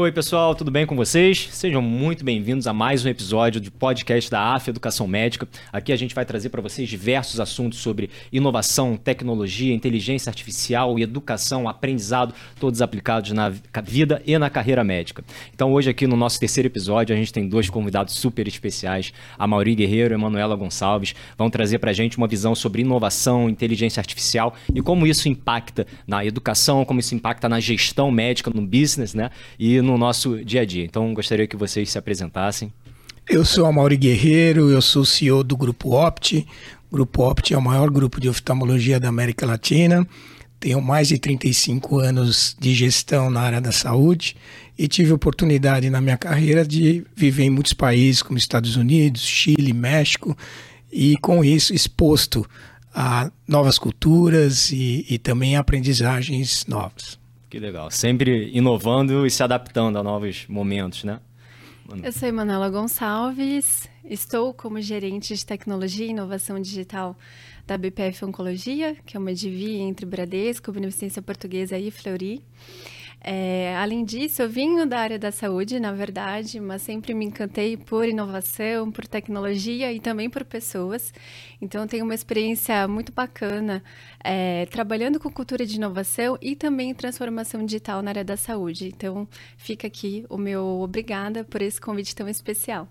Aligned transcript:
Oi, 0.00 0.12
pessoal, 0.12 0.54
tudo 0.54 0.70
bem 0.70 0.86
com 0.86 0.94
vocês? 0.94 1.48
Sejam 1.50 1.82
muito 1.82 2.24
bem-vindos 2.24 2.68
a 2.68 2.72
mais 2.72 3.04
um 3.04 3.08
episódio 3.08 3.60
do 3.60 3.72
podcast 3.72 4.30
da 4.30 4.54
AF 4.54 4.70
Educação 4.70 5.08
Médica. 5.08 5.48
Aqui 5.72 5.92
a 5.92 5.96
gente 5.96 6.14
vai 6.14 6.24
trazer 6.24 6.50
para 6.50 6.62
vocês 6.62 6.88
diversos 6.88 7.40
assuntos 7.40 7.80
sobre 7.80 8.08
inovação, 8.32 8.96
tecnologia, 8.96 9.74
inteligência 9.74 10.30
artificial, 10.30 10.96
educação, 11.00 11.68
aprendizado, 11.68 12.32
todos 12.60 12.80
aplicados 12.80 13.32
na 13.32 13.52
vida 13.82 14.22
e 14.24 14.38
na 14.38 14.48
carreira 14.48 14.84
médica. 14.84 15.24
Então, 15.52 15.72
hoje 15.72 15.90
aqui 15.90 16.06
no 16.06 16.16
nosso 16.16 16.38
terceiro 16.38 16.68
episódio, 16.68 17.12
a 17.12 17.18
gente 17.18 17.32
tem 17.32 17.48
dois 17.48 17.68
convidados 17.68 18.14
super 18.14 18.46
especiais, 18.46 19.12
a 19.36 19.48
Mauri 19.48 19.74
Guerreiro 19.74 20.14
e 20.14 20.16
a 20.16 20.18
Manuela 20.18 20.54
Gonçalves, 20.54 21.12
vão 21.36 21.50
trazer 21.50 21.80
para 21.80 21.90
a 21.90 21.94
gente 21.94 22.18
uma 22.18 22.28
visão 22.28 22.54
sobre 22.54 22.82
inovação, 22.82 23.50
inteligência 23.50 24.00
artificial 24.00 24.54
e 24.72 24.80
como 24.80 25.08
isso 25.08 25.28
impacta 25.28 25.88
na 26.06 26.24
educação, 26.24 26.84
como 26.84 27.00
isso 27.00 27.16
impacta 27.16 27.48
na 27.48 27.58
gestão 27.58 28.12
médica, 28.12 28.48
no 28.54 28.62
business, 28.62 29.12
né? 29.12 29.32
E 29.58 29.87
no 29.88 29.98
nosso 29.98 30.44
dia 30.44 30.60
a 30.60 30.64
dia. 30.64 30.84
Então, 30.84 31.12
gostaria 31.14 31.46
que 31.46 31.56
vocês 31.56 31.90
se 31.90 31.98
apresentassem. 31.98 32.72
Eu 33.28 33.44
sou 33.44 33.66
a 33.66 33.72
Mauri 33.72 33.96
Guerreiro, 33.96 34.70
eu 34.70 34.80
sou 34.80 35.04
CEO 35.04 35.42
do 35.42 35.56
Grupo 35.56 35.94
Opt. 35.94 36.46
O 36.90 36.94
Grupo 36.94 37.22
Opt 37.22 37.52
é 37.52 37.58
o 37.58 37.62
maior 37.62 37.90
grupo 37.90 38.20
de 38.20 38.28
oftalmologia 38.28 39.00
da 39.00 39.08
América 39.08 39.46
Latina. 39.46 40.06
Tenho 40.60 40.80
mais 40.80 41.08
de 41.08 41.18
35 41.18 41.98
anos 41.98 42.56
de 42.58 42.74
gestão 42.74 43.30
na 43.30 43.40
área 43.40 43.60
da 43.60 43.72
saúde 43.72 44.36
e 44.76 44.88
tive 44.88 45.12
oportunidade 45.12 45.88
na 45.90 46.00
minha 46.00 46.16
carreira 46.16 46.66
de 46.66 47.04
viver 47.14 47.44
em 47.44 47.50
muitos 47.50 47.72
países, 47.72 48.22
como 48.22 48.38
Estados 48.38 48.76
Unidos, 48.76 49.22
Chile, 49.22 49.72
México, 49.72 50.36
e 50.90 51.16
com 51.18 51.44
isso 51.44 51.74
exposto 51.74 52.48
a 52.94 53.30
novas 53.46 53.78
culturas 53.78 54.72
e, 54.72 55.06
e 55.08 55.18
também 55.18 55.56
aprendizagens 55.56 56.64
novas. 56.66 57.17
Que 57.48 57.58
legal. 57.58 57.90
Sempre 57.90 58.50
inovando 58.52 59.26
e 59.26 59.30
se 59.30 59.42
adaptando 59.42 59.98
a 59.98 60.02
novos 60.02 60.46
momentos, 60.48 61.04
né? 61.04 61.20
Eu 62.02 62.12
sou 62.12 62.30
Manuela 62.30 62.68
Gonçalves, 62.68 63.88
estou 64.04 64.52
como 64.52 64.78
gerente 64.78 65.34
de 65.34 65.46
tecnologia 65.46 66.04
e 66.04 66.10
inovação 66.10 66.60
digital 66.60 67.16
da 67.66 67.78
BPF 67.78 68.26
Oncologia, 68.26 68.94
que 69.06 69.16
é 69.16 69.20
uma 69.20 69.32
DIVI 69.32 69.76
entre 69.76 70.04
Bradesco, 70.04 70.70
Beneficência 70.70 71.22
Portuguesa 71.22 71.78
e 71.78 71.90
Fleury. 71.90 72.42
É, 73.20 73.76
além 73.76 74.04
disso, 74.04 74.42
eu 74.42 74.48
vim 74.48 74.86
da 74.86 75.00
área 75.00 75.18
da 75.18 75.32
saúde, 75.32 75.80
na 75.80 75.92
verdade, 75.92 76.60
mas 76.60 76.82
sempre 76.82 77.12
me 77.14 77.24
encantei 77.24 77.76
por 77.76 78.08
inovação, 78.08 78.90
por 78.92 79.06
tecnologia 79.06 79.92
e 79.92 80.00
também 80.00 80.30
por 80.30 80.44
pessoas. 80.44 81.12
Então, 81.60 81.86
tenho 81.86 82.04
uma 82.04 82.14
experiência 82.14 82.86
muito 82.86 83.12
bacana 83.12 83.82
é, 84.22 84.66
trabalhando 84.66 85.18
com 85.18 85.30
cultura 85.30 85.66
de 85.66 85.76
inovação 85.76 86.38
e 86.40 86.54
também 86.54 86.94
transformação 86.94 87.64
digital 87.64 88.02
na 88.02 88.10
área 88.10 88.24
da 88.24 88.36
saúde. 88.36 88.86
Então, 88.88 89.28
fica 89.56 89.86
aqui 89.86 90.24
o 90.28 90.38
meu 90.38 90.64
obrigada 90.80 91.44
por 91.44 91.60
esse 91.60 91.80
convite 91.80 92.14
tão 92.14 92.28
especial. 92.28 92.88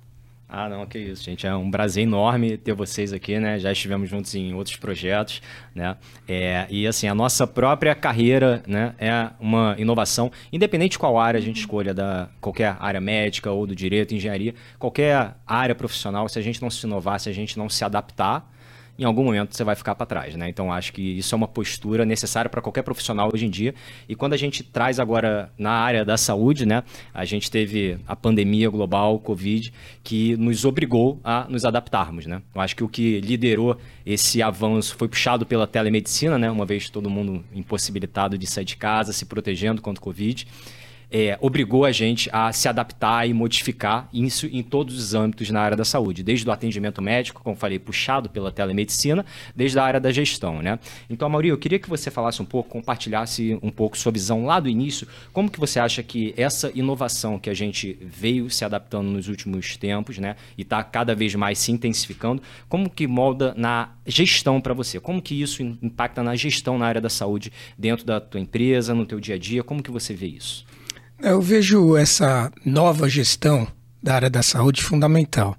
Ah, 0.49 0.69
não, 0.69 0.85
que 0.85 0.97
isso, 0.97 1.23
gente. 1.23 1.45
É 1.45 1.53
um 1.53 1.69
prazer 1.69 2.03
enorme 2.03 2.57
ter 2.57 2.71
vocês 2.73 3.11
aqui, 3.11 3.37
né? 3.37 3.59
Já 3.59 3.69
estivemos 3.71 4.09
juntos 4.09 4.33
em 4.33 4.53
outros 4.53 4.77
projetos, 4.77 5.41
né? 5.75 5.97
É, 6.25 6.65
e 6.69 6.87
assim, 6.87 7.05
a 7.05 7.13
nossa 7.13 7.45
própria 7.45 7.93
carreira, 7.93 8.63
né? 8.65 8.95
É 8.97 9.29
uma 9.41 9.75
inovação, 9.77 10.31
independente 10.51 10.91
de 10.91 10.99
qual 10.99 11.19
área 11.19 11.37
a 11.37 11.41
gente 11.41 11.59
escolha, 11.59 11.93
da 11.93 12.29
qualquer 12.39 12.77
área 12.79 13.01
médica 13.01 13.51
ou 13.51 13.67
do 13.67 13.75
direito, 13.75 14.15
engenharia, 14.15 14.55
qualquer 14.79 15.35
área 15.45 15.75
profissional, 15.75 16.29
se 16.29 16.39
a 16.39 16.41
gente 16.41 16.61
não 16.61 16.69
se 16.69 16.85
inovar, 16.85 17.19
se 17.19 17.27
a 17.27 17.33
gente 17.33 17.57
não 17.57 17.67
se 17.67 17.83
adaptar, 17.83 18.49
em 18.97 19.03
algum 19.03 19.23
momento 19.23 19.55
você 19.55 19.63
vai 19.63 19.75
ficar 19.75 19.95
para 19.95 20.05
trás, 20.05 20.35
né? 20.35 20.49
Então 20.49 20.71
acho 20.71 20.91
que 20.91 21.01
isso 21.01 21.33
é 21.33 21.37
uma 21.37 21.47
postura 21.47 22.05
necessária 22.05 22.49
para 22.49 22.61
qualquer 22.61 22.81
profissional 22.81 23.29
hoje 23.33 23.45
em 23.45 23.49
dia. 23.49 23.75
E 24.09 24.15
quando 24.15 24.33
a 24.33 24.37
gente 24.37 24.63
traz 24.63 24.99
agora 24.99 25.51
na 25.57 25.71
área 25.71 26.03
da 26.03 26.17
saúde, 26.17 26.65
né? 26.65 26.83
A 27.13 27.23
gente 27.25 27.51
teve 27.51 27.99
a 28.07 28.15
pandemia 28.15 28.69
global, 28.69 29.19
Covid, 29.19 29.71
que 30.03 30.35
nos 30.37 30.65
obrigou 30.65 31.19
a 31.23 31.45
nos 31.47 31.65
adaptarmos, 31.65 32.25
né? 32.25 32.41
Eu 32.53 32.61
acho 32.61 32.75
que 32.75 32.83
o 32.83 32.89
que 32.89 33.19
liderou 33.21 33.77
esse 34.05 34.41
avanço 34.41 34.95
foi 34.95 35.07
puxado 35.07 35.45
pela 35.45 35.67
telemedicina, 35.67 36.37
né? 36.37 36.49
Uma 36.49 36.65
vez 36.65 36.89
todo 36.89 37.09
mundo 37.09 37.43
impossibilitado 37.53 38.37
de 38.37 38.47
sair 38.47 38.65
de 38.65 38.77
casa, 38.77 39.13
se 39.13 39.25
protegendo 39.25 39.81
contra 39.81 40.01
o 40.01 40.03
Covid 40.03 40.47
é, 41.11 41.37
obrigou 41.41 41.85
a 41.85 41.91
gente 41.91 42.29
a 42.33 42.51
se 42.51 42.67
adaptar 42.67 43.27
e 43.27 43.33
modificar 43.33 44.09
isso 44.13 44.45
em 44.47 44.61
todos 44.61 44.97
os 44.97 45.13
âmbitos 45.13 45.49
na 45.49 45.61
área 45.61 45.77
da 45.77 45.85
saúde, 45.85 46.23
desde 46.23 46.47
o 46.47 46.51
atendimento 46.51 47.01
médico, 47.01 47.41
como 47.43 47.55
falei, 47.55 47.79
puxado 47.79 48.29
pela 48.29 48.51
telemedicina, 48.51 49.25
desde 49.55 49.79
a 49.79 49.83
área 49.83 49.99
da 49.99 50.11
gestão, 50.11 50.61
né? 50.61 50.79
Então, 51.09 51.29
Mauri, 51.29 51.49
eu 51.49 51.57
queria 51.57 51.79
que 51.79 51.89
você 51.89 52.11
falasse 52.11 52.41
um 52.41 52.45
pouco, 52.45 52.69
compartilhasse 52.69 53.57
um 53.61 53.71
pouco 53.71 53.97
sua 53.97 54.11
visão 54.11 54.45
lá 54.45 54.59
do 54.59 54.69
início, 54.69 55.07
como 55.31 55.49
que 55.49 55.59
você 55.59 55.79
acha 55.79 56.03
que 56.03 56.33
essa 56.37 56.71
inovação 56.75 57.39
que 57.39 57.49
a 57.49 57.53
gente 57.53 57.97
veio 58.01 58.49
se 58.49 58.65
adaptando 58.65 59.07
nos 59.07 59.27
últimos 59.27 59.77
tempos, 59.77 60.17
né, 60.17 60.35
e 60.57 60.61
está 60.61 60.83
cada 60.83 61.15
vez 61.15 61.33
mais 61.35 61.57
se 61.59 61.71
intensificando, 61.71 62.41
como 62.67 62.89
que 62.89 63.07
molda 63.07 63.53
na 63.55 63.91
gestão 64.05 64.59
para 64.59 64.73
você? 64.73 64.99
Como 64.99 65.21
que 65.21 65.41
isso 65.41 65.63
impacta 65.81 66.21
na 66.21 66.35
gestão 66.35 66.77
na 66.77 66.85
área 66.85 67.01
da 67.01 67.09
saúde 67.09 67.51
dentro 67.77 68.05
da 68.05 68.19
tua 68.19 68.39
empresa, 68.39 68.93
no 68.93 69.05
teu 69.05 69.19
dia 69.19 69.35
a 69.35 69.37
dia? 69.37 69.63
Como 69.63 69.81
que 69.81 69.91
você 69.91 70.13
vê 70.13 70.27
isso? 70.27 70.65
Eu 71.19 71.41
vejo 71.41 71.97
essa 71.97 72.51
nova 72.63 73.09
gestão 73.09 73.67
da 74.03 74.13
área 74.13 74.29
da 74.29 74.43
saúde 74.43 74.83
fundamental. 74.83 75.57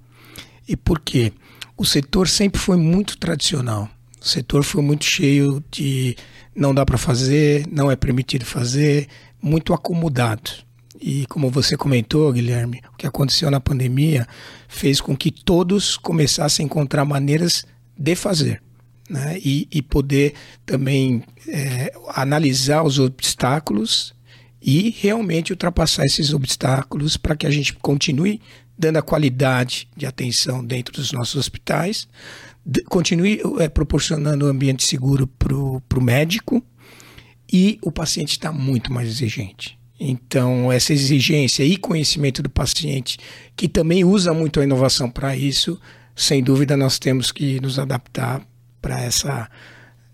E 0.65 0.77
por 0.77 1.01
quê? 1.01 1.33
O 1.75 1.85
setor 1.85 2.29
sempre 2.29 2.61
foi 2.61 2.77
muito 2.77 3.17
tradicional. 3.17 3.89
O 4.21 4.25
setor 4.25 4.63
foi 4.63 4.81
muito 4.81 5.03
cheio 5.03 5.61
de 5.69 6.15
não 6.55 6.73
dá 6.73 6.85
para 6.85 6.97
fazer, 6.97 7.65
não 7.69 7.91
é 7.91 7.97
permitido 7.97 8.45
fazer, 8.45 9.07
muito 9.41 9.73
acomodado. 9.73 10.49
E 10.99 11.25
como 11.27 11.49
você 11.49 11.75
comentou, 11.75 12.31
Guilherme, 12.31 12.81
o 12.93 12.97
que 12.97 13.05
aconteceu 13.05 13.51
na 13.51 13.59
pandemia 13.59 14.25
fez 14.69 15.01
com 15.01 15.15
que 15.15 15.29
todos 15.29 15.97
começassem 15.97 16.63
a 16.63 16.67
encontrar 16.67 17.03
maneiras 17.03 17.65
de 17.97 18.15
fazer. 18.15 18.61
Né? 19.09 19.37
E, 19.43 19.67
e 19.69 19.81
poder 19.81 20.35
também 20.65 21.21
é, 21.47 21.91
analisar 22.15 22.83
os 22.83 22.97
obstáculos 22.97 24.13
e 24.61 24.89
realmente 24.89 25.51
ultrapassar 25.51 26.05
esses 26.05 26.33
obstáculos 26.33 27.17
para 27.17 27.35
que 27.35 27.47
a 27.47 27.51
gente 27.51 27.73
continue 27.73 28.41
dando 28.77 28.97
a 28.97 29.01
qualidade 29.01 29.89
de 29.95 30.05
atenção 30.05 30.63
dentro 30.63 30.93
dos 30.93 31.11
nossos 31.11 31.35
hospitais, 31.35 32.07
continue 32.87 33.41
é, 33.59 33.67
proporcionando 33.67 34.45
um 34.45 34.49
ambiente 34.49 34.83
seguro 34.83 35.27
para 35.27 35.53
o 35.53 36.01
médico 36.01 36.63
e 37.51 37.77
o 37.81 37.91
paciente 37.91 38.31
está 38.31 38.51
muito 38.51 38.91
mais 38.93 39.09
exigente. 39.09 39.77
Então, 39.99 40.71
essa 40.71 40.93
exigência 40.93 41.63
e 41.63 41.75
conhecimento 41.75 42.41
do 42.41 42.49
paciente, 42.49 43.17
que 43.55 43.67
também 43.67 44.05
usa 44.05 44.33
muito 44.33 44.61
a 44.61 44.63
inovação 44.63 45.11
para 45.11 45.35
isso, 45.35 45.79
sem 46.15 46.41
dúvida 46.41 46.77
nós 46.77 46.97
temos 46.97 47.33
que 47.33 47.59
nos 47.59 47.77
adaptar 47.77 48.41
para 48.81 49.01
essa 49.01 49.49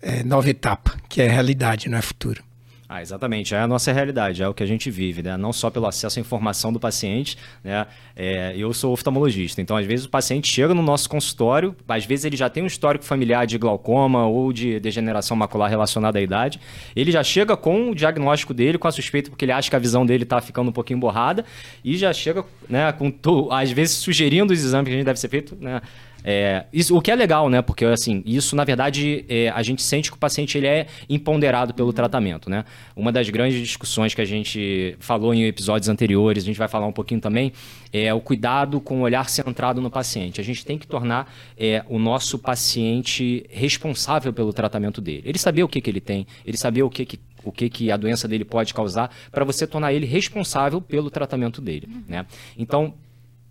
é, 0.02 0.24
nova 0.24 0.50
etapa, 0.50 0.96
que 1.08 1.22
é 1.22 1.28
realidade, 1.28 1.88
não 1.88 1.98
é 1.98 2.02
futuro. 2.02 2.42
Ah, 2.88 3.02
exatamente, 3.02 3.52
é 3.52 3.58
a 3.58 3.66
nossa 3.66 3.92
realidade, 3.92 4.44
é 4.44 4.48
o 4.48 4.54
que 4.54 4.62
a 4.62 4.66
gente 4.66 4.92
vive, 4.92 5.20
né? 5.20 5.36
Não 5.36 5.52
só 5.52 5.70
pelo 5.70 5.86
acesso 5.86 6.20
à 6.20 6.22
informação 6.22 6.72
do 6.72 6.78
paciente, 6.78 7.36
né? 7.64 7.84
É, 8.14 8.54
eu 8.56 8.72
sou 8.72 8.92
oftalmologista, 8.92 9.60
então 9.60 9.76
às 9.76 9.84
vezes 9.84 10.06
o 10.06 10.08
paciente 10.08 10.46
chega 10.46 10.72
no 10.72 10.82
nosso 10.82 11.08
consultório, 11.08 11.74
às 11.88 12.06
vezes 12.06 12.24
ele 12.24 12.36
já 12.36 12.48
tem 12.48 12.62
um 12.62 12.66
histórico 12.66 13.04
familiar 13.04 13.44
de 13.44 13.58
glaucoma 13.58 14.26
ou 14.26 14.52
de 14.52 14.78
degeneração 14.78 15.36
macular 15.36 15.68
relacionada 15.68 16.20
à 16.20 16.22
idade, 16.22 16.60
ele 16.94 17.10
já 17.10 17.24
chega 17.24 17.56
com 17.56 17.90
o 17.90 17.94
diagnóstico 17.94 18.54
dele, 18.54 18.78
com 18.78 18.86
a 18.86 18.92
suspeita 18.92 19.30
porque 19.30 19.44
ele 19.44 19.52
acha 19.52 19.68
que 19.68 19.74
a 19.74 19.80
visão 19.80 20.06
dele 20.06 20.22
está 20.22 20.40
ficando 20.40 20.68
um 20.68 20.72
pouquinho 20.72 21.00
borrada 21.00 21.44
e 21.84 21.96
já 21.96 22.12
chega, 22.12 22.44
né, 22.68 22.92
com 22.92 23.12
às 23.50 23.72
vezes 23.72 23.96
sugerindo 23.96 24.52
os 24.52 24.64
exames 24.64 24.86
que 24.86 24.94
a 24.94 24.96
gente 24.96 25.06
deve 25.06 25.18
ser 25.18 25.28
feito, 25.28 25.56
né? 25.60 25.82
É, 26.28 26.64
isso, 26.72 26.96
o 26.96 27.00
que 27.00 27.12
é 27.12 27.14
legal, 27.14 27.48
né? 27.48 27.62
Porque, 27.62 27.84
assim, 27.84 28.20
isso, 28.26 28.56
na 28.56 28.64
verdade, 28.64 29.24
é, 29.28 29.48
a 29.50 29.62
gente 29.62 29.80
sente 29.80 30.10
que 30.10 30.16
o 30.16 30.18
paciente 30.18 30.58
ele 30.58 30.66
é 30.66 30.88
empoderado 31.08 31.72
pelo 31.72 31.92
tratamento, 31.92 32.50
né? 32.50 32.64
Uma 32.96 33.12
das 33.12 33.30
grandes 33.30 33.60
discussões 33.60 34.12
que 34.12 34.20
a 34.20 34.24
gente 34.24 34.96
falou 34.98 35.32
em 35.32 35.44
episódios 35.44 35.88
anteriores, 35.88 36.42
a 36.42 36.46
gente 36.46 36.58
vai 36.58 36.66
falar 36.66 36.88
um 36.88 36.92
pouquinho 36.92 37.20
também, 37.20 37.52
é 37.92 38.12
o 38.12 38.20
cuidado 38.20 38.80
com 38.80 38.98
o 38.98 39.00
olhar 39.02 39.28
centrado 39.28 39.80
no 39.80 39.88
paciente. 39.88 40.40
A 40.40 40.44
gente 40.44 40.66
tem 40.66 40.76
que 40.76 40.86
tornar 40.88 41.32
é, 41.56 41.84
o 41.88 41.96
nosso 41.96 42.40
paciente 42.40 43.46
responsável 43.48 44.32
pelo 44.32 44.52
tratamento 44.52 45.00
dele. 45.00 45.22
Ele 45.24 45.38
saber 45.38 45.62
o 45.62 45.68
que, 45.68 45.80
que 45.80 45.88
ele 45.88 46.00
tem, 46.00 46.26
ele 46.44 46.56
saber 46.56 46.82
o 46.82 46.90
que, 46.90 47.06
que 47.06 47.20
o 47.44 47.52
que, 47.52 47.70
que 47.70 47.92
a 47.92 47.96
doença 47.96 48.26
dele 48.26 48.44
pode 48.44 48.74
causar, 48.74 49.08
para 49.30 49.44
você 49.44 49.68
tornar 49.68 49.92
ele 49.92 50.04
responsável 50.04 50.80
pelo 50.80 51.08
tratamento 51.08 51.60
dele. 51.60 51.88
Né? 52.08 52.26
Então, 52.58 52.92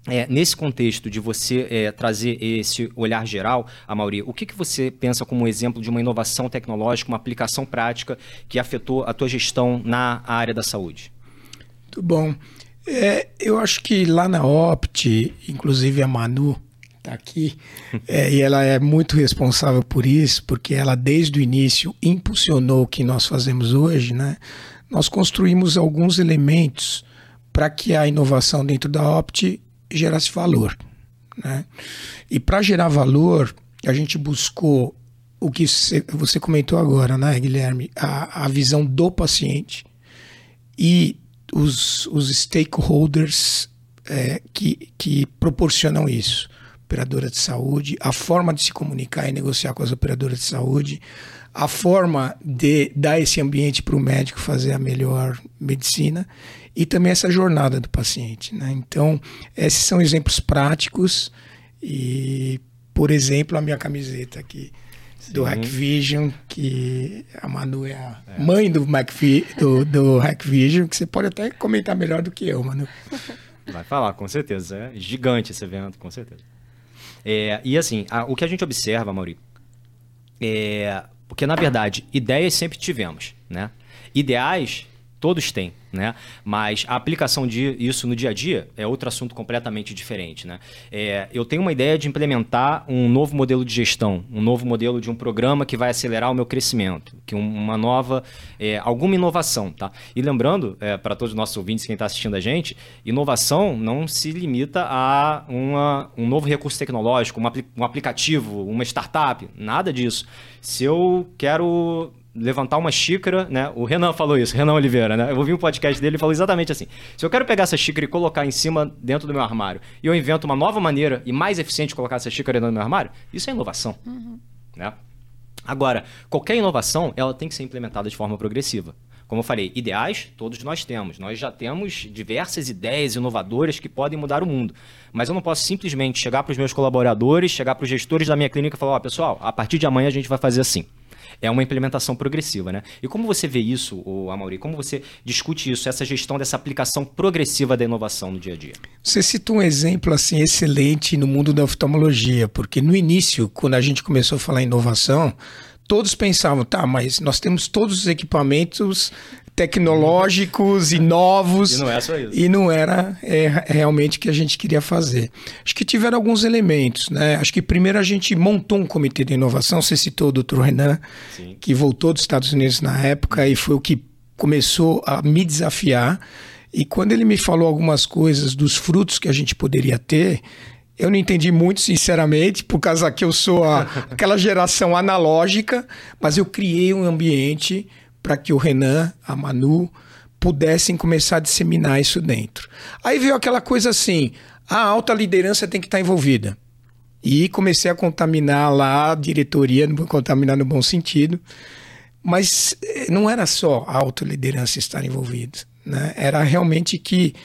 é, 0.08 0.28
nesse 0.28 0.56
contexto 0.56 1.10
de 1.10 1.20
você 1.20 1.68
é, 1.70 1.92
trazer 1.92 2.38
esse 2.42 2.92
olhar 2.96 3.26
geral, 3.26 3.68
Mauri, 3.88 4.22
o 4.22 4.34
que, 4.34 4.46
que 4.46 4.56
você 4.56 4.92
pensa 4.92 5.26
como 5.26 5.48
exemplo 5.48 5.82
de 5.82 5.90
uma 5.90 6.00
inovação 6.00 6.48
tecnológica, 6.48 7.10
uma 7.10 7.18
aplicação 7.18 7.66
prática 7.66 8.18
que 8.48 8.60
afetou 8.60 9.04
a 9.04 9.14
tua 9.14 9.28
gestão 9.28 9.82
na 9.84 10.22
área 10.28 10.54
da 10.54 10.62
saúde? 10.62 11.12
Muito 11.84 12.04
bom. 12.04 12.36
É, 12.88 13.30
eu 13.40 13.58
acho 13.58 13.82
que 13.82 14.06
lá 14.06 14.28
na 14.28 14.46
Opt, 14.46 15.34
inclusive 15.50 16.04
a 16.04 16.08
Manu 16.08 16.56
está 16.98 17.14
aqui, 17.14 17.58
é, 18.08 18.32
e 18.32 18.42
ela 18.42 18.64
é 18.64 18.78
muito 18.80 19.16
responsável 19.16 19.82
por 19.82 20.06
isso, 20.06 20.44
porque 20.44 20.76
ela 20.76 20.94
desde 20.94 21.40
o 21.40 21.42
início 21.42 21.96
impulsionou 22.02 22.84
o 22.84 22.88
que 22.88 23.04
nós 23.04 23.26
fazemos 23.26 23.74
hoje, 23.74 24.14
né? 24.14 24.38
Nós 24.88 25.10
construímos 25.10 25.78
alguns 25.78 26.20
elementos 26.20 27.04
para 27.52 27.72
que 27.72 27.96
a 27.96 28.08
inovação 28.08 28.64
dentro 28.64 28.88
da 28.88 29.18
Opt 29.18 29.60
gerasse 29.92 30.32
valor. 30.32 30.78
Né? 31.38 31.66
E 32.30 32.40
para 32.40 32.62
gerar 32.62 32.88
valor, 32.88 33.54
a 33.86 33.94
gente 33.94 34.18
buscou 34.18 34.96
o 35.40 35.52
que 35.52 35.66
você 36.12 36.40
comentou 36.40 36.80
agora, 36.80 37.18
né, 37.18 37.40
Guilherme? 37.40 37.92
A, 37.96 38.46
a 38.46 38.48
visão 38.48 38.86
do 38.86 39.12
paciente 39.12 39.86
e 40.78 41.20
os, 41.54 42.08
os 42.08 42.36
stakeholders 42.36 43.70
é, 44.06 44.42
que, 44.54 44.90
que 44.98 45.26
proporcionam 45.40 46.08
isso. 46.10 46.50
Operadora 46.86 47.30
de 47.30 47.38
saúde, 47.38 47.98
a 48.00 48.12
forma 48.12 48.54
de 48.54 48.64
se 48.64 48.72
comunicar 48.72 49.28
e 49.28 49.32
negociar 49.32 49.74
com 49.74 49.82
as 49.82 49.92
operadoras 49.92 50.40
de 50.40 50.46
saúde, 50.46 51.02
a 51.54 51.68
forma 51.68 52.36
de 52.44 52.92
dar 52.96 53.20
esse 53.20 53.42
ambiente 53.42 53.82
para 53.82 53.96
o 53.96 54.00
médico 54.00 54.40
fazer 54.40 54.74
a 54.74 54.80
melhor 54.80 55.40
medicina 55.60 56.28
e 56.76 56.86
também 56.86 57.12
essa 57.12 57.32
jornada 57.32 57.80
do 57.80 57.90
paciente. 57.90 58.54
Né? 58.54 58.72
Então, 58.72 59.20
esses 59.56 59.84
são 59.84 60.02
exemplos 60.02 60.40
práticos 60.40 61.32
e, 61.82 62.60
por 62.94 63.12
exemplo, 63.12 63.58
a 63.58 63.62
minha 63.62 63.78
camiseta 63.78 64.40
aqui 64.40 64.72
do 65.30 65.44
Hackvision, 65.44 66.30
que 66.48 67.26
a 67.42 67.48
Manu 67.48 67.86
é 67.86 67.94
a 67.94 68.22
é. 68.28 68.40
mãe 68.40 68.72
do, 68.72 68.86
MacV, 68.86 69.46
do, 69.58 69.86
do 69.86 70.20
Hackvision, 70.20 70.88
que 70.88 70.96
você 70.96 71.06
pode 71.06 71.28
até 71.28 71.50
comentar 71.50 71.96
melhor 71.96 72.22
do 72.22 72.32
que 72.32 72.48
eu, 72.48 72.64
Manu. 72.64 72.88
Vai 73.68 73.84
falar, 73.84 74.14
com 74.14 74.28
certeza. 74.28 74.78
É 74.78 74.92
gigante 74.96 75.52
esse 75.52 75.64
evento, 75.64 75.98
com 75.98 76.12
certeza. 76.12 76.42
É, 77.24 77.60
e 77.64 77.76
assim, 77.78 78.06
a, 78.12 78.24
o 78.26 78.36
que 78.36 78.44
a 78.44 78.48
gente 78.48 78.64
observa, 78.64 79.12
Mauri, 79.12 79.38
é. 80.40 81.04
Porque, 81.28 81.48
na 81.48 81.56
verdade, 81.56 82.06
ideias 82.14 82.54
sempre 82.54 82.78
tivemos, 82.78 83.34
né? 83.50 83.72
Ideais 84.14 84.86
todos 85.20 85.52
têm, 85.52 85.74
né? 85.92 86.14
Mas 86.44 86.86
a 86.88 86.96
aplicação 86.96 87.48
disso 87.48 88.08
no 88.08 88.16
dia 88.16 88.30
a 88.30 88.34
dia 88.34 88.68
é 88.76 88.86
outro 88.86 89.08
assunto 89.08 89.34
completamente 89.34 89.94
diferente, 89.94 90.46
né? 90.46 90.60
É, 90.92 91.28
eu 91.34 91.46
tenho 91.46 91.62
uma 91.62 91.72
ideia 91.72 91.98
de 91.98 92.08
implementar 92.08 92.86
um 92.88 93.10
novo 93.10 93.36
modelo 93.36 93.64
de 93.64 93.74
gestão, 93.74 94.24
um 94.32 94.42
novo 94.42 94.66
modelo 94.66 95.00
de 95.00 95.10
um 95.10 95.16
programa 95.16 95.66
que 95.66 95.78
vai 95.78 95.90
acelerar 95.90 96.32
o 96.32 96.34
meu 96.34 96.46
crescimento, 96.46 97.16
que 97.26 97.34
uma 97.34 97.78
nova, 97.78 98.24
é, 98.60 98.78
alguma 98.78 99.16
inovação, 99.16 99.72
tá? 99.72 99.92
E 100.16 100.22
lembrando, 100.22 100.78
é, 100.80 100.98
para 100.98 101.16
todos 101.16 101.32
os 101.32 101.36
nossos 101.36 101.56
ouvintes, 101.58 101.86
quem 101.86 101.94
está 101.94 102.06
assistindo 102.06 102.36
a 102.36 102.40
gente, 102.40 102.76
inovação 103.06 103.76
não 103.78 104.08
se 104.08 104.32
limita 104.32 104.86
a 104.88 105.44
uma, 105.48 106.12
um 106.18 106.28
novo 106.28 106.48
recurso 106.48 106.78
tecnológico, 106.78 107.40
uma, 107.40 107.52
um 107.76 107.84
aplicativo, 107.84 108.64
uma 108.64 108.84
startup, 108.84 109.48
nada 109.56 109.92
disso. 109.92 110.26
Se 110.62 110.84
eu 110.84 111.28
quero 111.38 112.12
levantar 112.36 112.78
uma 112.78 112.92
xícara, 112.92 113.48
né? 113.50 113.72
O 113.76 113.86
Renan 113.86 114.12
falou 114.12 114.38
isso, 114.38 114.56
Renan 114.56 114.74
Oliveira, 114.74 115.16
né? 115.16 115.32
Eu 115.32 115.38
ouvi 115.38 115.54
um 115.54 115.58
podcast 115.58 116.02
dele 116.02 116.18
e 116.18 116.20
falou 116.20 116.34
exatamente 116.34 116.72
assim: 116.72 116.86
se 117.16 117.26
eu 117.26 117.30
quero 117.30 117.46
pegar 117.46 117.64
essa 117.64 117.78
xícara 117.78 118.06
e 118.06 118.08
colocar 118.08 118.46
em 118.46 118.52
cima 118.52 118.94
dentro 119.02 119.26
do 119.26 119.34
meu 119.34 119.42
armário, 119.42 119.80
e 120.04 120.08
eu 120.08 120.14
invento 120.14 120.46
uma 120.46 120.56
nova 120.56 120.80
maneira 120.80 121.22
e 121.26 121.32
mais 121.32 121.58
eficiente 121.58 121.90
de 121.90 121.96
colocar 121.96 122.18
essa 122.18 122.30
xícara 122.30 122.60
dentro 122.60 122.72
do 122.72 122.74
meu 122.74 122.84
armário, 122.84 123.10
isso 123.32 123.50
é 123.50 123.54
inovação, 123.54 123.96
uhum. 124.06 124.38
né? 124.76 124.94
Agora, 125.66 126.04
qualquer 126.30 126.56
inovação, 126.56 127.14
ela 127.16 127.34
tem 127.34 127.48
que 127.48 127.56
ser 127.56 127.64
implementada 127.64 128.10
de 128.10 128.16
forma 128.16 128.38
progressiva. 128.38 128.94
Como 129.28 129.40
eu 129.40 129.44
falei, 129.44 129.72
ideais 129.74 130.32
todos 130.38 130.62
nós 130.64 130.86
temos. 130.86 131.18
Nós 131.18 131.40
já 131.40 131.52
temos 131.52 132.08
diversas 132.12 132.70
ideias 132.70 133.16
inovadoras 133.16 133.80
que 133.80 133.90
podem 133.90 134.20
mudar 134.20 134.44
o 134.44 134.46
mundo. 134.46 134.76
Mas 135.12 135.30
eu 135.30 135.34
não 135.34 135.42
posso 135.42 135.64
simplesmente 135.64 136.20
chegar 136.20 136.44
para 136.44 136.52
os 136.52 136.58
meus 136.60 136.72
colaboradores, 136.72 137.50
chegar 137.50 137.74
para 137.74 137.84
os 137.84 137.90
gestores 137.90 138.28
da 138.28 138.36
minha 138.36 138.50
clínica 138.50 138.76
e 138.76 138.80
falar: 138.80 138.92
ó, 138.92 138.98
oh, 138.98 139.00
pessoal, 139.00 139.40
a 139.42 139.52
partir 139.52 139.80
de 139.80 139.88
amanhã 139.88 140.10
a 140.10 140.12
gente 140.12 140.30
vai 140.30 140.38
fazer 140.38 140.62
assim 140.62 140.86
é 141.42 141.50
uma 141.50 141.64
implementação 141.64 142.16
progressiva, 142.16 142.72
né? 142.72 142.84
E 143.02 143.08
como 143.08 143.26
você 143.26 143.48
vê 143.48 143.60
isso, 143.60 144.04
Amaury? 144.32 144.58
Como 144.58 144.76
você 144.76 145.02
discute 145.24 145.72
isso, 145.72 145.88
essa 145.88 146.06
gestão 146.06 146.38
dessa 146.38 146.56
aplicação 146.56 147.06
progressiva 147.06 147.76
da 147.78 147.84
inovação 147.84 148.32
no 148.32 148.40
dia 148.40 148.54
a 148.54 148.58
dia? 148.58 148.74
Você 149.04 149.22
citou 149.22 149.58
um 149.58 149.62
exemplo 149.62 150.14
assim 150.14 150.42
excelente 150.42 151.18
no 151.18 151.28
mundo 151.28 151.54
da 151.54 151.64
oftalmologia, 151.64 152.48
porque 152.48 152.82
no 152.82 152.96
início, 152.96 153.50
quando 153.50 153.76
a 153.76 153.82
gente 153.82 154.04
começou 154.04 154.38
a 154.38 154.40
falar 154.40 154.62
em 154.62 154.66
inovação, 154.66 155.34
todos 155.88 156.16
pensavam, 156.16 156.64
tá, 156.64 156.86
mas 156.86 157.20
nós 157.20 157.40
temos 157.40 157.68
todos 157.68 158.00
os 158.00 158.08
equipamentos 158.08 159.12
tecnológicos 159.56 160.92
e 160.92 161.00
novos. 161.00 161.74
E 161.74 161.80
não 161.80 161.90
é 161.90 162.02
só 162.02 162.18
isso. 162.18 162.32
E 162.34 162.50
não 162.50 162.72
era 162.72 163.18
é, 163.24 163.64
realmente 163.68 164.18
o 164.18 164.22
que 164.22 164.30
a 164.30 164.34
gente 164.34 164.58
queria 164.58 164.82
fazer. 164.82 165.32
Acho 165.64 165.74
que 165.74 165.86
tiveram 165.86 166.18
alguns 166.18 166.44
elementos, 166.44 167.10
né? 167.10 167.36
Acho 167.36 167.54
que 167.54 167.62
primeiro 167.62 167.98
a 167.98 168.04
gente 168.04 168.36
montou 168.36 168.78
um 168.78 168.86
comitê 168.86 169.24
de 169.24 169.34
inovação, 169.34 169.82
você 169.82 169.96
citou 169.96 170.30
o 170.30 170.32
Dr. 170.32 170.60
Renan, 170.60 171.00
Sim. 171.36 171.56
que 171.60 171.74
voltou 171.74 172.12
dos 172.12 172.24
Estados 172.24 172.52
Unidos 172.52 172.82
na 172.82 173.00
época 173.00 173.48
e 173.48 173.56
foi 173.56 173.76
o 173.76 173.80
que 173.80 174.04
começou 174.36 175.02
a 175.06 175.22
me 175.22 175.46
desafiar. 175.46 176.20
E 176.74 176.84
quando 176.84 177.14
ele 177.14 177.24
me 177.24 177.38
falou 177.38 177.68
algumas 177.68 178.06
coisas 178.06 178.54
dos 178.54 178.76
frutos 178.76 179.18
que 179.18 179.30
a 179.30 179.32
gente 179.32 179.56
poderia 179.56 179.98
ter, 179.98 180.42
eu 181.00 181.10
não 181.10 181.18
entendi 181.18 181.50
muito, 181.50 181.80
sinceramente, 181.80 182.62
por 182.62 182.80
causa 182.80 183.10
que 183.10 183.24
eu 183.24 183.32
sou 183.32 183.64
a, 183.64 183.82
aquela 184.12 184.38
geração 184.38 184.98
analógica, 184.98 185.88
mas 186.20 186.38
eu 186.38 186.46
criei 186.46 186.94
um 186.94 187.06
ambiente 187.06 187.88
para 188.26 188.38
que 188.38 188.52
o 188.52 188.58
Renan, 188.58 189.14
a 189.24 189.36
Manu, 189.36 189.88
pudessem 190.40 190.98
começar 190.98 191.38
a 191.38 191.40
disseminar 191.40 192.02
isso 192.02 192.20
dentro. 192.20 192.68
Aí 193.04 193.20
veio 193.20 193.36
aquela 193.36 193.62
coisa 193.62 193.92
assim: 193.92 194.32
a 194.68 194.80
alta 194.80 195.14
liderança 195.14 195.68
tem 195.68 195.80
que 195.80 195.86
estar 195.86 196.00
envolvida. 196.00 196.58
E 197.24 197.48
comecei 197.50 197.90
a 197.90 197.94
contaminar 197.94 198.74
lá 198.74 199.12
a 199.12 199.16
diretoria, 199.16 199.88
contaminar 200.08 200.58
no 200.58 200.66
bom 200.66 200.82
sentido. 200.82 201.40
Mas 202.24 202.76
eh, 202.84 203.12
não 203.12 203.30
era 203.30 203.46
só 203.46 203.86
a 203.88 203.96
alta 203.96 204.26
liderança 204.26 204.80
estar 204.80 205.06
envolvida. 205.06 205.60
Né? 205.86 206.14
Era 206.16 206.42
realmente 206.42 206.98
que, 206.98 207.36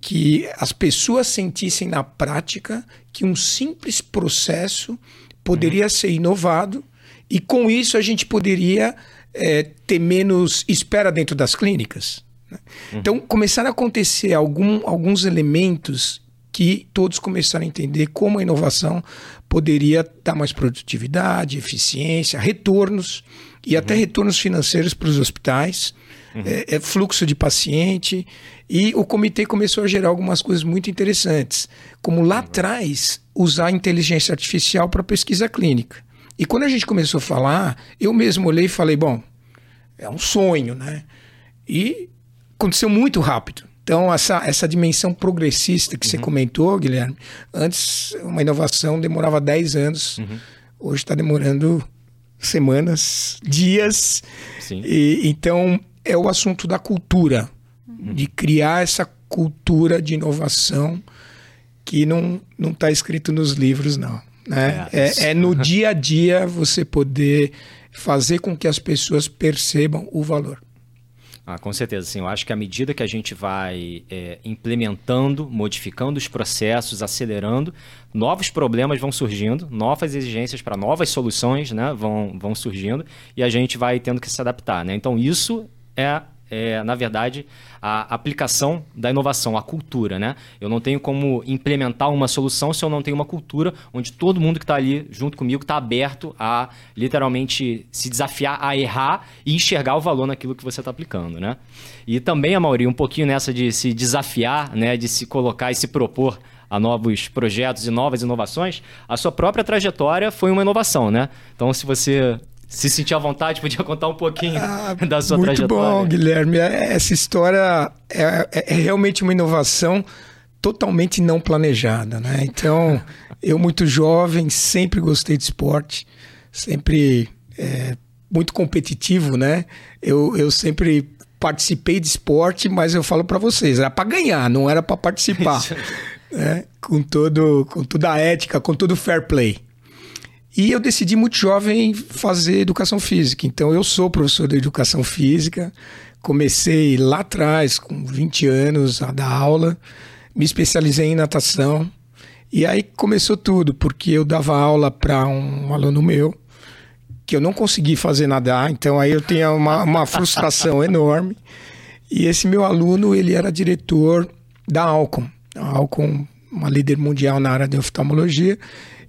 que 0.00 0.48
as 0.56 0.72
pessoas 0.72 1.28
sentissem 1.28 1.86
na 1.86 2.02
prática 2.02 2.84
que 3.12 3.24
um 3.24 3.36
simples 3.36 4.00
processo 4.00 4.98
poderia 5.44 5.84
uhum. 5.84 5.90
ser 5.90 6.10
inovado 6.10 6.84
e 7.30 7.38
com 7.38 7.70
isso 7.70 7.96
a 7.96 8.02
gente 8.02 8.26
poderia 8.26 8.96
é, 9.34 9.64
ter 9.86 9.98
menos 9.98 10.64
espera 10.68 11.10
dentro 11.10 11.34
das 11.34 11.54
clínicas. 11.54 12.24
Né? 12.50 12.58
Uhum. 12.92 12.98
Então, 12.98 13.20
começaram 13.20 13.68
a 13.68 13.72
acontecer 13.72 14.32
algum, 14.32 14.86
alguns 14.88 15.24
elementos 15.24 16.22
que 16.52 16.86
todos 16.94 17.18
começaram 17.18 17.64
a 17.64 17.68
entender 17.68 18.06
como 18.06 18.38
a 18.38 18.42
inovação 18.42 19.02
poderia 19.48 20.08
dar 20.22 20.36
mais 20.36 20.52
produtividade, 20.52 21.58
eficiência, 21.58 22.38
retornos 22.38 23.24
e 23.66 23.74
uhum. 23.74 23.80
até 23.80 23.94
retornos 23.94 24.38
financeiros 24.38 24.94
para 24.94 25.08
os 25.08 25.18
hospitais, 25.18 25.92
uhum. 26.32 26.42
é, 26.46 26.76
é, 26.76 26.80
fluxo 26.80 27.26
de 27.26 27.34
paciente. 27.34 28.24
E 28.70 28.94
o 28.94 29.04
comitê 29.04 29.44
começou 29.44 29.82
a 29.82 29.88
gerar 29.88 30.08
algumas 30.08 30.40
coisas 30.40 30.62
muito 30.62 30.88
interessantes, 30.88 31.68
como 32.00 32.22
lá 32.22 32.36
uhum. 32.36 32.44
atrás 32.44 33.20
usar 33.34 33.66
a 33.66 33.72
inteligência 33.72 34.32
artificial 34.32 34.88
para 34.88 35.02
pesquisa 35.02 35.48
clínica. 35.48 36.04
E 36.38 36.44
quando 36.44 36.64
a 36.64 36.68
gente 36.68 36.86
começou 36.86 37.18
a 37.18 37.20
falar, 37.20 37.76
eu 38.00 38.12
mesmo 38.12 38.48
olhei 38.48 38.64
e 38.64 38.68
falei: 38.68 38.96
bom, 38.96 39.22
é 39.96 40.08
um 40.08 40.18
sonho, 40.18 40.74
né? 40.74 41.04
E 41.68 42.08
aconteceu 42.58 42.88
muito 42.88 43.20
rápido. 43.20 43.64
Então, 43.82 44.12
essa, 44.12 44.42
essa 44.46 44.66
dimensão 44.66 45.12
progressista 45.12 45.98
que 45.98 46.06
uhum. 46.06 46.10
você 46.10 46.18
comentou, 46.18 46.78
Guilherme, 46.78 47.16
antes 47.52 48.16
uma 48.22 48.40
inovação 48.40 48.98
demorava 48.98 49.40
10 49.40 49.76
anos, 49.76 50.18
uhum. 50.18 50.38
hoje 50.80 51.02
está 51.02 51.14
demorando 51.14 51.86
semanas, 52.38 53.38
dias. 53.42 54.22
Sim. 54.58 54.80
E, 54.84 55.28
então, 55.28 55.78
é 56.02 56.16
o 56.16 56.28
assunto 56.30 56.66
da 56.66 56.78
cultura, 56.78 57.48
uhum. 57.86 58.14
de 58.14 58.26
criar 58.26 58.82
essa 58.82 59.04
cultura 59.28 60.00
de 60.00 60.14
inovação 60.14 61.02
que 61.84 62.06
não 62.06 62.40
está 62.58 62.90
escrito 62.90 63.32
nos 63.32 63.52
livros, 63.52 63.98
não. 63.98 64.20
Né? 64.48 64.88
É, 64.92 65.08
é, 65.08 65.30
é 65.30 65.34
no 65.34 65.54
dia 65.54 65.90
a 65.90 65.92
dia 65.92 66.46
você 66.46 66.84
poder 66.84 67.52
fazer 67.90 68.40
com 68.40 68.56
que 68.56 68.68
as 68.68 68.78
pessoas 68.78 69.28
percebam 69.28 70.08
o 70.12 70.22
valor. 70.22 70.60
Ah, 71.46 71.58
com 71.58 71.72
certeza, 71.74 72.06
sim. 72.06 72.20
Eu 72.20 72.26
acho 72.26 72.46
que 72.46 72.52
à 72.54 72.56
medida 72.56 72.94
que 72.94 73.02
a 73.02 73.06
gente 73.06 73.34
vai 73.34 74.02
é, 74.10 74.38
implementando, 74.44 75.48
modificando 75.48 76.16
os 76.16 76.26
processos, 76.26 77.02
acelerando, 77.02 77.72
novos 78.14 78.48
problemas 78.48 78.98
vão 78.98 79.12
surgindo, 79.12 79.68
novas 79.70 80.14
exigências 80.14 80.62
para 80.62 80.74
novas 80.74 81.10
soluções 81.10 81.70
né, 81.70 81.92
vão, 81.92 82.38
vão 82.38 82.54
surgindo 82.54 83.04
e 83.36 83.42
a 83.42 83.50
gente 83.50 83.76
vai 83.76 84.00
tendo 84.00 84.22
que 84.22 84.30
se 84.30 84.40
adaptar. 84.40 84.86
Né? 84.86 84.94
Então, 84.94 85.18
isso 85.18 85.68
é 85.94 86.22
é, 86.54 86.84
na 86.84 86.94
verdade, 86.94 87.44
a 87.82 88.14
aplicação 88.14 88.84
da 88.94 89.10
inovação, 89.10 89.56
a 89.56 89.62
cultura. 89.62 90.20
Né? 90.20 90.36
Eu 90.60 90.68
não 90.68 90.80
tenho 90.80 91.00
como 91.00 91.42
implementar 91.46 92.10
uma 92.10 92.28
solução 92.28 92.72
se 92.72 92.84
eu 92.84 92.88
não 92.88 93.02
tenho 93.02 93.16
uma 93.16 93.24
cultura 93.24 93.74
onde 93.92 94.12
todo 94.12 94.40
mundo 94.40 94.60
que 94.60 94.64
está 94.64 94.76
ali 94.76 95.06
junto 95.10 95.36
comigo 95.36 95.62
está 95.62 95.76
aberto 95.76 96.34
a 96.38 96.68
literalmente 96.96 97.86
se 97.90 98.08
desafiar 98.08 98.58
a 98.60 98.76
errar 98.76 99.26
e 99.44 99.54
enxergar 99.54 99.96
o 99.96 100.00
valor 100.00 100.26
naquilo 100.26 100.54
que 100.54 100.62
você 100.62 100.80
está 100.80 100.92
aplicando. 100.92 101.40
Né? 101.40 101.56
E 102.06 102.20
também, 102.20 102.54
a 102.54 102.60
maioria, 102.60 102.88
um 102.88 102.92
pouquinho 102.92 103.26
nessa 103.26 103.52
de 103.52 103.72
se 103.72 103.92
desafiar, 103.92 104.74
né, 104.76 104.96
de 104.96 105.08
se 105.08 105.26
colocar 105.26 105.72
e 105.72 105.74
se 105.74 105.88
propor 105.88 106.38
a 106.70 106.78
novos 106.78 107.28
projetos 107.28 107.86
e 107.86 107.90
novas 107.90 108.22
inovações, 108.22 108.82
a 109.08 109.16
sua 109.16 109.32
própria 109.32 109.64
trajetória 109.64 110.30
foi 110.30 110.50
uma 110.50 110.62
inovação, 110.62 111.10
né? 111.10 111.28
Então, 111.54 111.72
se 111.72 111.86
você 111.86 112.40
se 112.68 112.90
sentir 112.90 113.14
à 113.14 113.18
vontade, 113.18 113.60
podia 113.60 113.82
contar 113.84 114.08
um 114.08 114.14
pouquinho 114.14 114.60
ah, 114.60 114.94
da 115.06 115.20
sua 115.22 115.36
muito 115.36 115.54
trajetória. 115.54 115.90
Muito 115.90 116.02
bom, 116.02 116.08
Guilherme. 116.08 116.58
É, 116.58 116.92
essa 116.92 117.14
história 117.14 117.90
é, 118.10 118.48
é, 118.52 118.74
é, 118.74 118.74
realmente 118.74 119.22
uma 119.22 119.32
inovação 119.32 120.04
totalmente 120.60 121.20
não 121.20 121.40
planejada, 121.40 122.18
né? 122.20 122.40
Então, 122.42 123.00
eu 123.42 123.58
muito 123.58 123.86
jovem, 123.86 124.48
sempre 124.50 125.00
gostei 125.00 125.36
de 125.36 125.44
esporte, 125.44 126.06
sempre 126.50 127.28
é, 127.58 127.96
muito 128.30 128.52
competitivo, 128.52 129.36
né? 129.36 129.64
Eu, 130.02 130.36
eu 130.36 130.50
sempre 130.50 131.08
participei 131.38 132.00
de 132.00 132.06
esporte, 132.06 132.68
mas 132.68 132.94
eu 132.94 133.02
falo 133.02 133.24
para 133.24 133.38
vocês, 133.38 133.78
era 133.78 133.90
para 133.90 134.08
ganhar, 134.08 134.48
não 134.48 134.68
era 134.68 134.82
para 134.82 134.96
participar. 134.96 135.62
né? 136.32 136.64
Com 136.80 137.02
todo, 137.02 137.66
com 137.66 137.84
toda 137.84 138.12
a 138.12 138.18
ética, 138.18 138.60
com 138.60 138.74
todo 138.74 138.92
o 138.92 138.96
fair 138.96 139.26
play. 139.26 139.58
E 140.56 140.70
eu 140.70 140.78
decidi 140.78 141.16
muito 141.16 141.36
jovem 141.36 141.92
fazer 141.94 142.60
educação 142.60 143.00
física. 143.00 143.46
Então 143.46 143.74
eu 143.74 143.82
sou 143.82 144.08
professor 144.08 144.46
de 144.46 144.56
educação 144.56 145.02
física. 145.02 145.72
Comecei 146.20 146.96
lá 146.96 147.20
atrás, 147.20 147.78
com 147.78 148.04
20 148.04 148.46
anos, 148.46 149.02
a 149.02 149.10
dar 149.10 149.30
aula. 149.30 149.76
Me 150.34 150.44
especializei 150.44 151.06
em 151.06 151.16
natação. 151.16 151.90
E 152.52 152.64
aí 152.64 152.82
começou 152.82 153.36
tudo, 153.36 153.74
porque 153.74 154.12
eu 154.12 154.24
dava 154.24 154.56
aula 154.56 154.90
para 154.90 155.26
um 155.26 155.74
aluno 155.74 156.00
meu 156.00 156.34
que 157.26 157.34
eu 157.34 157.40
não 157.40 157.52
consegui 157.52 157.96
fazer 157.96 158.26
nadar, 158.26 158.70
então 158.70 159.00
aí 159.00 159.10
eu 159.10 159.20
tinha 159.20 159.50
uma, 159.50 159.82
uma 159.82 160.06
frustração 160.06 160.82
enorme. 160.84 161.36
E 162.10 162.26
esse 162.26 162.46
meu 162.46 162.64
aluno, 162.64 163.14
ele 163.14 163.32
era 163.32 163.50
diretor 163.50 164.28
da 164.68 164.82
Alcon. 164.82 165.26
A 165.56 165.66
Alcon, 165.66 166.26
uma 166.52 166.68
líder 166.68 166.96
mundial 166.98 167.40
na 167.40 167.50
área 167.50 167.66
de 167.66 167.78
oftalmologia. 167.78 168.58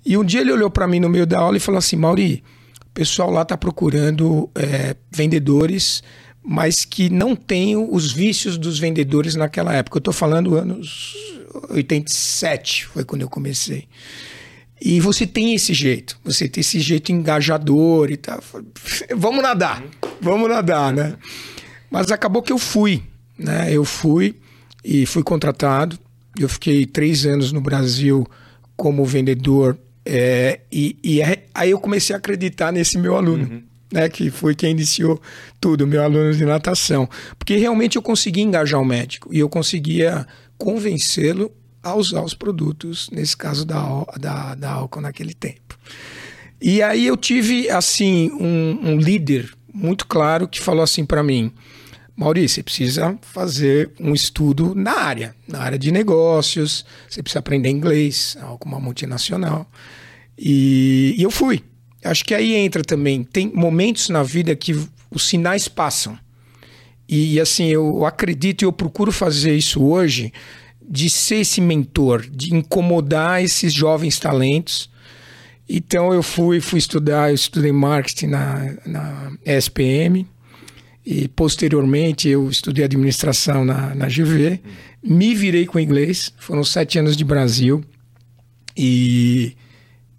E 0.05 0.17
um 0.17 0.23
dia 0.23 0.41
ele 0.41 0.51
olhou 0.51 0.69
para 0.69 0.87
mim 0.87 0.99
no 0.99 1.09
meio 1.09 1.25
da 1.25 1.39
aula 1.39 1.57
e 1.57 1.59
falou 1.59 1.79
assim: 1.79 1.95
Mauri, 1.95 2.43
o 2.85 2.93
pessoal 2.93 3.31
lá 3.31 3.41
está 3.41 3.57
procurando 3.57 4.49
é, 4.53 4.95
vendedores, 5.11 6.03
mas 6.43 6.85
que 6.85 7.09
não 7.09 7.35
tenham 7.35 7.91
os 7.91 8.11
vícios 8.11 8.57
dos 8.57 8.77
vendedores 8.77 9.35
naquela 9.35 9.73
época. 9.73 9.97
Eu 9.97 9.99
estou 9.99 10.13
falando 10.13 10.55
anos 10.55 11.15
87, 11.69 12.85
foi 12.87 13.03
quando 13.03 13.23
eu 13.23 13.29
comecei. 13.29 13.87
E 14.79 14.99
você 14.99 15.25
tem 15.25 15.55
esse 15.55 15.73
jeito, 15.73 16.19
você 16.23 16.47
tem 16.47 16.61
esse 16.61 16.79
jeito 16.79 17.11
engajador 17.11 18.11
e 18.11 18.17
tal. 18.17 18.39
Vamos 19.15 19.41
nadar, 19.41 19.83
vamos 20.21 20.49
nadar, 20.49 20.93
né? 20.93 21.15
Mas 21.89 22.11
acabou 22.11 22.43
que 22.43 22.51
eu 22.51 22.59
fui, 22.59 23.01
né? 23.37 23.73
Eu 23.73 23.85
fui 23.85 24.35
e 24.83 25.05
fui 25.05 25.23
contratado. 25.23 25.97
Eu 26.37 26.49
fiquei 26.49 26.85
três 26.85 27.25
anos 27.25 27.51
no 27.51 27.61
Brasil 27.61 28.27
como 28.75 29.05
vendedor 29.05 29.77
é, 30.05 30.59
e, 30.71 30.97
e, 31.03 31.19
aí 31.53 31.71
eu 31.71 31.79
comecei 31.79 32.15
a 32.15 32.19
acreditar 32.19 32.71
nesse 32.71 32.97
meu 32.97 33.15
aluno, 33.15 33.43
uhum. 33.43 33.63
né, 33.91 34.07
que 34.07 34.29
foi 34.29 34.53
quem 34.53 34.71
iniciou 34.71 35.19
tudo, 35.59 35.87
meu 35.87 36.03
aluno 36.03 36.33
de 36.33 36.45
natação. 36.45 37.09
Porque 37.39 37.57
realmente 37.57 37.95
eu 37.95 38.01
conseguia 38.01 38.43
engajar 38.43 38.79
o 38.79 38.85
médico 38.85 39.33
e 39.33 39.39
eu 39.39 39.49
conseguia 39.49 40.27
convencê-lo 40.57 41.51
a 41.81 41.95
usar 41.95 42.21
os 42.21 42.33
produtos, 42.33 43.09
nesse 43.11 43.35
caso 43.35 43.65
da, 43.65 44.05
da, 44.19 44.55
da 44.55 44.71
álcool 44.71 45.01
naquele 45.01 45.33
tempo. 45.33 45.77
E 46.61 46.81
aí 46.81 47.05
eu 47.05 47.17
tive, 47.17 47.69
assim, 47.69 48.31
um, 48.31 48.91
um 48.91 48.97
líder 48.97 49.51
muito 49.73 50.07
claro 50.07 50.47
que 50.47 50.59
falou 50.59 50.81
assim 50.81 51.05
para 51.05 51.21
mim, 51.21 51.51
Maurício, 52.15 52.55
você 52.55 52.63
precisa 52.63 53.17
fazer 53.21 53.91
um 53.99 54.13
estudo 54.13 54.73
na 54.73 54.93
área, 54.93 55.35
na 55.47 55.59
área 55.59 55.77
de 55.77 55.91
negócios, 55.91 56.85
você 57.09 57.21
precisa 57.21 57.39
aprender 57.39 57.69
inglês, 57.69 58.37
alguma 58.41 58.79
multinacional. 58.79 59.69
E, 60.37 61.13
e 61.17 61.23
eu 61.23 61.29
fui. 61.29 61.61
Acho 62.03 62.23
que 62.23 62.33
aí 62.33 62.53
entra 62.53 62.83
também. 62.83 63.23
Tem 63.23 63.51
momentos 63.53 64.07
na 64.09 64.23
vida 64.23 64.55
que 64.55 64.73
os 65.11 65.27
sinais 65.27 65.67
passam. 65.67 66.17
E 67.07 67.39
assim, 67.39 67.67
eu 67.67 68.05
acredito 68.05 68.61
e 68.61 68.65
eu 68.65 68.71
procuro 68.71 69.11
fazer 69.11 69.55
isso 69.55 69.83
hoje, 69.83 70.31
de 70.81 71.09
ser 71.09 71.37
esse 71.37 71.59
mentor, 71.59 72.25
de 72.29 72.55
incomodar 72.55 73.43
esses 73.43 73.73
jovens 73.73 74.19
talentos. 74.19 74.89
Então 75.67 76.13
eu 76.13 76.23
fui, 76.23 76.61
fui 76.61 76.79
estudar, 76.79 77.29
eu 77.29 77.35
estudei 77.35 77.71
marketing 77.71 78.27
na, 78.27 78.77
na 78.85 79.31
SPM, 79.43 80.27
e 81.05 81.27
posteriormente 81.27 82.27
eu 82.27 82.49
estudei 82.49 82.83
administração 82.83 83.63
na, 83.63 83.93
na 83.93 84.07
GV, 84.07 84.59
me 85.03 85.35
virei 85.35 85.67
com 85.67 85.79
inglês, 85.79 86.33
foram 86.37 86.63
sete 86.63 86.97
anos 86.97 87.15
de 87.15 87.23
Brasil 87.23 87.83
e 88.75 89.55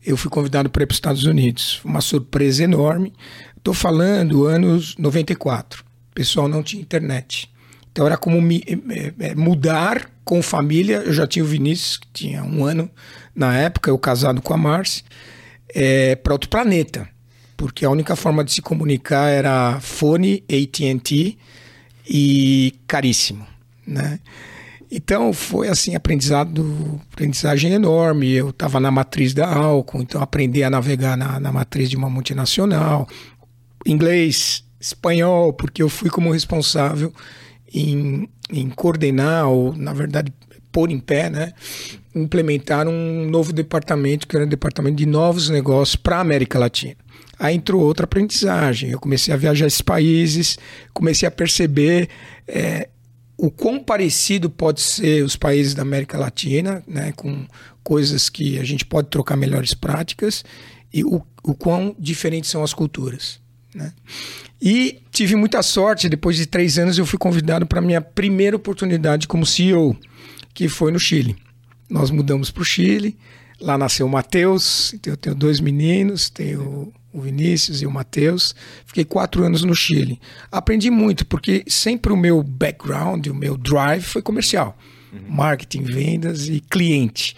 eu 0.05 0.17
fui 0.17 0.31
convidado 0.31 0.71
para 0.71 0.85
ir 0.85 0.87
para 0.87 0.93
os 0.93 0.99
Estados 0.99 1.25
Unidos. 1.25 1.81
Uma 1.85 2.01
surpresa 2.01 2.63
enorme. 2.63 3.13
Estou 3.57 3.75
falando 3.75 4.47
anos 4.47 4.95
94. 4.97 5.83
O 5.83 6.15
pessoal 6.15 6.47
não 6.47 6.63
tinha 6.63 6.81
internet. 6.81 7.51
Então 7.91 8.07
era 8.07 8.17
como 8.17 8.41
me, 8.41 8.63
é, 9.19 9.35
mudar 9.35 10.09
com 10.25 10.41
família. 10.41 10.99
Eu 10.99 11.13
já 11.13 11.27
tinha 11.27 11.45
o 11.45 11.49
Vinícius, 11.49 11.97
que 11.97 12.07
tinha 12.13 12.45
um 12.45 12.65
ano 12.65 12.89
na 13.35 13.59
época, 13.59 13.91
eu 13.91 13.99
casado 13.99 14.41
com 14.41 14.55
a 14.55 14.57
Marci, 14.57 15.03
é, 15.75 16.15
para 16.15 16.33
outro 16.33 16.49
planeta 16.49 17.09
porque 17.57 17.85
a 17.85 17.91
única 17.91 18.15
forma 18.15 18.45
de 18.45 18.53
se 18.53 18.63
comunicar 18.63 19.29
era 19.31 19.81
fone, 19.81 20.45
AT&T 20.51 21.39
e 22.09 22.75
caríssimo, 22.87 23.47
né? 23.87 24.21
Então 24.91 25.33
foi 25.33 25.69
assim 25.69 25.95
aprendizado, 25.95 27.01
aprendizagem 27.13 27.73
enorme. 27.73 28.31
Eu 28.31 28.51
estava 28.51 28.79
na 28.79 28.91
matriz 28.91 29.35
da 29.35 29.53
Alcon, 29.53 30.03
então 30.03 30.23
aprendi 30.23 30.63
a 30.63 30.71
navegar 30.71 31.17
na, 31.17 31.41
na 31.41 31.53
matriz 31.53 31.91
de 31.91 31.97
uma 31.97 32.09
multinacional, 32.09 33.09
inglês, 33.85 34.65
espanhol, 34.81 35.53
porque 35.53 35.83
eu 35.83 35.89
fui 35.89 36.09
como 36.09 36.33
responsável 36.33 37.13
em, 37.73 38.29
em 38.51 38.71
coordenar 38.71 39.49
ou 39.49 39.75
na 39.75 39.93
verdade 39.93 40.33
pôr 40.71 40.91
em 40.91 41.01
pé, 41.01 41.31
né? 41.31 41.53
Implementar 42.15 42.87
um 42.87 43.29
novo 43.29 43.53
departamento 43.53 44.29
que 44.29 44.37
era 44.37 44.45
o 44.45 44.49
departamento 44.49 44.97
de 44.97 45.07
novos 45.07 45.49
negócios 45.49 45.97
para 45.97 46.19
a 46.19 46.21
América 46.21 46.59
Latina. 46.59 46.97
Aí 47.39 47.55
entrou 47.55 47.83
outra 47.83 48.05
aprendizagem. 48.05 48.91
Eu 48.91 48.99
comecei 48.99 49.33
a 49.33 49.37
viajar 49.37 49.67
esses 49.67 49.83
países, 49.83 50.59
comecei 50.93 51.29
a 51.29 51.31
perceber 51.31 52.09
é, 52.49 52.89
o 53.37 53.51
quão 53.51 53.79
parecido 53.79 54.49
pode 54.49 54.81
ser 54.81 55.23
os 55.23 55.37
países 55.37 55.75
da 55.75 55.83
América 55.83 56.19
Latina, 56.19 56.83
né, 56.87 57.13
com 57.13 57.47
coisas 57.83 58.29
que 58.29 58.59
a 58.59 58.65
gente 58.65 58.85
pode 58.85 59.09
trocar 59.09 59.37
melhores 59.37 59.75
práticas, 59.75 60.45
e 60.93 61.05
o, 61.05 61.23
o 61.43 61.55
quão 61.55 61.95
diferentes 61.99 62.51
são 62.51 62.63
as 62.63 62.73
culturas. 62.73 63.39
Né? 63.75 63.93
E 64.61 65.01
tive 65.11 65.37
muita 65.37 65.63
sorte, 65.63 66.09
depois 66.09 66.37
de 66.37 66.47
três 66.47 66.79
anos 66.79 66.97
eu 66.97 67.05
fui 67.05 67.19
convidado 67.19 67.67
para 67.67 67.79
a 67.79 67.83
minha 67.83 68.01
primeira 68.01 68.57
oportunidade 68.57 69.29
como 69.29 69.45
CEO, 69.45 69.97
que 70.55 70.69
foi 70.69 70.91
no 70.91 70.99
Chile. 70.99 71.37
Nós 71.89 72.11
mudamos 72.11 72.51
para 72.51 72.63
o 72.63 72.65
Chile, 72.65 73.17
lá 73.61 73.77
nasceu 73.77 74.07
o 74.07 74.09
Matheus, 74.09 74.95
então 74.95 75.13
eu 75.13 75.17
tenho 75.17 75.37
dois 75.37 75.61
meninos, 75.61 76.31
tenho 76.31 76.93
o 77.13 77.21
Vinícius 77.21 77.83
e 77.83 77.87
o 77.87 77.91
Matheus. 77.91 78.55
Fiquei 78.85 79.05
quatro 79.05 79.45
anos 79.45 79.63
no 79.63 79.75
Chile. 79.75 80.21
Aprendi 80.51 80.91
muito, 80.91 81.25
porque 81.27 81.65
sempre 81.67 82.13
o 82.13 82.17
meu 82.17 82.43
background, 82.43 83.27
o 83.27 83.35
meu 83.35 83.57
drive 83.57 84.03
foi 84.03 84.23
comercial. 84.23 84.77
Uhum. 85.13 85.21
Marketing, 85.29 85.83
vendas 85.83 86.49
e 86.49 86.61
cliente. 86.61 87.37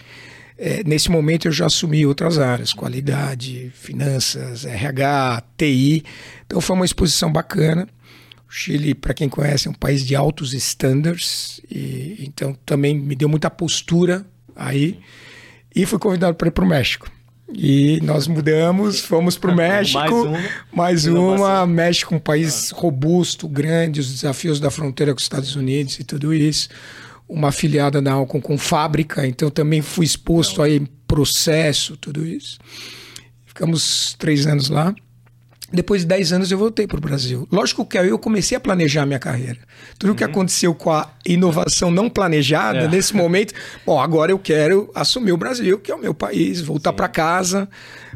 É, 0.60 0.82
nesse 0.84 1.08
momento 1.08 1.46
eu 1.46 1.52
já 1.52 1.66
assumi 1.66 2.04
outras 2.04 2.36
áreas, 2.36 2.72
qualidade, 2.72 3.70
finanças, 3.74 4.64
RH, 4.64 5.44
TI. 5.56 6.04
Então 6.44 6.60
foi 6.60 6.74
uma 6.74 6.84
exposição 6.84 7.30
bacana. 7.30 7.88
O 8.48 8.52
Chile, 8.52 8.94
para 8.94 9.14
quem 9.14 9.28
conhece, 9.28 9.68
é 9.68 9.70
um 9.70 9.74
país 9.74 10.04
de 10.04 10.16
altos 10.16 10.54
estándares, 10.54 11.60
e 11.70 12.16
então 12.26 12.54
também 12.64 12.98
me 12.98 13.14
deu 13.14 13.28
muita 13.28 13.50
postura 13.50 14.26
aí. 14.56 14.98
E 15.74 15.86
fui 15.86 15.98
convidado 15.98 16.34
para 16.34 16.48
ir 16.48 16.50
para 16.50 16.64
o 16.64 16.68
México. 16.68 17.08
E 17.54 18.00
nós 18.02 18.26
mudamos, 18.26 19.00
fomos 19.00 19.38
para 19.38 19.50
o 19.50 19.54
México. 19.56 19.98
Mais 19.98 20.12
uma. 20.12 20.38
Mais 20.72 21.06
uma. 21.06 21.66
México, 21.66 22.14
um 22.14 22.18
país 22.18 22.72
ah. 22.72 22.76
robusto, 22.76 23.48
grande, 23.48 24.00
os 24.00 24.12
desafios 24.12 24.60
da 24.60 24.70
fronteira 24.70 25.12
com 25.12 25.18
os 25.18 25.24
Estados 25.24 25.56
Unidos 25.56 25.98
e 25.98 26.04
tudo 26.04 26.34
isso. 26.34 26.68
Uma 27.28 27.48
afiliada 27.48 28.00
da 28.00 28.12
Alcon 28.12 28.40
com 28.40 28.56
fábrica, 28.56 29.26
então 29.26 29.50
também 29.50 29.82
fui 29.82 30.04
exposto 30.04 30.62
aí 30.62 30.86
processo, 31.06 31.96
tudo 31.96 32.26
isso. 32.26 32.58
Ficamos 33.44 34.14
três 34.18 34.46
anos 34.46 34.68
lá. 34.68 34.94
Depois 35.70 36.00
de 36.00 36.08
10 36.08 36.32
anos 36.32 36.50
eu 36.50 36.56
voltei 36.56 36.86
para 36.86 36.96
o 36.96 37.00
Brasil. 37.00 37.46
Lógico 37.52 37.84
que 37.84 37.98
aí 37.98 38.08
eu 38.08 38.18
comecei 38.18 38.56
a 38.56 38.60
planejar 38.60 39.02
a 39.02 39.06
minha 39.06 39.18
carreira. 39.18 39.58
Tudo 39.98 40.10
o 40.10 40.12
uhum. 40.12 40.16
que 40.16 40.24
aconteceu 40.24 40.74
com 40.74 40.90
a 40.90 41.10
inovação 41.26 41.90
não 41.90 42.08
planejada, 42.08 42.80
é. 42.80 42.88
nesse 42.88 43.14
momento, 43.14 43.52
bom, 43.84 44.00
agora 44.00 44.32
eu 44.32 44.38
quero 44.38 44.90
assumir 44.94 45.32
o 45.32 45.36
Brasil, 45.36 45.78
que 45.78 45.92
é 45.92 45.94
o 45.94 46.00
meu 46.00 46.14
país, 46.14 46.62
voltar 46.62 46.94
para 46.94 47.06
casa, 47.06 47.68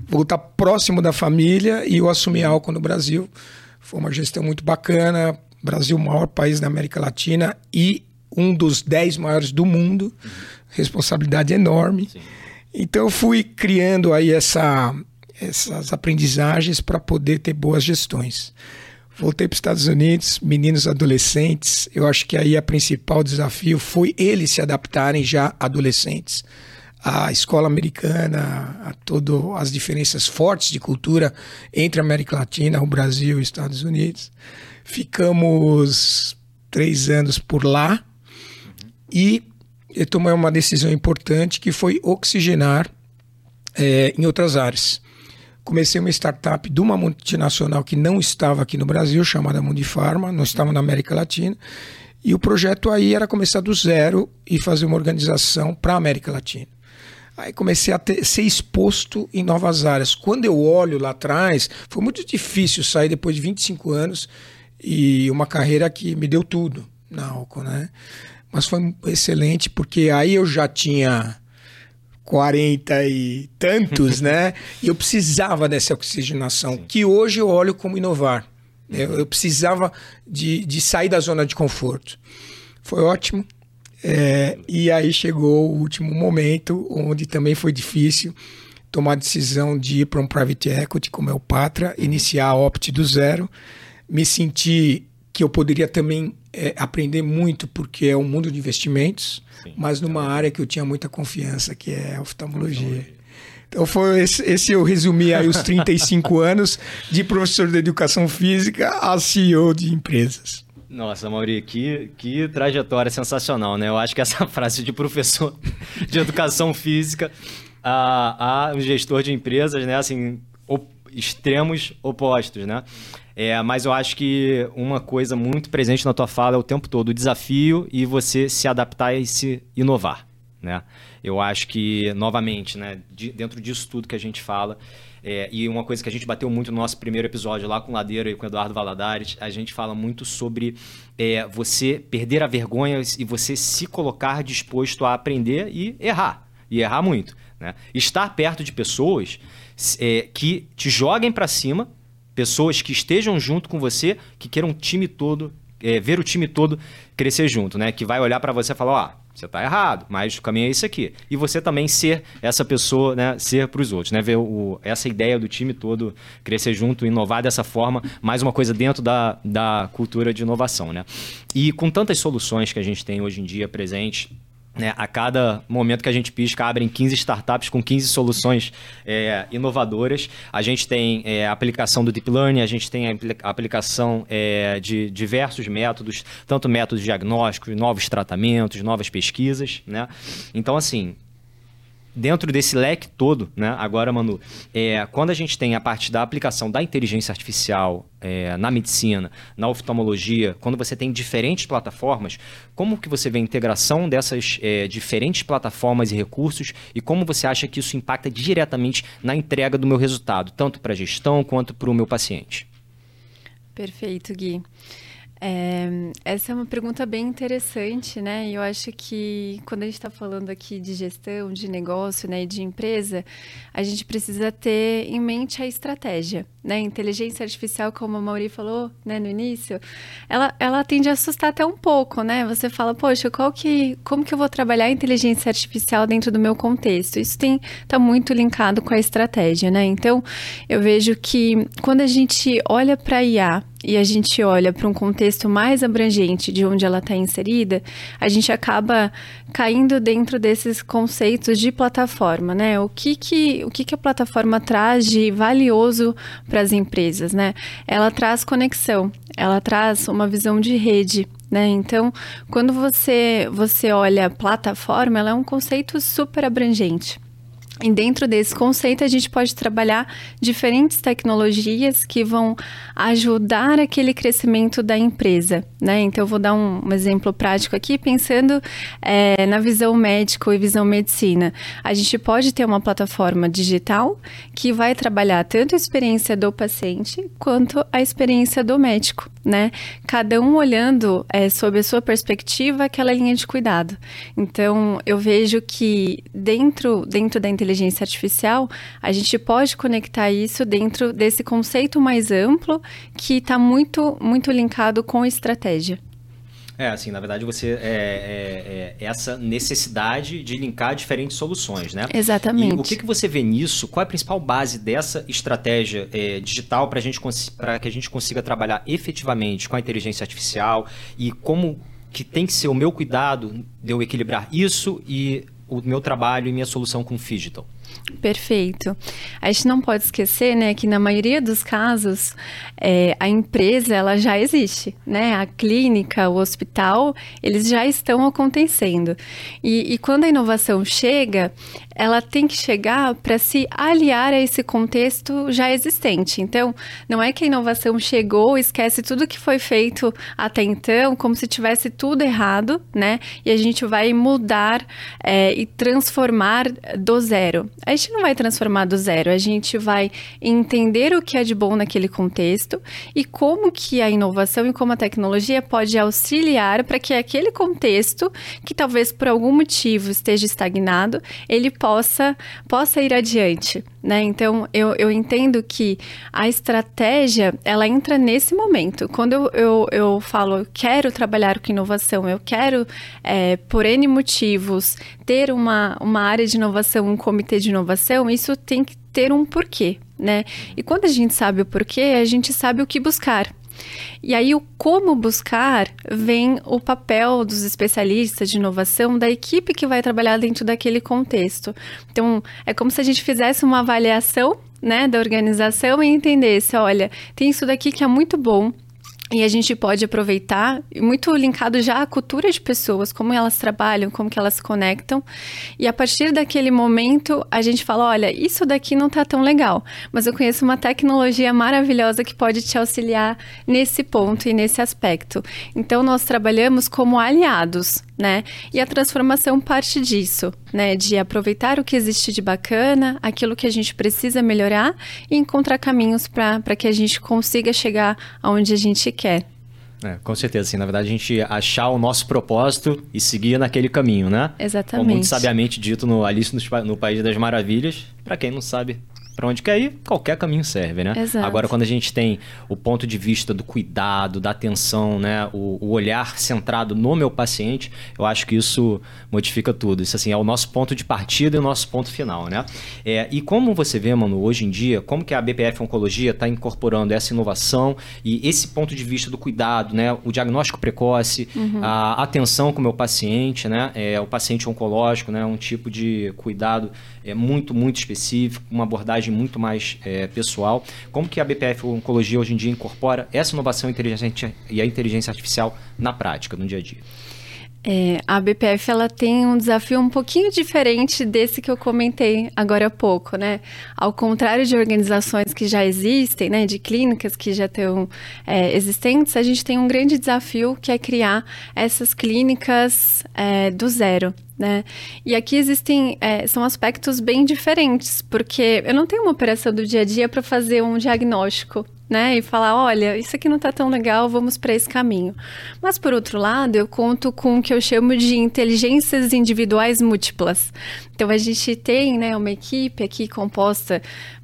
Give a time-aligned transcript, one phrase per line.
[0.09, 3.29] voltar próximo da família e eu assumi álcool no Brasil.
[3.81, 5.39] Foi uma gestão muito bacana.
[5.63, 8.05] Brasil, o maior país da América Latina e
[8.35, 10.05] um dos 10 maiores do mundo.
[10.25, 10.31] Uhum.
[10.71, 12.09] Responsabilidade enorme.
[12.11, 12.21] Sim.
[12.75, 14.95] Então eu fui criando aí essa
[15.43, 18.53] essas aprendizagens para poder ter boas gestões.
[19.19, 21.89] Voltei para os Estados Unidos, meninos adolescentes.
[21.95, 26.43] Eu acho que aí a principal desafio foi eles se adaptarem já adolescentes
[27.05, 31.35] à escola americana, a todas as diferenças fortes de cultura
[31.73, 34.31] entre a América Latina, o Brasil e os Estados Unidos.
[34.85, 36.37] Ficamos
[36.71, 38.03] três anos por lá
[39.13, 39.43] e
[39.95, 42.91] eu tomei uma decisão importante que foi oxigenar
[43.75, 45.03] é, em outras áreas.
[45.65, 50.43] Comecei uma startup de uma multinacional que não estava aqui no Brasil, chamada Mundifarma, não
[50.43, 51.57] estava na América Latina.
[52.25, 56.31] E o projeto aí era começar do zero e fazer uma organização para a América
[56.31, 56.69] Latina.
[57.37, 60.15] Aí comecei a ter, ser exposto em novas áreas.
[60.15, 64.29] Quando eu olho lá atrás, foi muito difícil sair depois de 25 anos
[64.83, 67.89] e uma carreira que me deu tudo na álcool, né?
[68.53, 71.37] Mas foi excelente porque aí eu já tinha
[72.25, 74.55] 40 e tantos, né?
[74.83, 76.85] E eu precisava dessa oxigenação, Sim.
[76.89, 78.47] que hoje eu olho como inovar.
[78.89, 79.93] Eu, eu precisava
[80.27, 82.19] de, de sair da zona de conforto.
[82.83, 83.45] Foi ótimo.
[84.05, 88.35] É, e aí chegou o último momento, onde também foi difícil
[88.91, 92.55] tomar a decisão de ir para um private equity, como é o Patra, iniciar a
[92.55, 93.49] Opt do zero.
[94.07, 99.43] Me senti que eu poderia também é, aprender muito, porque é um mundo de investimentos,
[99.63, 103.07] Sim, mas numa área que eu tinha muita confiança, que é a oftalmologia.
[103.69, 106.79] Então foi esse, esse, eu resumi aí os 35 anos
[107.11, 110.65] de professor de educação física a CEO de empresas.
[110.91, 113.89] Nossa, Mauri, que, que trajetória sensacional, né?
[113.89, 115.59] Eu acho que essa frase de professor
[116.07, 117.33] de educação física
[117.83, 119.97] a, a gestor de empresas, né?
[119.97, 122.85] Assim, op, extremos opostos, né?
[123.35, 126.89] É, mas eu acho que uma coisa muito presente na tua fala é o tempo
[126.89, 130.27] todo o desafio e você se adaptar e se inovar,
[130.61, 130.83] né?
[131.25, 134.77] Eu acho que, novamente, né, de, dentro disso tudo que a gente fala,
[135.25, 137.93] é, e uma coisa que a gente bateu muito no nosso primeiro episódio lá com
[137.93, 140.75] Ladeira e com Eduardo Valadares, a gente fala muito sobre
[141.17, 146.49] é, você perder a vergonha e você se colocar disposto a aprender e errar.
[146.69, 147.37] E errar muito.
[147.61, 147.75] Né?
[147.95, 149.39] Estar perto de pessoas
[150.01, 151.89] é, que te joguem para cima,
[152.35, 156.47] pessoas que estejam junto com você, que queiram um time todo, é, ver o time
[156.47, 156.79] todo
[157.17, 157.93] crescer junto, né?
[157.93, 160.67] Que vai olhar para você e falar, ó, oh, você está errado, mas o caminho
[160.67, 161.13] é esse aqui.
[161.31, 165.09] E você também ser essa pessoa, né, ser para os outros, né, ver o, essa
[165.09, 166.15] ideia do time todo
[166.45, 171.05] crescer junto, inovar dessa forma, mais uma coisa dentro da, da cultura de inovação, né?
[171.55, 174.31] E com tantas soluções que a gente tem hoje em dia presente,
[174.75, 178.73] né, a cada momento que a gente pisca, abrem 15 startups com 15 soluções
[179.05, 180.31] é, inovadoras.
[180.53, 184.81] A gente tem é, a aplicação do Deep Learning, a gente tem a aplicação é,
[184.81, 189.83] de diversos métodos, tanto métodos diagnósticos, novos tratamentos, novas pesquisas.
[189.87, 190.09] Né?
[190.55, 191.17] Então, assim,
[192.15, 193.75] dentro desse leque todo, né?
[193.79, 194.41] Agora, Manu,
[194.73, 199.31] é, quando a gente tem a parte da aplicação da inteligência artificial é, na medicina,
[199.57, 202.39] na oftalmologia, quando você tem diferentes plataformas,
[202.75, 207.47] como que você vê a integração dessas é, diferentes plataformas e recursos e como você
[207.47, 211.75] acha que isso impacta diretamente na entrega do meu resultado, tanto para a gestão quanto
[211.75, 212.69] para o meu paciente?
[213.75, 214.63] Perfeito, Gui.
[215.45, 215.91] É,
[216.25, 218.49] essa é uma pergunta bem interessante, né?
[218.49, 222.63] Eu acho que quando a gente está falando aqui de gestão, de negócio, né, de
[222.63, 223.25] empresa,
[223.75, 226.79] a gente precisa ter em mente a estratégia, né?
[226.79, 229.81] Inteligência artificial, como a Mauri falou, né, no início,
[230.29, 232.47] ela, ela tende a assustar até um pouco, né?
[232.47, 236.39] Você fala, poxa, qual que, como que eu vou trabalhar a inteligência artificial dentro do
[236.39, 237.19] meu contexto?
[237.19, 239.85] Isso tem está muito linkado com a estratégia, né?
[239.87, 240.23] Então,
[240.69, 244.93] eu vejo que quando a gente olha para IA e a gente olha para um
[244.93, 247.83] contexto mais abrangente de onde ela está inserida,
[248.21, 249.13] a gente acaba
[249.53, 252.79] caindo dentro desses conceitos de plataforma, né?
[252.79, 256.15] O que que, o que, que a plataforma traz de valioso
[256.49, 257.55] para as empresas, né?
[257.87, 261.67] Ela traz conexão, ela traz uma visão de rede, né?
[261.69, 262.13] Então,
[262.51, 267.22] quando você você olha plataforma, ela é um conceito super abrangente.
[267.83, 270.07] E dentro desse conceito, a gente pode trabalhar
[270.41, 272.55] diferentes tecnologias que vão
[272.95, 276.01] ajudar aquele crescimento da empresa, né?
[276.01, 278.63] Então, eu vou dar um, um exemplo prático aqui, pensando
[279.01, 281.53] é, na visão médico e visão medicina.
[281.83, 284.17] A gente pode ter uma plataforma digital
[284.55, 289.73] que vai trabalhar tanto a experiência do paciente quanto a experiência do médico, né?
[290.07, 293.97] Cada um olhando é, sob a sua perspectiva aquela linha de cuidado.
[294.37, 298.69] Então, eu vejo que dentro, dentro da inteligência inteligência artificial,
[299.01, 302.81] a gente pode conectar isso dentro desse conceito mais amplo
[303.17, 305.99] que está muito, muito linkado com estratégia.
[306.79, 312.07] É, assim, na verdade você é, é, é essa necessidade de linkar diferentes soluções, né?
[312.13, 312.75] Exatamente.
[312.75, 313.87] E o que, que você vê nisso?
[313.87, 317.01] Qual é a principal base dessa estratégia é, digital para
[317.79, 320.87] que a gente consiga trabalhar efetivamente com a inteligência artificial
[321.19, 321.79] e como
[322.13, 325.45] que tem que ser o meu cuidado de eu equilibrar isso e
[325.79, 327.67] o meu trabalho e minha solução com o Digital?
[328.21, 328.97] Perfeito.
[329.41, 332.35] A gente não pode esquecer, né, que na maioria dos casos
[332.81, 335.35] é, a empresa ela já existe, né?
[335.37, 339.17] A clínica, o hospital, eles já estão acontecendo.
[339.63, 341.53] E, e quando a inovação chega,
[341.95, 346.41] ela tem que chegar para se aliar a esse contexto já existente.
[346.41, 346.75] Então,
[347.09, 351.47] não é que a inovação chegou, esquece tudo que foi feito até então, como se
[351.47, 353.19] tivesse tudo errado, né?
[353.45, 354.87] E a gente vai mudar
[355.23, 356.67] é, e transformar
[356.99, 357.71] do zero.
[357.85, 361.55] A gente não vai transformar do zero, a gente vai entender o que é de
[361.55, 362.81] bom naquele contexto
[363.15, 368.31] e como que a inovação e como a tecnologia pode auxiliar para que aquele contexto,
[368.65, 372.37] que talvez por algum motivo esteja estagnado, ele possa,
[372.69, 373.85] possa ir adiante.
[374.01, 374.23] Né?
[374.23, 375.99] Então, eu, eu entendo que
[376.33, 379.09] a estratégia, ela entra nesse momento.
[379.09, 382.87] Quando eu, eu, eu falo, eu quero trabalhar com inovação, eu quero,
[383.25, 388.57] é, por N motivos, ter uma, uma área de inovação, um comitê de inovação, isso
[388.57, 390.45] tem que ter um porquê, né?
[390.77, 393.53] E quando a gente sabe o porquê, a gente sabe o que buscar.
[394.23, 399.87] E aí, o como buscar vem o papel dos especialistas de inovação, da equipe que
[399.87, 401.75] vai trabalhar dentro daquele contexto.
[402.11, 407.11] Então, é como se a gente fizesse uma avaliação né, da organização e entendesse: olha,
[407.37, 408.73] tem isso daqui que é muito bom,
[409.33, 414.11] e a gente pode aproveitar, muito linkado já à cultura de pessoas, como elas trabalham,
[414.11, 415.25] como que elas se conectam.
[415.79, 419.83] E a partir daquele momento, a gente fala, olha, isso daqui não está tão legal,
[420.13, 425.43] mas eu conheço uma tecnologia maravilhosa que pode te auxiliar nesse ponto e nesse aspecto.
[425.75, 428.45] Então, nós trabalhamos como aliados, né?
[428.73, 430.97] E a transformação parte disso, né?
[430.97, 434.95] De aproveitar o que existe de bacana, aquilo que a gente precisa melhorar
[435.31, 439.47] e encontrar caminhos para que a gente consiga chegar aonde a gente quer.
[440.05, 440.77] É, com certeza, sim.
[440.77, 444.51] Na verdade, a gente achar o nosso propósito e seguir naquele caminho, né?
[444.59, 445.05] Exatamente.
[445.05, 449.01] Como muito sabiamente dito no Alice no, no País das Maravilhas, para quem não sabe,
[449.35, 451.15] para onde quer ir, qualquer caminho serve, né?
[451.17, 451.47] Exato.
[451.47, 455.49] Agora, quando a gente tem o ponto de vista do cuidado, da atenção, né?
[455.53, 460.03] O, o, olhar centrado no meu paciente, eu acho que isso modifica tudo.
[460.03, 462.65] Isso, assim, é o nosso ponto de partida e o nosso ponto final, né?
[463.05, 466.47] É, e como você vê, mano, hoje em dia, como que a BPF Oncologia está
[466.47, 470.13] incorporando essa inovação e esse ponto de vista do cuidado, né?
[470.25, 471.81] O diagnóstico precoce, uhum.
[471.83, 473.93] a atenção com o meu paciente, né?
[473.95, 475.43] É, o paciente oncológico, né?
[475.43, 476.91] Um tipo de cuidado
[477.25, 480.85] é, muito, muito específico, uma abordagem muito mais é, pessoal.
[481.11, 483.91] Como que a BPF Oncologia hoje em dia incorpora essa inovação
[484.71, 486.99] e a inteligência artificial na prática, no dia a dia?
[487.85, 492.87] É, a BPF ela tem um desafio um pouquinho diferente desse que eu comentei agora
[492.87, 493.61] há pouco, né?
[493.97, 498.09] Ao contrário de organizações que já existem, né, de clínicas que já estão
[498.47, 503.89] é, existentes, a gente tem um grande desafio que é criar essas clínicas é, do
[503.89, 504.85] zero, né?
[505.27, 509.85] E aqui existem é, são aspectos bem diferentes, porque eu não tenho uma operação do
[509.85, 512.37] dia a dia para fazer um diagnóstico né?
[512.37, 515.35] E falar, olha, isso aqui não está tão legal, vamos para esse caminho.
[515.81, 520.71] Mas por outro lado, eu conto com o que eu chamo de inteligências individuais múltiplas.
[521.15, 524.03] Então a gente tem, né, uma equipe aqui composta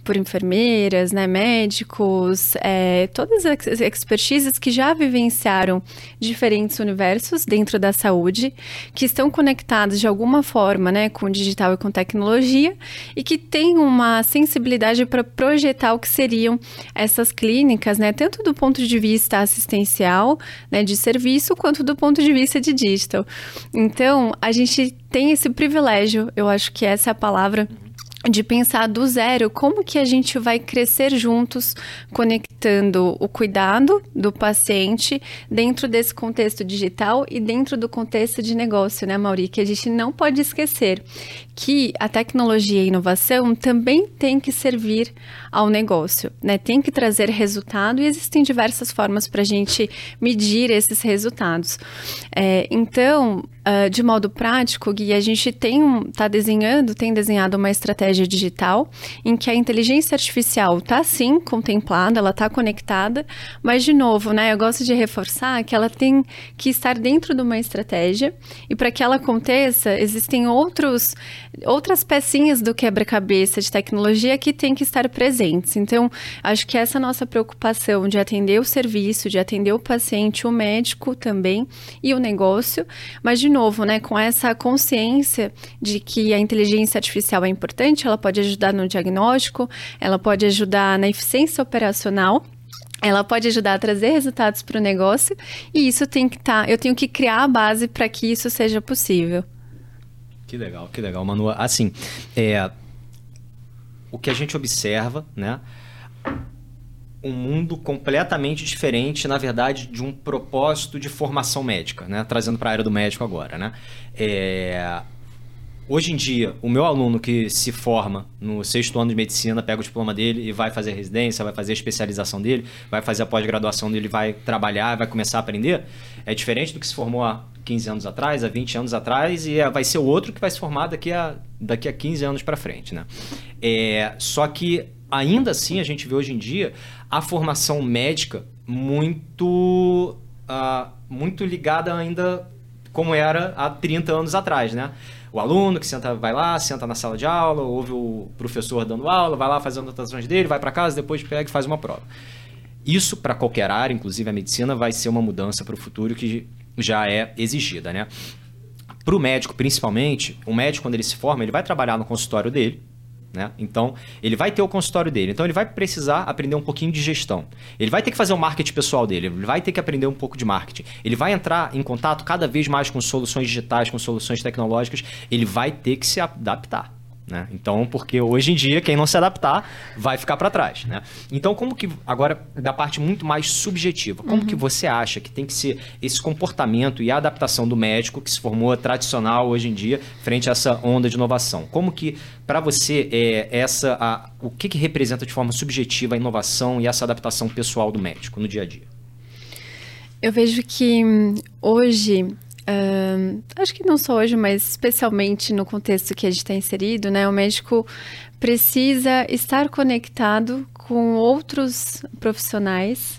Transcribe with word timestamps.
por 0.08 0.16
enfermeiras, 0.16 1.12
né, 1.12 1.26
médicos, 1.26 2.54
é, 2.62 3.08
todas 3.08 3.44
as 3.44 3.78
expertises 3.78 4.58
que 4.58 4.70
já 4.70 4.94
vivenciaram 4.94 5.82
diferentes 6.18 6.78
universos 6.78 7.44
dentro 7.44 7.78
da 7.78 7.92
saúde, 7.92 8.54
que 8.94 9.04
estão 9.04 9.30
conectados 9.30 10.00
de 10.00 10.06
alguma 10.06 10.42
forma, 10.42 10.90
né, 10.90 11.10
com 11.10 11.26
o 11.26 11.30
digital 11.30 11.74
e 11.74 11.76
com 11.76 11.90
tecnologia 11.90 12.74
e 13.14 13.22
que 13.22 13.36
têm 13.36 13.76
uma 13.76 14.22
sensibilidade 14.22 15.04
para 15.04 15.22
projetar 15.22 15.92
o 15.92 15.98
que 15.98 16.08
seriam 16.08 16.58
essas 16.94 17.30
clínicas, 17.30 17.98
né, 17.98 18.10
tanto 18.10 18.42
do 18.42 18.54
ponto 18.54 18.86
de 18.86 18.98
vista 18.98 19.40
assistencial, 19.40 20.38
né, 20.70 20.82
de 20.82 20.96
serviço, 20.96 21.54
quanto 21.54 21.84
do 21.84 21.94
ponto 21.94 22.22
de 22.22 22.32
vista 22.32 22.58
de 22.58 22.72
digital. 22.72 23.26
Então, 23.74 24.32
a 24.40 24.52
gente 24.52 24.90
tem 25.10 25.32
esse 25.32 25.50
privilégio, 25.50 26.32
eu 26.34 26.48
acho 26.48 26.72
que 26.72 26.86
essa 26.86 27.10
é 27.10 27.12
a 27.12 27.14
palavra 27.14 27.68
de 28.24 28.42
pensar 28.42 28.88
do 28.88 29.06
zero 29.06 29.48
como 29.48 29.84
que 29.84 29.98
a 29.98 30.04
gente 30.04 30.38
vai 30.38 30.58
crescer 30.58 31.16
juntos, 31.16 31.74
conectando 32.12 33.16
o 33.20 33.28
cuidado 33.28 34.02
do 34.14 34.32
paciente 34.32 35.22
dentro 35.50 35.86
desse 35.86 36.12
contexto 36.12 36.64
digital 36.64 37.24
e 37.30 37.38
dentro 37.38 37.76
do 37.76 37.88
contexto 37.88 38.42
de 38.42 38.54
negócio, 38.54 39.06
né, 39.06 39.16
Mauri? 39.16 39.46
Que 39.46 39.60
a 39.60 39.64
gente 39.64 39.88
não 39.88 40.10
pode 40.10 40.40
esquecer 40.40 41.02
que 41.60 41.92
a 41.98 42.08
tecnologia 42.08 42.80
e 42.80 42.84
a 42.84 42.86
inovação 42.86 43.52
também 43.52 44.06
tem 44.06 44.38
que 44.38 44.52
servir 44.52 45.12
ao 45.50 45.68
negócio, 45.68 46.30
né? 46.40 46.56
Tem 46.56 46.80
que 46.80 46.92
trazer 46.92 47.28
resultado 47.28 48.00
e 48.00 48.06
existem 48.06 48.44
diversas 48.44 48.92
formas 48.92 49.26
para 49.26 49.40
a 49.40 49.44
gente 49.44 49.90
medir 50.20 50.70
esses 50.70 51.02
resultados. 51.02 51.76
É, 52.34 52.68
então, 52.70 53.38
uh, 53.66 53.90
de 53.90 54.04
modo 54.04 54.30
prático, 54.30 54.92
Gui, 54.92 55.12
a 55.12 55.18
gente 55.18 55.50
tem 55.50 56.02
está 56.08 56.28
desenhando, 56.28 56.94
tem 56.94 57.12
desenhado 57.12 57.56
uma 57.56 57.70
estratégia 57.70 58.24
digital 58.24 58.88
em 59.24 59.36
que 59.36 59.50
a 59.50 59.54
inteligência 59.54 60.14
artificial 60.14 60.78
está 60.78 61.02
sim 61.02 61.40
contemplada, 61.40 62.20
ela 62.20 62.30
está 62.30 62.48
conectada, 62.48 63.26
mas 63.60 63.82
de 63.82 63.92
novo, 63.92 64.32
né, 64.32 64.52
eu 64.52 64.58
gosto 64.58 64.84
de 64.84 64.94
reforçar 64.94 65.64
que 65.64 65.74
ela 65.74 65.90
tem 65.90 66.22
que 66.56 66.70
estar 66.70 66.96
dentro 66.96 67.34
de 67.34 67.42
uma 67.42 67.58
estratégia 67.58 68.32
e 68.70 68.76
para 68.76 68.92
que 68.92 69.02
ela 69.02 69.16
aconteça, 69.16 69.98
existem 69.98 70.46
outros 70.46 71.16
outras 71.64 72.04
pecinhas 72.04 72.60
do 72.60 72.74
quebra-cabeça 72.74 73.60
de 73.60 73.70
tecnologia 73.70 74.36
que 74.38 74.52
tem 74.52 74.74
que 74.74 74.82
estar 74.82 75.08
presentes. 75.08 75.76
Então, 75.76 76.10
acho 76.42 76.66
que 76.66 76.76
essa 76.76 76.98
nossa 77.00 77.26
preocupação 77.26 78.08
de 78.08 78.18
atender 78.18 78.60
o 78.60 78.64
serviço, 78.64 79.28
de 79.28 79.38
atender 79.38 79.72
o 79.72 79.78
paciente, 79.78 80.46
o 80.46 80.52
médico 80.52 81.14
também 81.14 81.66
e 82.02 82.14
o 82.14 82.18
negócio, 82.18 82.86
mas 83.22 83.40
de 83.40 83.48
novo, 83.48 83.84
né, 83.84 84.00
com 84.00 84.18
essa 84.18 84.54
consciência 84.54 85.52
de 85.80 86.00
que 86.00 86.32
a 86.32 86.38
inteligência 86.38 86.98
artificial 86.98 87.44
é 87.44 87.48
importante, 87.48 88.06
ela 88.06 88.18
pode 88.18 88.40
ajudar 88.40 88.72
no 88.72 88.88
diagnóstico, 88.88 89.68
ela 90.00 90.18
pode 90.18 90.46
ajudar 90.46 90.98
na 90.98 91.08
eficiência 91.08 91.62
operacional 91.62 92.44
ela 93.00 93.22
pode 93.22 93.46
ajudar 93.46 93.74
a 93.74 93.78
trazer 93.78 94.10
resultados 94.10 94.62
para 94.62 94.78
o 94.78 94.82
negócio 94.82 95.36
e 95.72 95.86
isso 95.86 96.06
tem 96.06 96.28
que 96.28 96.36
estar. 96.36 96.66
Tá, 96.66 96.70
eu 96.70 96.76
tenho 96.76 96.94
que 96.94 97.06
criar 97.06 97.44
a 97.44 97.48
base 97.48 97.86
para 97.86 98.08
que 98.08 98.30
isso 98.30 98.50
seja 98.50 98.80
possível. 98.80 99.44
Que 100.48 100.56
legal, 100.56 100.88
que 100.90 101.02
legal, 101.02 101.22
Manu. 101.26 101.50
Assim, 101.50 101.92
é, 102.34 102.70
o 104.10 104.18
que 104.18 104.30
a 104.30 104.34
gente 104.34 104.56
observa, 104.56 105.26
né? 105.36 105.60
Um 107.22 107.32
mundo 107.32 107.76
completamente 107.76 108.64
diferente, 108.64 109.28
na 109.28 109.36
verdade, 109.36 109.86
de 109.86 110.02
um 110.02 110.10
propósito 110.10 110.98
de 110.98 111.06
formação 111.10 111.62
médica, 111.62 112.08
né? 112.08 112.24
Trazendo 112.24 112.58
para 112.58 112.70
a 112.70 112.72
área 112.72 112.84
do 112.84 112.90
médico 112.90 113.22
agora, 113.22 113.58
né? 113.58 113.74
É, 114.14 115.02
hoje 115.88 116.12
em 116.12 116.16
dia, 116.16 116.54
o 116.60 116.68
meu 116.68 116.84
aluno 116.84 117.18
que 117.18 117.48
se 117.48 117.72
forma 117.72 118.26
no 118.40 118.62
sexto 118.62 118.98
ano 119.00 119.10
de 119.10 119.16
medicina, 119.16 119.62
pega 119.62 119.80
o 119.80 119.84
diploma 119.84 120.12
dele 120.12 120.48
e 120.48 120.52
vai 120.52 120.70
fazer 120.70 120.92
a 120.92 120.94
residência, 120.94 121.44
vai 121.44 121.54
fazer 121.54 121.72
a 121.72 121.74
especialização 121.74 122.40
dele, 122.40 122.64
vai 122.90 123.00
fazer 123.00 123.22
a 123.22 123.26
pós-graduação 123.26 123.90
dele, 123.90 124.08
vai 124.08 124.32
trabalhar, 124.32 124.96
vai 124.96 125.06
começar 125.06 125.38
a 125.38 125.40
aprender, 125.40 125.84
é 126.26 126.34
diferente 126.34 126.74
do 126.74 126.80
que 126.80 126.86
se 126.86 126.94
formou 126.94 127.24
há 127.24 127.44
15 127.64 127.90
anos 127.90 128.06
atrás, 128.06 128.44
há 128.44 128.48
20 128.48 128.78
anos 128.78 128.94
atrás, 128.94 129.46
e 129.46 129.58
é, 129.58 129.70
vai 129.70 129.84
ser 129.84 129.98
o 129.98 130.04
outro 130.04 130.32
que 130.32 130.40
vai 130.40 130.50
se 130.50 130.58
formar 130.58 130.88
daqui 130.88 131.12
a, 131.12 131.36
daqui 131.60 131.88
a 131.88 131.92
15 131.92 132.24
anos 132.24 132.42
para 132.42 132.56
frente. 132.56 132.94
Né? 132.94 133.04
É, 133.60 134.14
só 134.18 134.46
que, 134.46 134.86
ainda 135.10 135.50
assim, 135.50 135.80
a 135.80 135.84
gente 135.84 136.06
vê 136.06 136.14
hoje 136.14 136.32
em 136.32 136.38
dia 136.38 136.72
a 137.10 137.20
formação 137.20 137.82
médica 137.82 138.44
muito, 138.66 140.16
uh, 140.48 140.88
muito 141.08 141.44
ligada 141.44 141.94
ainda 141.94 142.46
como 142.92 143.14
era 143.14 143.54
há 143.56 143.70
30 143.70 144.12
anos 144.12 144.34
atrás, 144.34 144.74
né? 144.74 144.90
O 145.32 145.38
aluno 145.38 145.78
que 145.78 145.86
senta, 145.86 146.14
vai 146.14 146.32
lá, 146.32 146.58
senta 146.58 146.86
na 146.86 146.94
sala 146.94 147.16
de 147.16 147.26
aula, 147.26 147.62
ouve 147.62 147.92
o 147.92 148.30
professor 148.38 148.84
dando 148.84 149.08
aula, 149.08 149.36
vai 149.36 149.48
lá 149.48 149.60
fazer 149.60 149.80
anotações 149.80 150.26
dele, 150.26 150.48
vai 150.48 150.58
para 150.58 150.70
casa, 150.70 150.96
depois 150.96 151.22
pega 151.22 151.48
e 151.48 151.52
faz 151.52 151.66
uma 151.66 151.76
prova. 151.76 152.02
Isso, 152.84 153.16
para 153.16 153.34
qualquer 153.34 153.70
área, 153.70 153.92
inclusive 153.92 154.30
a 154.30 154.32
medicina, 154.32 154.74
vai 154.74 154.92
ser 154.92 155.08
uma 155.08 155.20
mudança 155.20 155.64
para 155.64 155.74
o 155.74 155.76
futuro 155.76 156.14
que 156.14 156.48
já 156.76 157.06
é 157.06 157.34
exigida, 157.36 157.92
né? 157.92 158.06
Para 159.04 159.14
o 159.14 159.18
médico, 159.18 159.54
principalmente, 159.54 160.38
o 160.46 160.54
médico, 160.54 160.84
quando 160.84 160.94
ele 160.94 161.02
se 161.02 161.16
forma, 161.16 161.42
ele 161.42 161.52
vai 161.52 161.62
trabalhar 161.62 161.98
no 161.98 162.04
consultório 162.04 162.50
dele, 162.50 162.82
né? 163.32 163.50
Então, 163.58 163.94
ele 164.22 164.36
vai 164.36 164.50
ter 164.50 164.62
o 164.62 164.68
consultório 164.68 165.12
dele. 165.12 165.32
Então, 165.32 165.44
ele 165.44 165.52
vai 165.52 165.66
precisar 165.66 166.22
aprender 166.22 166.54
um 166.54 166.60
pouquinho 166.60 166.90
de 166.90 167.00
gestão. 167.00 167.46
Ele 167.78 167.90
vai 167.90 168.02
ter 168.02 168.10
que 168.10 168.16
fazer 168.16 168.32
o 168.32 168.38
marketing 168.38 168.72
pessoal 168.72 169.06
dele. 169.06 169.26
Ele 169.26 169.46
vai 169.46 169.60
ter 169.60 169.72
que 169.72 169.80
aprender 169.80 170.06
um 170.06 170.12
pouco 170.12 170.36
de 170.36 170.44
marketing. 170.44 170.84
Ele 171.04 171.16
vai 171.16 171.32
entrar 171.32 171.74
em 171.74 171.82
contato 171.82 172.24
cada 172.24 172.48
vez 172.48 172.68
mais 172.68 172.90
com 172.90 173.00
soluções 173.00 173.46
digitais, 173.48 173.90
com 173.90 173.98
soluções 173.98 174.42
tecnológicas. 174.42 175.04
Ele 175.30 175.44
vai 175.44 175.70
ter 175.70 175.96
que 175.96 176.06
se 176.06 176.20
adaptar. 176.20 176.97
Né? 177.30 177.46
Então, 177.52 177.86
porque 177.86 178.20
hoje 178.20 178.52
em 178.52 178.54
dia, 178.54 178.80
quem 178.80 178.96
não 178.96 179.06
se 179.06 179.16
adaptar 179.16 179.68
vai 179.96 180.16
ficar 180.16 180.36
para 180.36 180.50
trás. 180.50 180.84
Né? 180.84 181.02
Então, 181.30 181.54
como 181.54 181.74
que, 181.74 181.88
agora, 182.06 182.46
da 182.54 182.72
parte 182.72 183.00
muito 183.00 183.26
mais 183.26 183.50
subjetiva, 183.50 184.22
como 184.22 184.42
uhum. 184.42 184.46
que 184.46 184.54
você 184.54 184.86
acha 184.86 185.20
que 185.20 185.30
tem 185.30 185.44
que 185.44 185.52
ser 185.52 185.78
esse 186.00 186.20
comportamento 186.20 187.02
e 187.02 187.10
a 187.10 187.16
adaptação 187.16 187.68
do 187.68 187.76
médico 187.76 188.20
que 188.20 188.30
se 188.30 188.40
formou 188.40 188.76
tradicional 188.76 189.48
hoje 189.48 189.68
em 189.68 189.74
dia 189.74 190.00
frente 190.22 190.48
a 190.48 190.52
essa 190.52 190.80
onda 190.82 191.08
de 191.08 191.16
inovação? 191.16 191.66
Como 191.70 191.92
que, 191.92 192.16
para 192.46 192.60
você, 192.60 193.08
é, 193.12 193.48
essa, 193.50 193.96
a, 194.00 194.30
o 194.40 194.50
que, 194.50 194.68
que 194.68 194.78
representa 194.78 195.26
de 195.26 195.32
forma 195.32 195.52
subjetiva 195.52 196.14
a 196.14 196.18
inovação 196.18 196.80
e 196.80 196.86
essa 196.86 197.04
adaptação 197.04 197.48
pessoal 197.48 197.92
do 197.92 197.98
médico 197.98 198.40
no 198.40 198.48
dia 198.48 198.62
a 198.62 198.66
dia? 198.66 198.88
Eu 200.20 200.32
vejo 200.32 200.62
que 200.62 201.04
hum, 201.04 201.34
hoje 201.60 202.26
Uh, 202.68 203.42
acho 203.56 203.74
que 203.74 203.82
não 203.86 203.96
só 203.96 204.16
hoje, 204.16 204.36
mas 204.36 204.68
especialmente 204.68 205.54
no 205.54 205.64
contexto 205.64 206.14
que 206.14 206.26
a 206.26 206.30
gente 206.30 206.40
está 206.40 206.52
inserido, 206.52 207.10
né? 207.10 207.26
O 207.26 207.32
médico 207.32 207.86
precisa 208.38 209.24
estar 209.26 209.70
conectado 209.70 210.68
com 210.74 211.14
outros 211.14 212.04
profissionais, 212.20 213.18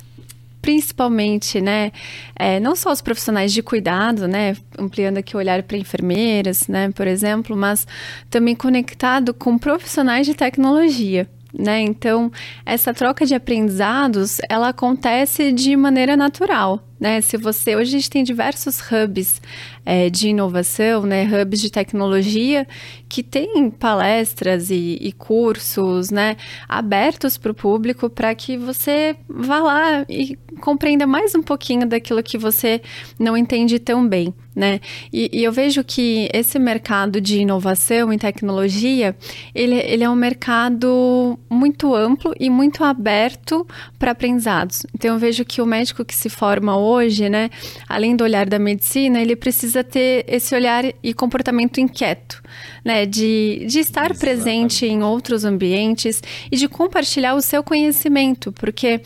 principalmente, 0.62 1.60
né? 1.60 1.92
É, 2.36 2.60
não 2.60 2.76
só 2.76 2.92
os 2.92 3.02
profissionais 3.02 3.52
de 3.52 3.64
cuidado, 3.64 4.28
né? 4.28 4.56
Ampliando 4.78 5.18
aqui 5.18 5.36
o 5.36 5.40
olhar 5.40 5.64
para 5.64 5.78
enfermeiras, 5.78 6.68
né? 6.68 6.92
Por 6.92 7.08
exemplo, 7.08 7.56
mas 7.56 7.88
também 8.30 8.54
conectado 8.54 9.34
com 9.34 9.58
profissionais 9.58 10.28
de 10.28 10.36
tecnologia. 10.36 11.28
Né? 11.52 11.82
Então, 11.82 12.32
essa 12.64 12.94
troca 12.94 13.26
de 13.26 13.34
aprendizados, 13.34 14.38
ela 14.48 14.70
acontece 14.70 15.52
de 15.52 15.76
maneira 15.76 16.16
natural, 16.16 16.84
né? 17.00 17.22
Se 17.22 17.38
você 17.38 17.76
hoje 17.76 17.96
a 17.96 18.00
gente 18.00 18.10
tem 18.10 18.24
diversos 18.24 18.80
hubs 18.80 19.42
é, 19.86 20.10
de 20.10 20.30
inovação, 20.30 21.04
né? 21.04 21.26
Hubs 21.26 21.62
de 21.62 21.72
tecnologia 21.72 22.68
que 23.08 23.24
tem 23.24 23.70
palestras 23.72 24.70
e, 24.70 24.98
e 25.02 25.12
cursos, 25.12 26.12
né? 26.12 26.36
Abertos 26.68 27.38
para 27.38 27.52
o 27.52 27.56
público 27.56 28.10
para 28.10 28.36
que 28.36 28.58
você 28.58 29.16
vá 29.28 29.60
lá 29.60 30.06
e 30.10 30.38
compreenda 30.60 31.08
mais 31.08 31.34
um 31.34 31.42
pouquinho 31.42 31.88
daquilo 31.88 32.22
que 32.22 32.38
você 32.38 32.82
não 33.18 33.38
entende 33.38 33.80
tão 33.80 34.06
bem, 34.08 34.34
né? 34.56 34.82
E, 35.12 35.30
e 35.32 35.44
eu 35.44 35.52
vejo 35.52 35.84
que 35.84 36.30
esse 36.34 36.60
mercado 36.60 37.22
de 37.22 37.40
inovação 37.40 38.12
em 38.12 38.18
tecnologia, 38.18 39.16
ele, 39.56 39.76
ele 39.76 40.04
é 40.04 40.10
um 40.10 40.16
mercado 40.16 41.40
muito 41.50 41.96
amplo 41.96 42.34
e 42.40 42.50
muito 42.50 42.84
aberto 42.84 43.66
para 43.98 44.12
aprendizados. 44.12 44.86
Então 44.94 45.14
eu 45.14 45.20
vejo 45.20 45.46
que 45.46 45.62
o 45.62 45.66
médico 45.66 46.04
que 46.04 46.16
se 46.16 46.30
forma 46.30 46.78
hoje 46.78 46.89
hoje, 46.90 47.30
né, 47.30 47.50
além 47.88 48.16
do 48.16 48.24
olhar 48.24 48.48
da 48.50 48.58
medicina, 48.58 49.22
ele 49.22 49.36
precisa 49.36 49.84
ter 49.84 50.26
esse 50.28 50.54
olhar 50.56 50.84
e 51.04 51.14
comportamento 51.14 51.80
inquieto, 51.80 52.42
né, 52.84 53.06
de, 53.06 53.66
de 53.68 53.80
estar 53.80 54.12
Exatamente. 54.12 54.20
presente 54.20 54.86
em 54.86 55.04
outros 55.04 55.46
ambientes 55.46 56.22
e 56.52 56.58
de 56.58 56.68
compartilhar 56.68 57.36
o 57.36 57.42
seu 57.42 57.64
conhecimento, 57.64 58.52
porque 58.52 59.02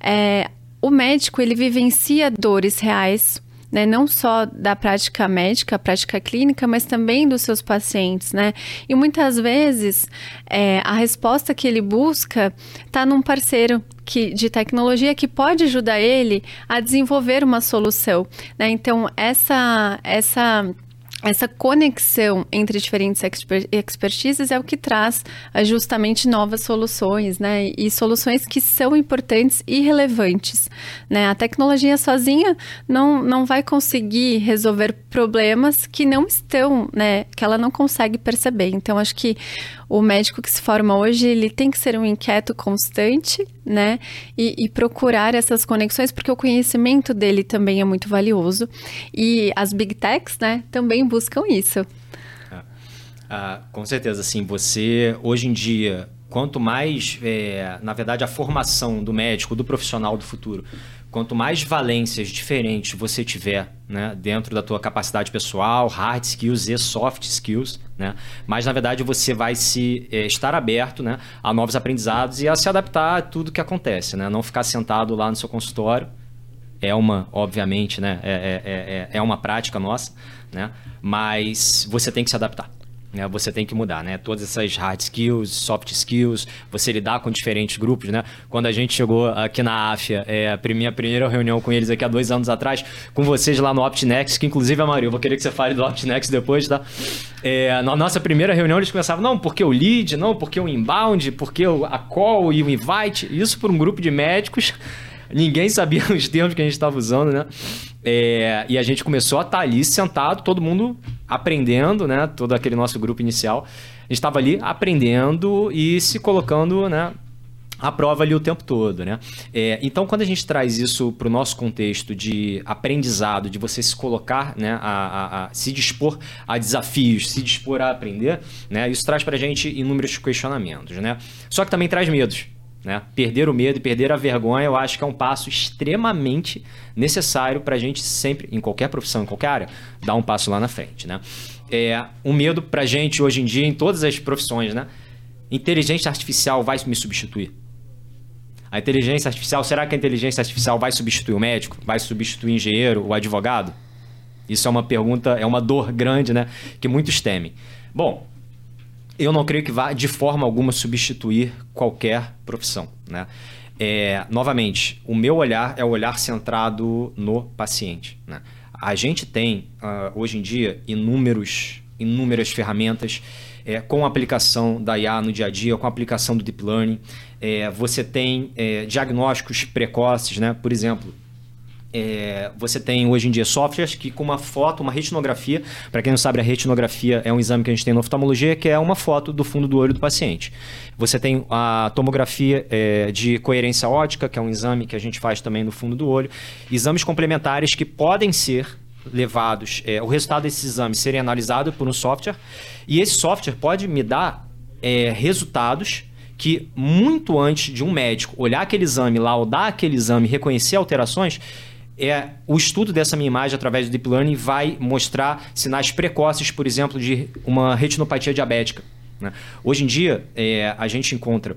é, 0.00 0.50
o 0.80 0.90
médico 0.90 1.40
ele 1.40 1.54
vivencia 1.54 2.30
dores 2.30 2.78
reais 2.78 3.40
né, 3.70 3.84
não 3.84 4.06
só 4.06 4.46
da 4.46 4.74
prática 4.74 5.28
médica, 5.28 5.78
prática 5.78 6.20
clínica, 6.20 6.66
mas 6.66 6.84
também 6.84 7.28
dos 7.28 7.42
seus 7.42 7.60
pacientes, 7.60 8.32
né? 8.32 8.52
E 8.88 8.94
muitas 8.94 9.38
vezes 9.38 10.08
é, 10.48 10.80
a 10.84 10.94
resposta 10.94 11.54
que 11.54 11.68
ele 11.68 11.80
busca 11.80 12.52
está 12.86 13.04
num 13.04 13.20
parceiro 13.20 13.82
que, 14.04 14.32
de 14.32 14.48
tecnologia 14.48 15.14
que 15.14 15.28
pode 15.28 15.64
ajudar 15.64 16.00
ele 16.00 16.42
a 16.68 16.80
desenvolver 16.80 17.44
uma 17.44 17.60
solução, 17.60 18.26
né? 18.58 18.70
Então 18.70 19.08
essa 19.16 20.00
essa 20.02 20.74
essa 21.22 21.48
conexão 21.48 22.46
entre 22.52 22.78
diferentes 22.78 23.22
exper 23.24 23.68
expertises 23.72 24.52
é 24.52 24.58
o 24.58 24.62
que 24.62 24.76
traz 24.76 25.24
uh, 25.52 25.64
justamente 25.64 26.28
novas 26.28 26.60
soluções, 26.60 27.40
né? 27.40 27.72
E 27.76 27.90
soluções 27.90 28.46
que 28.46 28.60
são 28.60 28.94
importantes 28.96 29.62
e 29.66 29.80
relevantes, 29.80 30.70
né? 31.10 31.26
A 31.26 31.34
tecnologia 31.34 31.96
sozinha 31.96 32.56
não, 32.86 33.20
não 33.20 33.44
vai 33.44 33.64
conseguir 33.64 34.38
resolver 34.38 34.92
problemas 35.10 35.86
que 35.86 36.06
não 36.06 36.24
estão, 36.24 36.88
né? 36.94 37.24
Que 37.36 37.44
ela 37.44 37.58
não 37.58 37.70
consegue 37.70 38.16
perceber. 38.16 38.68
Então, 38.68 38.96
acho 38.96 39.16
que 39.16 39.36
o 39.88 40.02
médico 40.02 40.42
que 40.42 40.50
se 40.50 40.60
forma 40.60 40.96
hoje, 40.96 41.26
ele 41.26 41.48
tem 41.48 41.70
que 41.70 41.78
ser 41.78 41.98
um 41.98 42.04
inquieto 42.04 42.54
constante, 42.54 43.46
né? 43.64 43.98
E, 44.36 44.54
e, 44.58 44.68
procurar 44.68 45.34
essas 45.34 45.64
conexões, 45.64 46.12
porque 46.12 46.30
o 46.30 46.36
conhecimento 46.36 47.14
dele 47.14 47.42
também 47.42 47.80
é 47.80 47.84
muito 47.84 48.08
valioso. 48.08 48.68
E 49.14 49.50
as 49.56 49.72
big 49.72 49.94
techs, 49.94 50.38
né, 50.38 50.62
também 50.70 51.06
buscam 51.06 51.42
isso. 51.48 51.86
Ah, 52.50 52.64
ah, 53.30 53.60
com 53.72 53.86
certeza, 53.86 54.20
assim, 54.20 54.44
você 54.44 55.16
hoje 55.22 55.48
em 55.48 55.52
dia, 55.52 56.08
quanto 56.28 56.60
mais, 56.60 57.18
é, 57.22 57.78
na 57.82 57.94
verdade, 57.94 58.22
a 58.22 58.28
formação 58.28 59.02
do 59.02 59.12
médico, 59.12 59.56
do 59.56 59.64
profissional 59.64 60.16
do 60.16 60.24
futuro, 60.24 60.64
quanto 61.18 61.34
mais 61.34 61.64
valências 61.64 62.28
diferentes 62.28 62.96
você 62.96 63.24
tiver 63.24 63.72
né, 63.88 64.16
dentro 64.16 64.54
da 64.54 64.62
tua 64.62 64.78
capacidade 64.78 65.32
pessoal, 65.32 65.88
hard 65.88 66.22
skills 66.22 66.68
e 66.68 66.78
soft 66.78 67.24
skills, 67.24 67.80
né, 67.98 68.14
mais 68.46 68.66
na 68.66 68.72
verdade 68.72 69.02
você 69.02 69.34
vai 69.34 69.56
se 69.56 70.06
é, 70.12 70.26
estar 70.26 70.54
aberto 70.54 71.02
né, 71.02 71.18
a 71.42 71.52
novos 71.52 71.74
aprendizados 71.74 72.40
e 72.40 72.46
a 72.46 72.54
se 72.54 72.68
adaptar 72.68 73.18
a 73.18 73.22
tudo 73.22 73.50
que 73.50 73.60
acontece, 73.60 74.16
né, 74.16 74.28
não 74.28 74.44
ficar 74.44 74.62
sentado 74.62 75.16
lá 75.16 75.28
no 75.28 75.34
seu 75.34 75.48
consultório 75.48 76.06
é 76.80 76.94
uma, 76.94 77.26
obviamente, 77.32 78.00
né? 78.00 78.20
É, 78.22 78.30
é, 78.30 78.72
é, 79.12 79.18
é 79.18 79.20
uma 79.20 79.36
prática 79.36 79.80
nossa, 79.80 80.14
né? 80.52 80.70
Mas 81.02 81.84
você 81.90 82.12
tem 82.12 82.22
que 82.22 82.30
se 82.30 82.36
adaptar. 82.36 82.70
Né, 83.10 83.26
você 83.26 83.50
tem 83.50 83.64
que 83.64 83.74
mudar, 83.74 84.04
né? 84.04 84.18
Todas 84.18 84.42
essas 84.42 84.76
hard 84.76 85.00
skills, 85.00 85.50
soft 85.50 85.90
skills, 85.92 86.46
você 86.70 86.92
lidar 86.92 87.20
com 87.20 87.30
diferentes 87.30 87.78
grupos, 87.78 88.10
né? 88.10 88.22
Quando 88.50 88.66
a 88.66 88.72
gente 88.72 88.92
chegou 88.92 89.28
aqui 89.28 89.62
na 89.62 89.92
AFIA, 89.92 90.24
é, 90.28 90.52
a 90.52 90.74
minha 90.74 90.92
primeira 90.92 91.26
reunião 91.26 91.58
com 91.58 91.72
eles 91.72 91.88
aqui 91.88 92.04
há 92.04 92.08
dois 92.08 92.30
anos 92.30 92.50
atrás, 92.50 92.84
com 93.14 93.22
vocês 93.22 93.58
lá 93.58 93.72
no 93.72 93.80
OptNext, 93.80 94.38
que 94.38 94.44
inclusive, 94.44 94.82
a 94.82 94.86
Maria, 94.86 95.06
eu 95.06 95.10
vou 95.10 95.18
querer 95.18 95.36
que 95.36 95.42
você 95.42 95.50
fale 95.50 95.72
do 95.72 95.82
OptNext 95.82 96.30
depois, 96.30 96.68
tá? 96.68 96.82
É, 97.42 97.80
na 97.80 97.96
nossa 97.96 98.20
primeira 98.20 98.52
reunião 98.52 98.78
eles 98.78 98.90
começavam, 98.90 99.22
não, 99.22 99.38
porque 99.38 99.64
o 99.64 99.70
lead, 99.70 100.14
não, 100.18 100.36
porque 100.36 100.60
o 100.60 100.68
inbound, 100.68 101.32
porque 101.32 101.64
a 101.64 101.98
call 101.98 102.52
e 102.52 102.62
o 102.62 102.68
invite, 102.68 103.26
isso 103.30 103.58
por 103.58 103.70
um 103.70 103.78
grupo 103.78 104.02
de 104.02 104.10
médicos 104.10 104.74
ninguém 105.32 105.68
sabia 105.68 106.02
os 106.12 106.28
termos 106.28 106.54
que 106.54 106.62
a 106.62 106.64
gente 106.64 106.72
estava 106.72 106.96
usando, 106.96 107.32
né? 107.32 107.46
É, 108.04 108.64
e 108.68 108.78
a 108.78 108.82
gente 108.82 109.02
começou 109.02 109.38
a 109.38 109.42
estar 109.42 109.58
tá 109.58 109.62
ali 109.62 109.84
sentado, 109.84 110.42
todo 110.42 110.60
mundo 110.60 110.96
aprendendo, 111.26 112.06
né? 112.06 112.26
Todo 112.26 112.54
aquele 112.54 112.76
nosso 112.76 112.98
grupo 112.98 113.20
inicial. 113.20 113.64
A 113.66 114.02
gente 114.02 114.12
estava 114.12 114.38
ali 114.38 114.58
aprendendo 114.62 115.70
e 115.72 116.00
se 116.00 116.18
colocando, 116.18 116.88
né? 116.88 117.12
a 117.78 117.92
prova 117.92 118.24
ali 118.24 118.34
o 118.34 118.40
tempo 118.40 118.64
todo, 118.64 119.04
né? 119.04 119.20
É, 119.54 119.78
então, 119.82 120.06
quando 120.06 120.22
a 120.22 120.24
gente 120.24 120.44
traz 120.44 120.78
isso 120.78 121.12
para 121.12 121.28
o 121.28 121.30
nosso 121.30 121.56
contexto 121.56 122.14
de 122.14 122.60
aprendizado, 122.64 123.48
de 123.48 123.58
você 123.58 123.82
se 123.82 123.94
colocar, 123.94 124.54
né, 124.56 124.72
a, 124.72 124.78
a, 124.80 125.44
a, 125.44 125.54
se 125.54 125.70
dispor 125.70 126.18
a 126.46 126.58
desafios, 126.58 127.30
se 127.30 127.40
dispor 127.40 127.80
a 127.80 127.90
aprender, 127.90 128.40
né? 128.68 128.88
Isso 128.90 129.04
traz 129.06 129.22
para 129.22 129.36
a 129.36 129.38
gente 129.38 129.68
inúmeros 129.68 130.18
questionamentos, 130.18 130.96
né? 130.96 131.18
Só 131.48 131.64
que 131.64 131.70
também 131.70 131.88
traz 131.88 132.08
medos. 132.08 132.46
Né? 132.84 133.02
Perder 133.14 133.48
o 133.48 133.54
medo 133.54 133.78
e 133.78 133.80
perder 133.80 134.12
a 134.12 134.16
vergonha, 134.16 134.64
eu 134.64 134.76
acho 134.76 134.96
que 134.96 135.04
é 135.04 135.06
um 135.06 135.12
passo 135.12 135.48
extremamente 135.48 136.64
necessário 136.94 137.60
para 137.60 137.74
a 137.74 137.78
gente 137.78 138.00
sempre, 138.00 138.48
em 138.52 138.60
qualquer 138.60 138.88
profissão, 138.88 139.24
em 139.24 139.26
qualquer 139.26 139.48
área, 139.48 139.68
dar 140.04 140.14
um 140.14 140.22
passo 140.22 140.50
lá 140.50 140.60
na 140.60 140.68
frente. 140.68 141.06
Né? 141.06 141.20
É, 141.70 142.04
um 142.24 142.32
medo 142.32 142.62
para 142.62 142.82
a 142.82 142.86
gente 142.86 143.22
hoje 143.22 143.42
em 143.42 143.44
dia, 143.44 143.66
em 143.66 143.74
todas 143.74 144.04
as 144.04 144.18
profissões, 144.18 144.74
né? 144.74 144.86
inteligência 145.50 146.08
artificial 146.08 146.62
vai 146.62 146.78
me 146.86 146.94
substituir? 146.94 147.52
A 148.70 148.78
inteligência 148.78 149.28
artificial, 149.28 149.64
será 149.64 149.86
que 149.86 149.94
a 149.94 149.98
inteligência 149.98 150.40
artificial 150.40 150.78
vai 150.78 150.92
substituir 150.92 151.34
o 151.34 151.40
médico? 151.40 151.76
Vai 151.84 151.98
substituir 151.98 152.52
o 152.52 152.54
engenheiro, 152.54 153.06
o 153.06 153.14
advogado? 153.14 153.72
Isso 154.48 154.68
é 154.68 154.70
uma 154.70 154.82
pergunta, 154.82 155.30
é 155.30 155.46
uma 155.46 155.60
dor 155.60 155.90
grande, 155.90 156.32
né? 156.32 156.48
Que 156.80 156.86
muitos 156.86 157.20
temem. 157.20 157.52
Bom, 157.94 158.26
eu 159.18 159.32
não 159.32 159.44
creio 159.44 159.64
que 159.64 159.72
vá 159.72 159.92
de 159.92 160.06
forma 160.06 160.46
alguma 160.46 160.70
substituir 160.70 161.52
qualquer 161.74 162.34
profissão. 162.46 162.88
Né? 163.10 163.26
É, 163.78 164.24
novamente, 164.30 165.02
o 165.04 165.14
meu 165.14 165.36
olhar 165.36 165.74
é 165.76 165.84
o 165.84 165.88
olhar 165.88 166.18
centrado 166.18 167.12
no 167.16 167.42
paciente. 167.42 168.18
Né? 168.26 168.40
A 168.72 168.94
gente 168.94 169.26
tem, 169.26 169.66
uh, 169.82 170.18
hoje 170.18 170.38
em 170.38 170.42
dia, 170.42 170.80
inúmeros, 170.86 171.82
inúmeras 171.98 172.50
ferramentas 172.50 173.22
é, 173.64 173.80
com 173.80 174.04
a 174.04 174.08
aplicação 174.08 174.82
da 174.82 174.98
IA 174.98 175.20
no 175.20 175.32
dia 175.32 175.46
a 175.46 175.50
dia, 175.50 175.76
com 175.76 175.84
a 175.84 175.88
aplicação 175.88 176.36
do 176.36 176.44
Deep 176.44 176.64
Learning. 176.64 176.98
É, 177.40 177.68
você 177.70 178.02
tem 178.02 178.52
é, 178.56 178.86
diagnósticos 178.86 179.64
precoces, 179.64 180.38
né? 180.38 180.54
por 180.54 180.72
exemplo, 180.72 181.12
é, 181.92 182.50
você 182.56 182.78
tem 182.78 183.06
hoje 183.06 183.28
em 183.28 183.30
dia 183.30 183.44
softwares 183.44 183.94
que 183.94 184.10
com 184.10 184.22
uma 184.22 184.36
foto, 184.36 184.82
uma 184.82 184.92
retinografia, 184.92 185.62
para 185.90 186.02
quem 186.02 186.12
não 186.12 186.18
sabe, 186.18 186.38
a 186.38 186.42
retinografia 186.42 187.22
é 187.24 187.32
um 187.32 187.40
exame 187.40 187.64
que 187.64 187.70
a 187.70 187.74
gente 187.74 187.84
tem 187.84 187.94
na 187.94 188.00
oftalmologia, 188.00 188.54
que 188.54 188.68
é 188.68 188.78
uma 188.78 188.94
foto 188.94 189.32
do 189.32 189.42
fundo 189.42 189.66
do 189.66 189.78
olho 189.78 189.94
do 189.94 190.00
paciente. 190.00 190.52
Você 190.98 191.18
tem 191.18 191.44
a 191.48 191.90
tomografia 191.94 192.66
é, 192.68 193.10
de 193.10 193.38
coerência 193.38 193.88
ótica, 193.88 194.28
que 194.28 194.38
é 194.38 194.42
um 194.42 194.50
exame 194.50 194.86
que 194.86 194.94
a 194.94 194.98
gente 194.98 195.18
faz 195.18 195.40
também 195.40 195.64
no 195.64 195.72
fundo 195.72 195.96
do 195.96 196.06
olho. 196.08 196.28
Exames 196.70 197.04
complementares 197.04 197.74
que 197.74 197.84
podem 197.84 198.32
ser 198.32 198.66
levados, 199.10 199.82
é, 199.86 200.02
o 200.02 200.06
resultado 200.06 200.42
desses 200.42 200.64
exames 200.64 200.98
serem 200.98 201.20
analisados 201.20 201.74
por 201.74 201.88
um 201.88 201.92
software, 201.92 202.36
e 202.86 203.00
esse 203.00 203.14
software 203.14 203.54
pode 203.54 203.88
me 203.88 204.02
dar 204.02 204.46
é, 204.82 205.10
resultados 205.10 206.04
que 206.38 206.70
muito 206.76 207.38
antes 207.38 207.74
de 207.74 207.82
um 207.82 207.90
médico 207.90 208.34
olhar 208.38 208.60
aquele 208.60 208.84
exame, 208.84 209.18
laudar 209.18 209.66
aquele 209.66 209.96
exame, 209.96 210.28
reconhecer 210.28 210.76
alterações, 210.76 211.40
é 211.98 212.30
o 212.46 212.56
estudo 212.56 212.92
dessa 212.92 213.16
minha 213.16 213.26
imagem 213.26 213.56
através 213.56 213.86
do 213.86 213.90
Deep 213.90 214.08
Learning 214.08 214.34
vai 214.34 214.76
mostrar 214.78 215.50
sinais 215.54 215.90
precoces, 215.90 216.50
por 216.50 216.66
exemplo, 216.66 217.00
de 217.00 217.28
uma 217.44 217.74
retinopatia 217.74 218.32
diabética. 218.32 218.82
Né? 219.20 219.32
Hoje 219.64 219.84
em 219.84 219.86
dia, 219.86 220.24
é, 220.34 220.74
a 220.78 220.86
gente 220.86 221.14
encontra, 221.14 221.56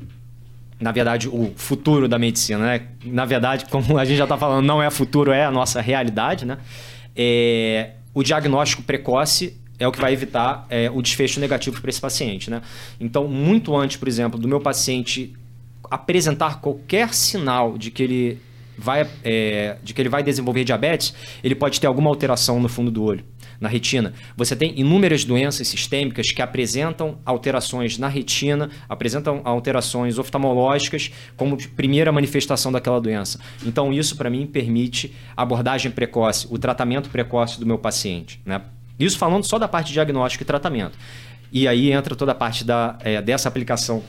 na 0.80 0.91
verdade, 0.91 1.30
o 1.30 1.54
futuro 1.56 2.08
da 2.08 2.17
medicina. 2.17 2.60
Né? 2.60 2.82
Na 3.06 3.25
verdade, 3.25 3.65
como 3.69 3.97
a 3.97 4.06
gente 4.06 4.17
já 4.17 4.23
está 4.25 4.38
falando, 4.38 4.65
não 4.65 4.82
é 4.82 4.89
futuro, 4.89 5.32
é 5.32 5.45
a 5.45 5.51
nossa 5.51 5.80
realidade. 5.80 6.45
Né? 6.45 6.58
É, 7.15 7.91
o 8.13 8.23
diagnóstico 8.23 8.82
precoce 8.82 9.58
é 9.77 9.88
o 9.88 9.91
que 9.91 9.99
vai 9.99 10.13
evitar 10.13 10.65
é, 10.69 10.89
o 10.91 11.01
desfecho 11.01 11.39
negativo 11.39 11.80
para 11.82 11.89
esse 11.89 12.01
paciente. 12.01 12.49
Né? 12.49 12.62
Então, 12.99 13.27
muito 13.27 13.75
antes, 13.75 13.97
por 13.97 14.08
exemplo, 14.08 14.39
do 14.39 14.47
meu 14.47 14.60
paciente 14.60 15.34
apresentar 15.89 16.62
qualquer 16.62 17.13
sinal 17.13 17.77
de 17.77 17.91
que 17.91 18.01
ele 18.01 18.41
vai, 18.82 19.08
é, 19.24 19.78
de 19.84 19.94
que 19.94 20.02
ele 20.02 20.10
vai 20.10 20.24
desenvolver 20.24 20.63
diabetes, 20.63 21.13
ele 21.44 21.54
pode 21.54 21.80
ter 21.80 21.86
alguma 21.86 22.10
alteração 22.10 22.60
no 22.60 22.67
fundo 22.67 22.89
do 22.89 23.04
olho, 23.04 23.24
na 23.60 23.70
retina. 23.70 24.13
Você 24.36 24.56
tem 24.56 24.74
inúmeras 24.80 25.24
doenças 25.24 25.67
sistêmicas 25.67 26.32
que 26.32 26.41
apresentam 26.41 27.20
alterações 27.24 28.00
na 28.00 28.08
retina, 28.08 28.72
apresentam 28.89 29.41
alterações 29.44 30.17
oftalmológicas 30.17 31.12
como 31.38 31.56
primeira 31.76 32.12
manifestação 32.12 32.72
daquela 32.72 33.00
doença. 33.00 33.39
Então, 33.63 33.94
isso 33.94 34.17
para 34.17 34.30
mim 34.30 34.48
permite 34.48 35.13
abordagem 35.38 35.91
precoce, 35.91 36.48
o 36.50 36.58
tratamento 36.58 37.10
precoce 37.10 37.60
do 37.60 37.65
meu 37.65 37.78
paciente. 37.78 38.41
Né? 38.44 38.62
Isso 39.00 39.17
falando 39.17 39.44
só 39.46 39.60
da 39.60 39.67
parte 39.67 39.88
de 39.88 39.94
diagnóstico 39.94 40.44
e 40.44 40.46
tratamento. 40.46 40.98
E 41.52 41.67
aí 41.67 41.91
entra 41.91 42.15
toda 42.15 42.32
a 42.32 42.36
parte 42.36 42.63
da, 42.63 42.98
é, 43.02 43.22
dessa 43.22 43.48
aplicação 43.48 44.02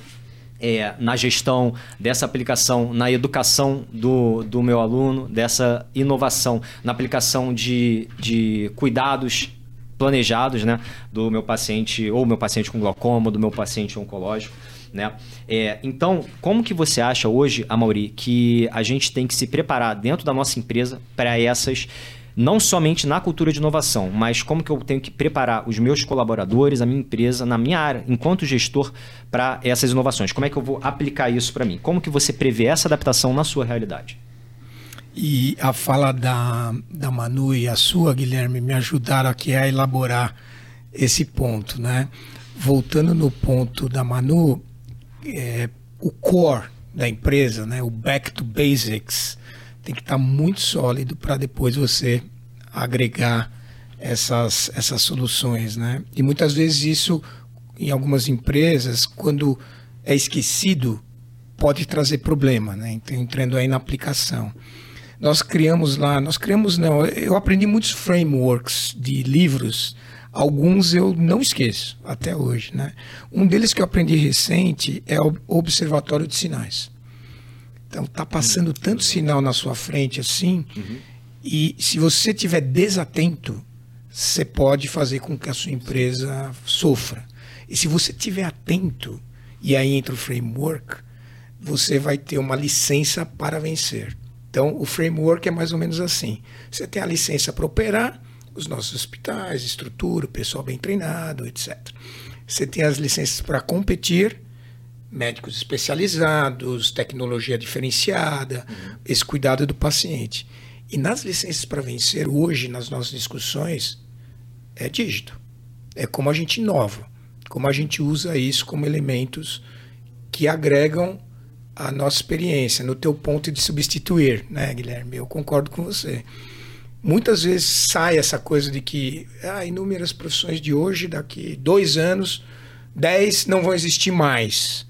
é, 0.62 0.94
na 1.01 1.16
gestão 1.16 1.75
dessa 1.98 2.25
aplicação, 2.25 2.94
na 2.94 3.11
educação 3.11 3.85
do, 3.92 4.44
do 4.44 4.62
meu 4.62 4.81
aluno, 4.81 5.29
dessa 5.29 5.85
inovação, 5.92 6.62
na 6.85 6.92
aplicação 6.92 7.53
de, 7.53 8.09
de 8.18 8.70
cuidados 8.77 9.51
planejados 9.98 10.64
né, 10.64 10.81
do 11.12 11.31
meu 11.31 11.42
paciente, 11.42 12.11
ou 12.11 12.25
meu 12.25 12.38
paciente 12.38 12.70
com 12.70 12.79
glaucoma, 12.81 13.31
do 13.31 13.38
meu 13.38 13.51
paciente 13.51 13.98
oncológico. 13.98 14.55
Né? 14.92 15.12
É, 15.48 15.79
então, 15.83 16.25
como 16.40 16.62
que 16.62 16.75
você 16.75 17.01
acha 17.01 17.29
hoje, 17.29 17.64
Amauri, 17.68 18.09
que 18.11 18.68
a 18.72 18.83
gente 18.83 19.12
tem 19.12 19.27
que 19.27 19.35
se 19.35 19.46
preparar 19.46 19.96
dentro 19.96 20.25
da 20.25 20.35
nossa 20.35 20.59
empresa 20.59 21.01
para 21.16 21.38
essas 21.38 21.88
não 22.34 22.58
somente 22.58 23.06
na 23.06 23.20
cultura 23.20 23.52
de 23.52 23.58
inovação, 23.58 24.10
mas 24.10 24.42
como 24.42 24.62
que 24.62 24.70
eu 24.70 24.78
tenho 24.78 25.00
que 25.00 25.10
preparar 25.10 25.68
os 25.68 25.78
meus 25.78 26.04
colaboradores, 26.04 26.80
a 26.80 26.86
minha 26.86 27.00
empresa, 27.00 27.44
na 27.44 27.58
minha 27.58 27.78
área, 27.78 28.04
enquanto 28.08 28.46
gestor, 28.46 28.92
para 29.30 29.60
essas 29.62 29.90
inovações. 29.90 30.32
Como 30.32 30.44
é 30.44 30.50
que 30.50 30.56
eu 30.56 30.62
vou 30.62 30.78
aplicar 30.82 31.30
isso 31.30 31.52
para 31.52 31.64
mim? 31.64 31.78
Como 31.82 32.00
que 32.00 32.10
você 32.10 32.32
prevê 32.32 32.64
essa 32.64 32.88
adaptação 32.88 33.34
na 33.34 33.44
sua 33.44 33.64
realidade? 33.64 34.18
E 35.14 35.56
a 35.60 35.72
fala 35.72 36.10
da, 36.10 36.74
da 36.90 37.10
Manu 37.10 37.54
e 37.54 37.68
a 37.68 37.76
sua, 37.76 38.14
Guilherme, 38.14 38.60
me 38.60 38.72
ajudaram 38.72 39.28
aqui 39.28 39.54
a 39.54 39.68
elaborar 39.68 40.34
esse 40.92 41.24
ponto, 41.24 41.80
né? 41.80 42.08
Voltando 42.56 43.14
no 43.14 43.30
ponto 43.30 43.88
da 43.88 44.02
Manu, 44.02 44.62
é, 45.26 45.68
o 46.00 46.10
core 46.10 46.64
da 46.94 47.08
empresa, 47.08 47.64
né? 47.64 47.82
o 47.82 47.90
back 47.90 48.32
to 48.32 48.44
basics, 48.44 49.38
tem 49.82 49.94
que 49.94 50.00
estar 50.00 50.14
tá 50.14 50.18
muito 50.18 50.60
sólido 50.60 51.16
para 51.16 51.36
depois 51.36 51.76
você 51.76 52.22
agregar 52.72 53.50
essas, 53.98 54.70
essas 54.74 55.02
soluções, 55.02 55.76
né? 55.76 56.02
E 56.14 56.22
muitas 56.22 56.54
vezes 56.54 56.82
isso, 56.82 57.22
em 57.78 57.90
algumas 57.90 58.28
empresas, 58.28 59.06
quando 59.06 59.58
é 60.04 60.14
esquecido, 60.14 61.02
pode 61.56 61.86
trazer 61.86 62.18
problema, 62.18 62.74
né? 62.74 62.92
Então, 62.92 63.16
entrando 63.16 63.56
aí 63.56 63.68
na 63.68 63.76
aplicação. 63.76 64.52
Nós 65.20 65.42
criamos 65.42 65.96
lá, 65.96 66.20
nós 66.20 66.36
criamos, 66.36 66.76
não, 66.76 67.06
eu 67.06 67.36
aprendi 67.36 67.64
muitos 67.66 67.92
frameworks 67.92 68.92
de 68.98 69.22
livros, 69.22 69.94
alguns 70.32 70.94
eu 70.94 71.14
não 71.14 71.40
esqueço 71.40 71.96
até 72.04 72.34
hoje, 72.34 72.72
né? 72.74 72.92
Um 73.30 73.46
deles 73.46 73.72
que 73.72 73.80
eu 73.80 73.84
aprendi 73.84 74.16
recente 74.16 75.00
é 75.06 75.20
o 75.20 75.36
Observatório 75.46 76.26
de 76.26 76.34
Sinais. 76.34 76.90
Então 77.92 78.07
tá 78.07 78.24
passando 78.24 78.72
tanto 78.72 79.05
sinal 79.05 79.42
na 79.42 79.52
sua 79.52 79.74
frente 79.74 80.18
assim, 80.18 80.64
uhum. 80.74 80.96
e 81.44 81.76
se 81.78 81.98
você 81.98 82.33
tiver 82.33 82.62
desatento, 82.62 83.62
você 84.11 84.46
pode 84.46 84.88
fazer 84.88 85.18
com 85.18 85.37
que 85.37 85.50
a 85.50 85.52
sua 85.52 85.72
empresa 85.72 86.52
sofra. 86.64 87.22
E 87.68 87.76
se 87.76 87.87
você 87.87 88.11
tiver 88.11 88.44
atento, 88.44 89.20
e 89.61 89.76
aí 89.76 89.92
entra 89.92 90.14
o 90.14 90.16
framework, 90.16 91.02
você 91.61 91.98
vai 91.98 92.16
ter 92.16 92.38
uma 92.38 92.57
licença 92.57 93.26
para 93.26 93.61
vencer. 93.61 94.16
Então, 94.48 94.74
o 94.81 94.87
framework 94.87 95.46
é 95.46 95.50
mais 95.50 95.70
ou 95.70 95.78
menos 95.78 96.00
assim. 96.00 96.40
Você 96.70 96.87
tem 96.87 97.02
a 97.02 97.07
licença 97.07 97.52
para 97.52 97.66
operar, 97.66 98.22
os 98.55 98.66
nossos 98.66 98.94
hospitais, 98.94 99.64
estrutura, 99.64 100.26
pessoal 100.26 100.64
bem 100.64 100.79
treinado, 100.79 101.46
etc. 101.46 101.77
Você 102.46 102.66
tem 102.66 102.85
as 102.85 102.96
licenças 102.96 103.42
para 103.42 103.60
competir, 103.60 104.40
médicos 105.13 105.56
especializados, 105.56 106.90
tecnologia 106.90 107.58
diferenciada, 107.58 108.67
uhum. 108.67 108.96
esse 109.04 109.23
cuidado 109.23 109.67
do 109.67 109.75
paciente. 109.75 110.46
E 110.90 110.96
nas 110.96 111.23
licenças 111.23 111.67
para 111.67 111.83
vencer, 111.83 112.27
hoje, 112.27 112.67
nas 112.67 112.88
nossas 112.88 113.13
discussões, 113.13 114.02
é 114.75 114.88
dígito. 114.88 115.38
É 115.94 116.06
como 116.06 116.31
a 116.31 116.33
gente 116.33 116.63
inova, 116.63 117.06
como 117.50 117.69
a 117.69 117.73
gente 117.73 118.00
usa 118.00 118.37
isso 118.37 118.65
como 118.65 118.87
elementos 118.87 119.63
que 120.31 120.48
agregam 120.48 121.21
a 121.77 121.92
nossa 121.92 122.17
experiência, 122.17 122.85
no 122.85 122.94
teu 122.94 123.13
ponto 123.13 123.52
de 123.52 123.60
substituir, 123.60 124.46
né, 124.48 124.73
Guilherme? 124.73 125.19
Eu 125.19 125.27
concordo 125.27 125.71
com 125.71 125.85
você. 125.85 126.25
Muitas 127.02 127.42
vezes 127.42 127.67
sai 127.67 128.17
essa 128.17 128.38
coisa 128.38 128.71
de 128.71 128.81
que 128.81 129.27
ah, 129.42 129.65
inúmeras 129.65 130.13
profissões 130.13 130.60
de 130.60 130.73
hoje, 130.73 131.08
daqui 131.08 131.56
dois 131.56 131.96
anos, 131.98 132.44
dez 132.94 133.44
não 133.46 133.63
vão 133.63 133.75
existir 133.75 134.10
mais. 134.10 134.87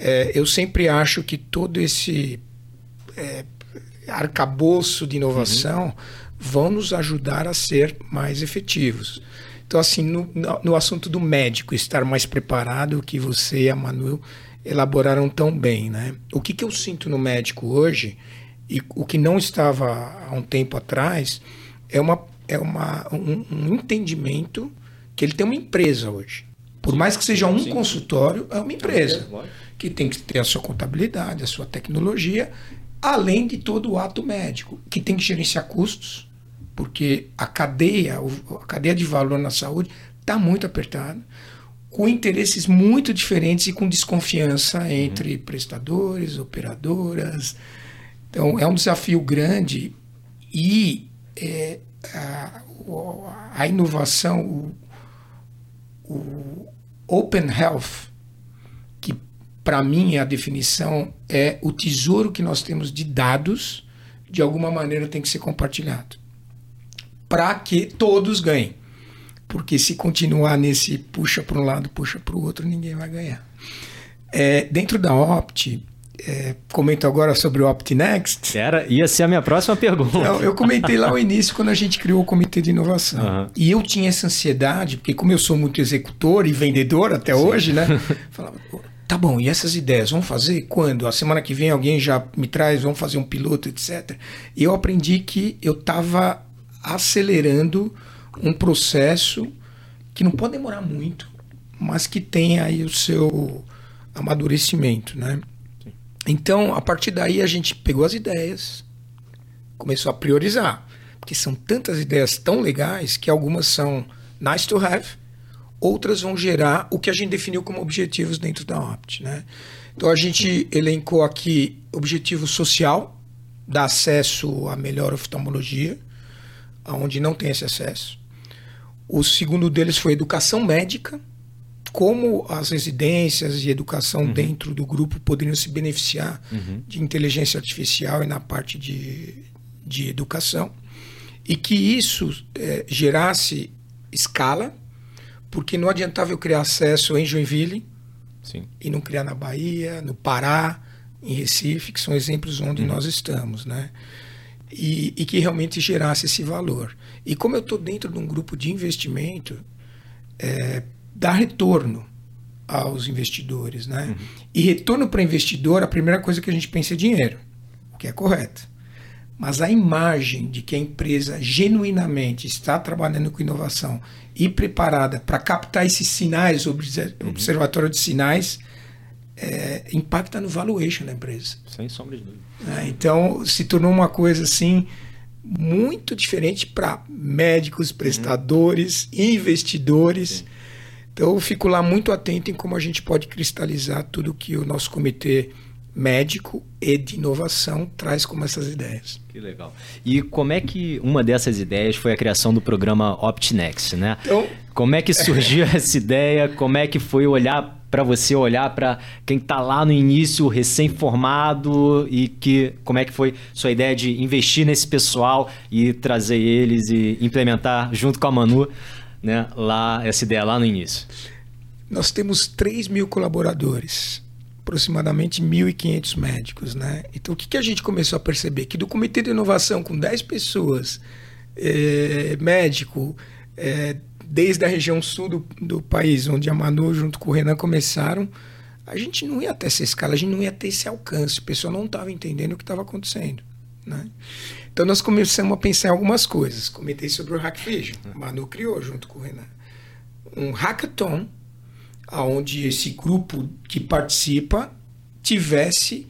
É, 0.00 0.30
eu 0.34 0.46
sempre 0.46 0.88
acho 0.88 1.22
que 1.24 1.36
todo 1.36 1.80
esse 1.80 2.38
é, 3.16 3.44
arcabouço 4.06 5.06
de 5.06 5.16
inovação 5.16 5.86
uhum. 5.86 5.92
vão 6.38 6.70
nos 6.70 6.92
ajudar 6.92 7.48
a 7.48 7.54
ser 7.54 7.96
mais 8.10 8.42
efetivos. 8.42 9.20
Então, 9.66 9.78
assim, 9.78 10.02
no, 10.02 10.30
no 10.62 10.76
assunto 10.76 11.08
do 11.08 11.20
médico 11.20 11.74
estar 11.74 12.04
mais 12.04 12.24
preparado, 12.24 13.02
que 13.02 13.18
você 13.18 13.64
e 13.64 13.70
a 13.70 13.76
Manu 13.76 14.20
elaboraram 14.64 15.28
tão 15.28 15.56
bem, 15.56 15.90
né? 15.90 16.14
O 16.32 16.40
que, 16.40 16.54
que 16.54 16.64
eu 16.64 16.70
sinto 16.70 17.10
no 17.10 17.18
médico 17.18 17.66
hoje 17.66 18.16
e 18.68 18.80
o 18.90 19.04
que 19.04 19.18
não 19.18 19.36
estava 19.36 20.26
há 20.28 20.34
um 20.34 20.42
tempo 20.42 20.76
atrás 20.76 21.42
é, 21.88 22.00
uma, 22.00 22.24
é 22.46 22.58
uma, 22.58 23.06
um, 23.12 23.44
um 23.50 23.74
entendimento 23.74 24.70
que 25.16 25.24
ele 25.24 25.32
tem 25.32 25.44
uma 25.44 25.54
empresa 25.54 26.10
hoje. 26.10 26.46
Por 26.80 26.94
mais 26.94 27.16
que 27.16 27.24
seja 27.24 27.46
um 27.46 27.58
sim. 27.58 27.70
consultório, 27.70 28.46
é 28.50 28.58
uma 28.60 28.72
empresa 28.72 29.26
que 29.78 29.88
tem 29.88 30.08
que 30.08 30.18
ter 30.18 30.40
a 30.40 30.44
sua 30.44 30.60
contabilidade, 30.60 31.44
a 31.44 31.46
sua 31.46 31.64
tecnologia, 31.64 32.50
além 33.00 33.46
de 33.46 33.58
todo 33.58 33.92
o 33.92 33.98
ato 33.98 34.22
médico, 34.22 34.80
que 34.90 35.00
tem 35.00 35.16
que 35.16 35.22
gerenciar 35.22 35.66
custos, 35.68 36.28
porque 36.74 37.28
a 37.38 37.46
cadeia, 37.46 38.18
a 38.18 38.66
cadeia 38.66 38.94
de 38.94 39.04
valor 39.04 39.38
na 39.38 39.50
saúde 39.50 39.90
está 40.20 40.38
muito 40.38 40.66
apertada 40.66 41.20
com 41.90 42.08
interesses 42.08 42.66
muito 42.66 43.14
diferentes 43.14 43.66
e 43.66 43.72
com 43.72 43.88
desconfiança 43.88 44.78
uhum. 44.80 44.90
entre 44.90 45.34
uhum. 45.34 45.42
prestadores, 45.42 46.38
operadoras. 46.38 47.56
Então, 48.30 48.58
é 48.58 48.66
um 48.66 48.74
desafio 48.74 49.20
grande 49.20 49.94
e 50.52 51.10
é, 51.34 51.80
a, 52.14 52.62
a, 53.54 53.66
inovação, 53.66 54.74
o, 56.04 56.14
o 56.14 56.68
Open 57.06 57.46
Health, 57.50 58.07
para 59.68 59.84
mim 59.84 60.16
a 60.16 60.24
definição 60.24 61.12
é 61.28 61.58
o 61.60 61.70
tesouro 61.70 62.32
que 62.32 62.40
nós 62.40 62.62
temos 62.62 62.90
de 62.90 63.04
dados, 63.04 63.86
de 64.30 64.40
alguma 64.40 64.70
maneira 64.70 65.06
tem 65.06 65.20
que 65.20 65.28
ser 65.28 65.40
compartilhado 65.40 66.16
para 67.28 67.54
que 67.56 67.84
todos 67.84 68.40
ganhem. 68.40 68.74
Porque 69.46 69.78
se 69.78 69.94
continuar 69.94 70.56
nesse 70.56 70.96
puxa 70.96 71.42
para 71.42 71.60
um 71.60 71.64
lado, 71.64 71.90
puxa 71.90 72.18
para 72.18 72.34
o 72.34 72.42
outro, 72.42 72.66
ninguém 72.66 72.94
vai 72.94 73.10
ganhar. 73.10 73.46
É, 74.32 74.64
dentro 74.70 74.98
da 74.98 75.14
Opt, 75.14 75.84
é, 76.26 76.56
comento 76.72 77.06
agora 77.06 77.34
sobre 77.34 77.62
o 77.62 77.68
OptNext. 77.68 78.56
Era, 78.56 78.86
ia 78.86 79.06
ser 79.06 79.24
a 79.24 79.28
minha 79.28 79.42
próxima 79.42 79.76
pergunta. 79.76 80.16
Eu, 80.16 80.40
eu 80.44 80.54
comentei 80.54 80.96
lá 80.96 81.10
no 81.10 81.18
início, 81.18 81.54
quando 81.54 81.68
a 81.68 81.74
gente 81.74 81.98
criou 81.98 82.22
o 82.22 82.24
comitê 82.24 82.62
de 82.62 82.70
inovação. 82.70 83.22
Uhum. 83.22 83.46
E 83.54 83.70
eu 83.70 83.82
tinha 83.82 84.08
essa 84.08 84.28
ansiedade, 84.28 84.96
porque 84.96 85.12
como 85.12 85.30
eu 85.30 85.38
sou 85.38 85.58
muito 85.58 85.78
executor 85.78 86.46
e 86.46 86.52
vendedor 86.52 87.12
até 87.12 87.34
Sim. 87.34 87.42
hoje, 87.42 87.72
né? 87.74 87.86
Falava, 88.32 88.56
tá 89.08 89.16
bom, 89.16 89.40
e 89.40 89.48
essas 89.48 89.74
ideias, 89.74 90.10
vamos 90.10 90.26
fazer 90.26 90.62
quando? 90.68 91.06
A 91.06 91.12
semana 91.12 91.40
que 91.40 91.54
vem 91.54 91.70
alguém 91.70 91.98
já 91.98 92.22
me 92.36 92.46
traz, 92.46 92.82
vamos 92.82 92.98
fazer 92.98 93.16
um 93.16 93.24
piloto, 93.24 93.66
etc. 93.70 94.18
E 94.54 94.62
eu 94.62 94.74
aprendi 94.74 95.20
que 95.20 95.56
eu 95.62 95.72
estava 95.72 96.42
acelerando 96.82 97.92
um 98.42 98.52
processo 98.52 99.50
que 100.12 100.22
não 100.22 100.30
pode 100.30 100.52
demorar 100.52 100.82
muito, 100.82 101.26
mas 101.80 102.06
que 102.06 102.20
tem 102.20 102.60
aí 102.60 102.84
o 102.84 102.90
seu 102.90 103.64
amadurecimento, 104.14 105.18
né? 105.18 105.40
Então, 106.26 106.74
a 106.74 106.80
partir 106.82 107.10
daí 107.10 107.40
a 107.40 107.46
gente 107.46 107.74
pegou 107.74 108.04
as 108.04 108.12
ideias, 108.12 108.84
começou 109.78 110.10
a 110.10 110.14
priorizar, 110.14 110.86
porque 111.18 111.34
são 111.34 111.54
tantas 111.54 111.98
ideias 111.98 112.36
tão 112.36 112.60
legais 112.60 113.16
que 113.16 113.30
algumas 113.30 113.66
são 113.66 114.04
nice 114.38 114.68
to 114.68 114.76
have, 114.76 115.06
outras 115.80 116.20
vão 116.20 116.36
gerar 116.36 116.88
o 116.90 116.98
que 116.98 117.10
a 117.10 117.12
gente 117.12 117.30
definiu 117.30 117.62
como 117.62 117.80
objetivos 117.80 118.38
dentro 118.38 118.64
da 118.64 118.78
Opt, 118.78 119.22
né? 119.22 119.44
Então 119.96 120.10
a 120.10 120.16
gente 120.16 120.68
elencou 120.70 121.22
aqui 121.22 121.82
objetivo 121.92 122.46
social, 122.46 123.20
dar 123.66 123.84
acesso 123.84 124.68
a 124.68 124.76
melhor 124.76 125.12
oftalmologia, 125.12 125.98
aonde 126.84 127.20
não 127.20 127.34
tem 127.34 127.50
esse 127.50 127.64
acesso. 127.64 128.18
O 129.08 129.24
segundo 129.24 129.68
deles 129.68 129.98
foi 129.98 130.12
educação 130.12 130.64
médica, 130.64 131.20
como 131.92 132.46
as 132.48 132.70
residências 132.70 133.64
e 133.64 133.70
educação 133.70 134.22
uhum. 134.22 134.32
dentro 134.32 134.74
do 134.74 134.84
grupo 134.84 135.18
poderiam 135.20 135.56
se 135.56 135.68
beneficiar 135.68 136.40
uhum. 136.52 136.82
de 136.86 137.02
inteligência 137.02 137.58
artificial 137.58 138.22
e 138.22 138.26
na 138.26 138.38
parte 138.38 138.78
de, 138.78 139.34
de 139.86 140.08
educação. 140.08 140.70
E 141.44 141.56
que 141.56 141.74
isso 141.74 142.44
é, 142.54 142.84
gerasse 142.86 143.70
escala, 144.12 144.74
porque 145.50 145.78
não 145.78 145.88
adiantava 145.88 146.32
eu 146.32 146.38
criar 146.38 146.60
acesso 146.60 147.16
em 147.16 147.24
Joinville 147.24 147.86
Sim. 148.42 148.64
e 148.80 148.90
não 148.90 149.00
criar 149.00 149.24
na 149.24 149.34
Bahia, 149.34 150.02
no 150.02 150.14
Pará, 150.14 150.82
em 151.22 151.34
Recife, 151.34 151.92
que 151.92 152.00
são 152.00 152.14
exemplos 152.14 152.60
onde 152.60 152.82
uhum. 152.82 152.88
nós 152.88 153.04
estamos, 153.04 153.64
né? 153.66 153.90
e, 154.72 155.14
e 155.16 155.24
que 155.24 155.38
realmente 155.38 155.80
gerasse 155.80 156.26
esse 156.26 156.42
valor. 156.42 156.96
E 157.24 157.34
como 157.34 157.56
eu 157.56 157.60
estou 157.60 157.78
dentro 157.78 158.10
de 158.10 158.18
um 158.18 158.26
grupo 158.26 158.56
de 158.56 158.70
investimento, 158.70 159.58
é, 160.38 160.82
dá 161.14 161.32
retorno 161.32 162.06
aos 162.66 163.08
investidores, 163.08 163.86
né? 163.86 164.08
Uhum. 164.08 164.26
E 164.54 164.60
retorno 164.60 165.08
para 165.08 165.22
investidor, 165.22 165.82
a 165.82 165.86
primeira 165.86 166.20
coisa 166.20 166.40
que 166.40 166.50
a 166.50 166.52
gente 166.52 166.68
pensa 166.68 166.94
é 166.94 166.96
dinheiro, 166.96 167.38
o 167.92 167.96
que 167.96 168.06
é 168.06 168.12
correto. 168.12 168.68
Mas 169.38 169.62
a 169.62 169.70
imagem 169.70 170.48
de 170.48 170.62
que 170.62 170.74
a 170.74 170.78
empresa 170.78 171.38
genuinamente 171.40 172.46
está 172.48 172.76
trabalhando 172.76 173.30
com 173.30 173.40
inovação 173.40 174.00
e 174.34 174.48
preparada 174.48 175.20
para 175.20 175.38
captar 175.38 175.86
esses 175.86 176.08
sinais, 176.08 176.66
uhum. 176.66 176.76
observatório 177.28 177.88
de 177.88 177.96
sinais, 177.96 178.58
é, 179.36 179.84
impacta 179.92 180.40
no 180.40 180.48
valuation 180.48 181.06
da 181.06 181.12
empresa. 181.12 181.56
Sem 181.68 181.88
sombra 181.88 182.16
de 182.16 182.24
dúvida. 182.24 182.42
É, 182.76 182.88
então, 182.88 183.46
se 183.46 183.64
tornou 183.64 183.92
uma 183.92 184.08
coisa 184.08 184.42
assim 184.42 184.88
muito 185.44 186.16
diferente 186.16 186.66
para 186.66 187.02
médicos, 187.08 187.92
prestadores, 187.92 189.04
uhum. 189.12 189.20
investidores. 189.20 190.30
Sim. 190.30 190.44
Então, 191.12 191.34
eu 191.34 191.40
fico 191.40 191.68
lá 191.68 191.80
muito 191.80 192.10
atento 192.10 192.50
em 192.50 192.54
como 192.54 192.76
a 192.76 192.80
gente 192.80 193.02
pode 193.02 193.28
cristalizar 193.28 194.04
tudo 194.04 194.34
que 194.34 194.56
o 194.56 194.64
nosso 194.64 194.90
comitê 194.90 195.50
médico 195.98 196.64
e 196.80 196.96
de 196.96 197.16
inovação 197.16 197.90
traz 197.96 198.24
como 198.24 198.44
essas 198.44 198.68
ideias. 198.68 199.20
Que 199.28 199.40
legal. 199.40 199.74
E 200.04 200.22
como 200.22 200.52
é 200.52 200.60
que 200.60 201.00
uma 201.02 201.24
dessas 201.24 201.58
ideias 201.58 201.96
foi 201.96 202.12
a 202.12 202.16
criação 202.16 202.54
do 202.54 202.60
programa 202.60 203.14
OptNext, 203.20 203.94
né? 203.94 204.16
Então, 204.24 204.46
como 204.72 204.94
é 204.94 205.02
que 205.02 205.12
surgiu 205.12 205.64
essa 205.74 205.98
ideia? 205.98 206.48
Como 206.48 206.78
é 206.78 206.86
que 206.86 207.00
foi 207.00 207.26
olhar 207.26 207.76
para 207.90 208.04
você 208.04 208.36
olhar 208.36 208.74
para 208.74 208.98
quem 209.26 209.38
está 209.38 209.60
lá 209.60 209.84
no 209.84 209.92
início, 209.92 210.46
recém-formado 210.46 212.06
e 212.10 212.28
que 212.28 212.74
como 212.84 212.98
é 212.98 213.04
que 213.04 213.12
foi 213.12 213.34
sua 213.52 213.70
ideia 213.72 213.96
de 213.96 214.22
investir 214.22 214.64
nesse 214.64 214.86
pessoal 214.86 215.50
e 215.70 215.92
trazer 215.92 216.38
eles 216.38 216.90
e 216.90 217.18
implementar 217.20 217.92
junto 217.92 218.20
com 218.20 218.26
a 218.26 218.30
Manu, 218.30 218.68
né, 219.22 219.48
lá 219.56 220.00
essa 220.04 220.24
ideia 220.24 220.44
lá 220.44 220.58
no 220.58 220.66
início? 220.66 221.08
Nós 221.90 222.10
temos 222.10 222.46
3 222.46 222.88
mil 222.88 223.08
colaboradores, 223.08 224.22
aproximadamente 224.68 225.42
1.500 225.42 226.16
médicos, 226.18 226.74
né? 226.74 227.02
Então 227.14 227.32
o 227.32 227.36
que, 227.36 227.48
que 227.48 227.56
a 227.56 227.62
gente 227.62 227.82
começou 227.82 228.18
a 228.18 228.20
perceber? 228.20 228.66
Que 228.66 228.76
do 228.76 228.86
comitê 228.86 229.22
de 229.22 229.30
inovação 229.30 229.82
com 229.82 229.98
10 229.98 230.22
pessoas, 230.22 231.00
é, 231.56 232.36
médico, 232.38 233.16
é, 233.56 233.96
desde 234.26 234.66
a 234.66 234.68
região 234.68 235.00
sul 235.00 235.28
do, 235.30 235.46
do 235.60 235.80
país, 235.80 236.28
onde 236.28 236.50
a 236.50 236.54
Manu 236.54 236.92
junto 236.92 237.18
com 237.18 237.30
o 237.30 237.32
Renan 237.32 237.56
começaram, 237.56 238.28
a 238.86 238.94
gente 238.96 239.26
não 239.26 239.40
ia 239.40 239.54
ter 239.54 239.68
essa 239.68 239.82
escala, 239.82 240.12
a 240.12 240.16
gente 240.16 240.30
não 240.30 240.42
ia 240.42 240.52
ter 240.52 240.68
esse 240.68 240.86
alcance. 240.86 241.38
O 241.38 241.42
pessoal 241.42 241.72
não 241.72 241.86
estava 241.86 242.12
entendendo 242.12 242.52
o 242.52 242.56
que 242.56 242.62
estava 242.62 242.82
acontecendo. 242.82 243.42
Né? 243.86 244.06
Então 244.70 244.84
nós 244.84 245.00
começamos 245.00 245.52
a 245.52 245.56
pensar 245.56 245.88
em 245.88 245.92
algumas 245.92 246.26
coisas. 246.26 246.68
Comentei 246.68 247.08
sobre 247.08 247.34
o 247.34 247.38
Hackvision. 247.38 247.96
A 248.14 248.18
Manu 248.18 248.46
criou 248.46 248.80
junto 248.82 249.08
com 249.08 249.18
o 249.18 249.22
Renan. 249.22 249.46
Um 250.36 250.52
hackathon, 250.52 251.26
onde 252.12 252.66
esse 252.66 252.90
grupo 252.90 253.48
que 253.68 253.80
participa 253.80 254.72
tivesse 255.22 256.06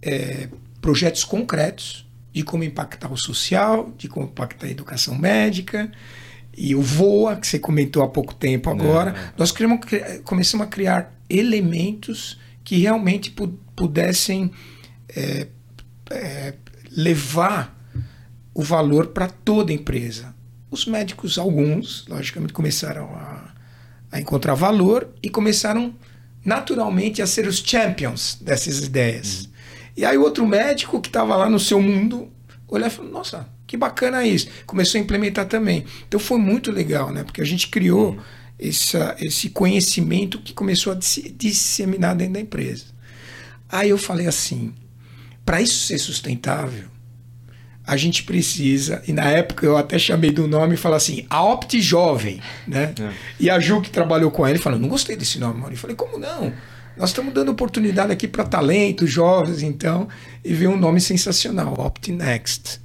é, 0.00 0.48
projetos 0.80 1.24
concretos 1.24 2.06
de 2.32 2.42
como 2.42 2.64
impactar 2.64 3.12
o 3.12 3.16
social, 3.16 3.92
de 3.96 4.08
como 4.08 4.26
impactar 4.26 4.66
a 4.66 4.70
educação 4.70 5.16
médica, 5.16 5.90
e 6.56 6.74
o 6.74 6.82
VOA, 6.82 7.36
que 7.36 7.46
você 7.46 7.58
comentou 7.58 8.02
há 8.02 8.08
pouco 8.08 8.34
tempo 8.34 8.70
agora, 8.70 9.10
é. 9.10 9.32
nós 9.36 9.50
criamos, 9.52 9.80
começamos 10.24 10.66
a 10.66 10.70
criar 10.70 11.12
elementos 11.28 12.38
que 12.62 12.78
realmente 12.78 13.30
pu 13.30 13.48
pudessem 13.76 14.52
é, 15.08 15.48
é, 16.10 16.54
levar 16.96 17.76
o 18.54 18.62
valor 18.62 19.08
para 19.08 19.28
toda 19.28 19.72
a 19.72 19.74
empresa. 19.74 20.32
Os 20.70 20.86
médicos, 20.86 21.38
alguns, 21.38 22.06
logicamente, 22.06 22.52
começaram 22.52 23.06
a, 23.16 23.53
a 24.14 24.20
encontrar 24.20 24.54
valor 24.54 25.08
e 25.20 25.28
começaram 25.28 25.92
naturalmente 26.44 27.20
a 27.20 27.26
ser 27.26 27.48
os 27.48 27.56
champions 27.58 28.38
dessas 28.40 28.78
ideias. 28.78 29.40
Uhum. 29.40 29.50
E 29.96 30.04
aí, 30.04 30.16
outro 30.16 30.46
médico 30.46 31.00
que 31.00 31.08
estava 31.08 31.34
lá 31.34 31.50
no 31.50 31.58
seu 31.58 31.82
mundo 31.82 32.30
olhar 32.68 32.86
e 32.86 32.90
falar: 32.90 33.08
Nossa, 33.08 33.48
que 33.66 33.76
bacana 33.76 34.24
isso. 34.24 34.46
Começou 34.66 35.00
a 35.00 35.02
implementar 35.02 35.46
também. 35.46 35.84
Então 36.06 36.20
foi 36.20 36.38
muito 36.38 36.70
legal, 36.70 37.10
né? 37.12 37.24
Porque 37.24 37.40
a 37.40 37.44
gente 37.44 37.66
criou 37.66 38.12
uhum. 38.12 38.20
essa, 38.56 39.16
esse 39.18 39.50
conhecimento 39.50 40.38
que 40.38 40.52
começou 40.52 40.92
a 40.92 40.96
disseminar 40.96 42.14
dentro 42.14 42.34
da 42.34 42.40
empresa. 42.40 42.84
Aí 43.68 43.90
eu 43.90 43.98
falei 43.98 44.28
assim: 44.28 44.72
para 45.44 45.60
isso 45.60 45.88
ser 45.88 45.98
sustentável, 45.98 46.84
a 47.86 47.96
gente 47.96 48.22
precisa, 48.24 49.02
e 49.06 49.12
na 49.12 49.24
época 49.24 49.66
eu 49.66 49.76
até 49.76 49.98
chamei 49.98 50.30
do 50.30 50.48
nome 50.48 50.74
e 50.74 50.76
falei 50.76 50.96
assim, 50.96 51.26
a 51.28 51.44
Opt 51.44 51.80
Jovem, 51.80 52.40
né? 52.66 52.94
É. 52.98 53.12
E 53.38 53.50
a 53.50 53.58
Ju 53.58 53.80
que 53.82 53.90
trabalhou 53.90 54.30
com 54.30 54.46
ele 54.48 54.58
falou, 54.58 54.78
não 54.78 54.88
gostei 54.88 55.16
desse 55.16 55.38
nome, 55.38 55.60
mano. 55.60 55.72
Eu 55.72 55.76
falei, 55.76 55.94
como 55.94 56.18
não? 56.18 56.52
Nós 56.96 57.10
estamos 57.10 57.34
dando 57.34 57.50
oportunidade 57.50 58.12
aqui 58.12 58.26
para 58.26 58.44
talentos, 58.44 59.10
jovens, 59.10 59.62
então, 59.62 60.08
e 60.44 60.54
veio 60.54 60.70
um 60.70 60.78
nome 60.78 61.00
sensacional, 61.00 61.74
Opt 61.78 62.10
Next. 62.12 62.80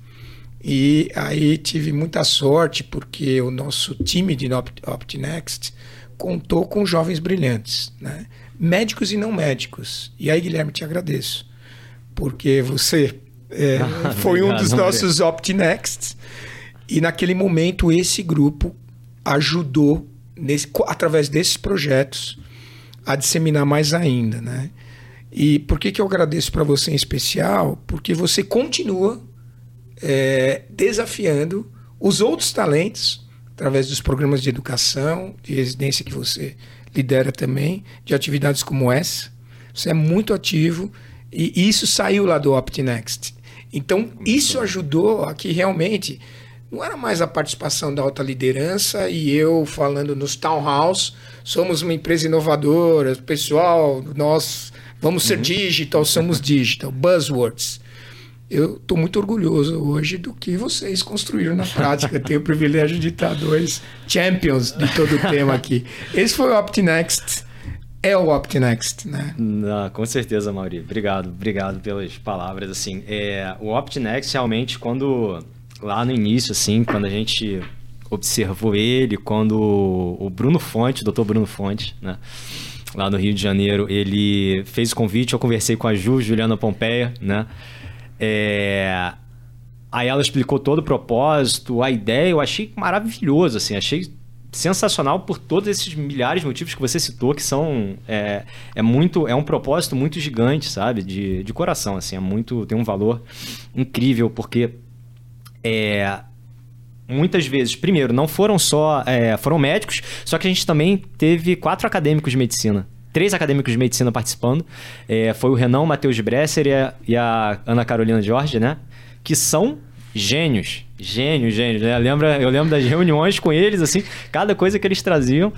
E 0.62 1.10
aí 1.16 1.58
tive 1.58 1.93
muita 1.93 2.24
sorte, 2.24 2.84
porque 2.84 3.39
o 3.39 3.50
nosso 3.50 3.95
time 3.95 4.36
de 4.36 4.50
Opt 4.52 5.18
Next 5.18 5.74
contou 6.18 6.66
com 6.66 6.86
jovens 6.86 7.20
brilhantes, 7.20 7.93
né? 8.02 8.26
médicos 8.60 9.14
e 9.14 9.18
não 9.18 9.32
médicos. 9.32 10.12
E 10.20 10.30
aí, 10.30 10.41
Guilherme, 10.41 10.72
te 10.72 10.84
agradeço, 10.84 11.45
porque 12.14 12.62
você 12.62 13.18
é, 13.50 13.78
ah, 13.78 14.12
foi 14.14 14.41
um 14.41 14.56
dos 14.56 14.72
nossos 14.72 15.20
Opt 15.20 15.54
Next. 15.54 16.18
E 16.88 17.02
naquele 17.02 17.34
momento, 17.34 17.91
esse 17.91 18.22
grupo 18.24 18.76
ajudou, 19.24 20.08
nesse, 20.36 20.68
através 20.88 21.30
desses 21.30 21.58
projetos, 21.58 22.39
a 23.06 23.16
disseminar 23.16 23.66
mais 23.66 23.93
ainda. 23.93 24.41
Né? 24.41 24.70
E 25.32 25.60
por 25.60 25.80
que, 25.80 25.91
que 25.91 26.02
eu 26.02 26.06
agradeço 26.06 26.52
para 26.52 26.64
você 26.64 26.91
em 26.91 26.95
especial? 26.95 27.82
Porque 27.86 28.14
você 28.14 28.43
continua 28.43 29.22
é, 30.02 30.64
desafiando 30.70 31.70
os 32.00 32.22
outros 32.22 32.52
talentos 32.52 33.28
através 33.54 33.88
dos 33.88 34.02
programas 34.02 34.41
de 34.41 34.50
educação, 34.50 35.36
de 35.43 35.54
residência 35.54 36.06
que 36.06 36.14
você 36.14 36.56
lidera 36.95 37.32
também, 37.32 37.84
de 38.06 38.16
atividades 38.16 38.64
como 38.64 38.91
essa. 38.91 39.32
Você 39.74 39.89
é 39.89 39.93
muito 39.93 40.34
ativo 40.34 40.91
e 41.32 41.68
isso 41.68 41.86
saiu 41.86 42.26
lá 42.26 42.38
do 42.38 42.54
OptNext. 42.54 43.36
Então, 43.72 44.11
isso 44.26 44.59
ajudou 44.59 45.24
a 45.24 45.34
que 45.34 45.51
realmente 45.51 46.20
não 46.72 46.84
era 46.84 46.95
mais 46.95 47.22
a 47.22 47.28
participação 47.28 47.93
da 47.93 48.01
alta 48.01 48.22
liderança 48.22 49.09
e 49.09 49.32
eu 49.32 49.65
falando 49.65 50.15
nos 50.15 50.36
townhouse, 50.36 51.13
somos 51.43 51.82
uma 51.82 51.93
empresa 51.93 52.28
inovadora, 52.28 53.15
pessoal, 53.15 54.03
nós 54.15 54.72
vamos 55.01 55.24
ser 55.24 55.38
uhum. 55.38 55.41
digital, 55.41 56.05
somos 56.05 56.39
digital, 56.39 56.91
buzzwords. 56.93 57.80
Eu 58.49 58.78
estou 58.78 58.97
muito 58.97 59.20
orgulhoso 59.20 59.80
hoje 59.80 60.17
do 60.17 60.34
que 60.34 60.57
vocês 60.57 61.03
construíram 61.03 61.55
na 61.55 61.65
prática. 61.65 62.20
Tenho 62.20 62.39
o 62.39 62.43
privilégio 62.43 62.97
de 62.97 63.09
estar 63.09 63.36
dois 63.36 63.80
champions 64.07 64.72
de 64.72 64.88
todo 64.95 65.15
o 65.15 65.20
tema 65.20 65.53
aqui. 65.53 65.86
Esse 66.15 66.34
foi 66.34 66.49
o 66.49 66.57
OptiNext 66.57 67.45
é 68.02 68.16
o 68.16 68.30
OptNext, 68.30 69.06
né? 69.08 69.36
Não, 69.38 69.89
com 69.89 70.06
certeza, 70.06 70.54
Mauri. 70.54 70.80
Obrigado, 70.80 71.30
obrigado 71.30 71.80
pelas 71.82 72.18
palavras. 72.18 72.70
Assim, 72.70 73.04
é, 73.08 73.56
o 73.60 73.70
OptNext 73.70 74.34
realmente, 74.34 74.80
quando 74.80 75.43
lá 75.82 76.06
no 76.06 76.12
início, 76.12 76.52
assim, 76.52 76.84
quando 76.84 77.06
a 77.06 77.10
gente 77.10 77.62
observou 78.10 78.76
ele, 78.76 79.18
quando 79.18 79.58
o 79.60 80.30
Bruno 80.30 80.60
Fonte, 80.60 81.04
o 81.04 81.12
Dr. 81.12 81.24
Bruno 81.24 81.45
Fonte, 81.45 81.95
né? 82.02 82.18
Lá 82.95 83.10
no 83.10 83.18
Rio 83.18 83.34
de 83.34 83.41
Janeiro, 83.41 83.86
ele 83.89 84.64
fez 84.66 84.91
o 84.91 84.95
convite, 84.95 85.34
eu 85.34 85.39
conversei 85.39 85.76
com 85.76 85.88
a 85.88 85.93
Ju, 85.93 86.22
Juliana 86.22 86.58
Pompeia, 86.58 87.14
né? 87.22 87.45
É... 88.20 89.14
Aí 89.91 90.08
ela 90.08 90.22
explicou 90.22 90.58
todo 90.58 90.80
o 90.80 90.84
propósito, 90.84 91.84
a 91.84 91.91
ideia, 91.91 92.30
eu 92.30 92.41
achei 92.41 92.72
maravilhoso, 92.76 93.58
assim, 93.58 93.76
achei 93.76 94.12
sensacional 94.52 95.22
por 95.22 95.38
todos 95.38 95.68
esses 95.68 95.93
milhares 95.93 96.41
de 96.41 96.47
motivos 96.47 96.74
que 96.74 96.82
você 96.82 97.00
citou, 97.00 97.36
que 97.36 97.43
são 97.43 97.97
é, 98.08 98.43
é 98.76 98.82
muito 98.82 99.28
é 99.28 99.36
um 99.36 99.43
propósito 99.43 99.95
muito 99.95 100.20
gigante, 100.20 100.70
sabe, 100.70 101.04
de, 101.04 101.43
de 101.43 101.54
coração, 101.54 101.97
assim, 101.97 102.16
é 102.16 102.20
muito 102.20 102.66
tem 102.66 102.78
um 102.78 102.84
valor 102.84 103.22
incrível 103.76 104.30
porque 104.30 104.72
é, 105.64 106.20
muitas 107.08 107.45
vezes, 107.45 107.76
primeiro, 107.76 108.14
não 108.14 108.28
foram 108.28 108.58
só 108.60 109.04
é, 109.06 109.36
foram 109.38 109.58
médicos, 109.58 110.02
só 110.26 110.38
que 110.38 110.47
a 110.47 110.50
gente 110.50 110.66
também 110.66 110.97
teve 111.18 111.56
quatro 111.56 111.88
acadêmicos 111.88 112.32
de 112.32 112.38
medicina. 112.38 112.88
Três 113.12 113.34
acadêmicos 113.34 113.72
de 113.72 113.78
medicina 113.78 114.12
participando. 114.12 114.64
É, 115.08 115.34
foi 115.34 115.50
o 115.50 115.56
Renan, 115.56 115.80
o 115.80 115.88
Matheus 115.88 116.20
Bresser 116.20 116.68
e 116.68 116.74
a, 116.74 116.93
e 117.08 117.18
a 117.18 117.60
Ana 117.66 117.84
Carolina 117.84 118.22
Jorge, 118.22 118.60
né? 118.60 118.78
Que 119.24 119.36
são 119.36 119.80
gênios, 120.14 120.86
gênios, 121.00 121.54
gênios. 121.54 121.82
Né? 121.82 121.97
Lembra, 121.97 122.39
eu 122.41 122.50
lembro 122.50 122.70
das 122.70 122.84
reuniões 122.86 123.39
com 123.39 123.54
eles, 123.54 123.82
assim, 123.82 124.04
cada 124.32 124.54
coisa 124.54 124.78
que 124.78 124.86
eles 124.86 125.02
traziam. 125.02 125.52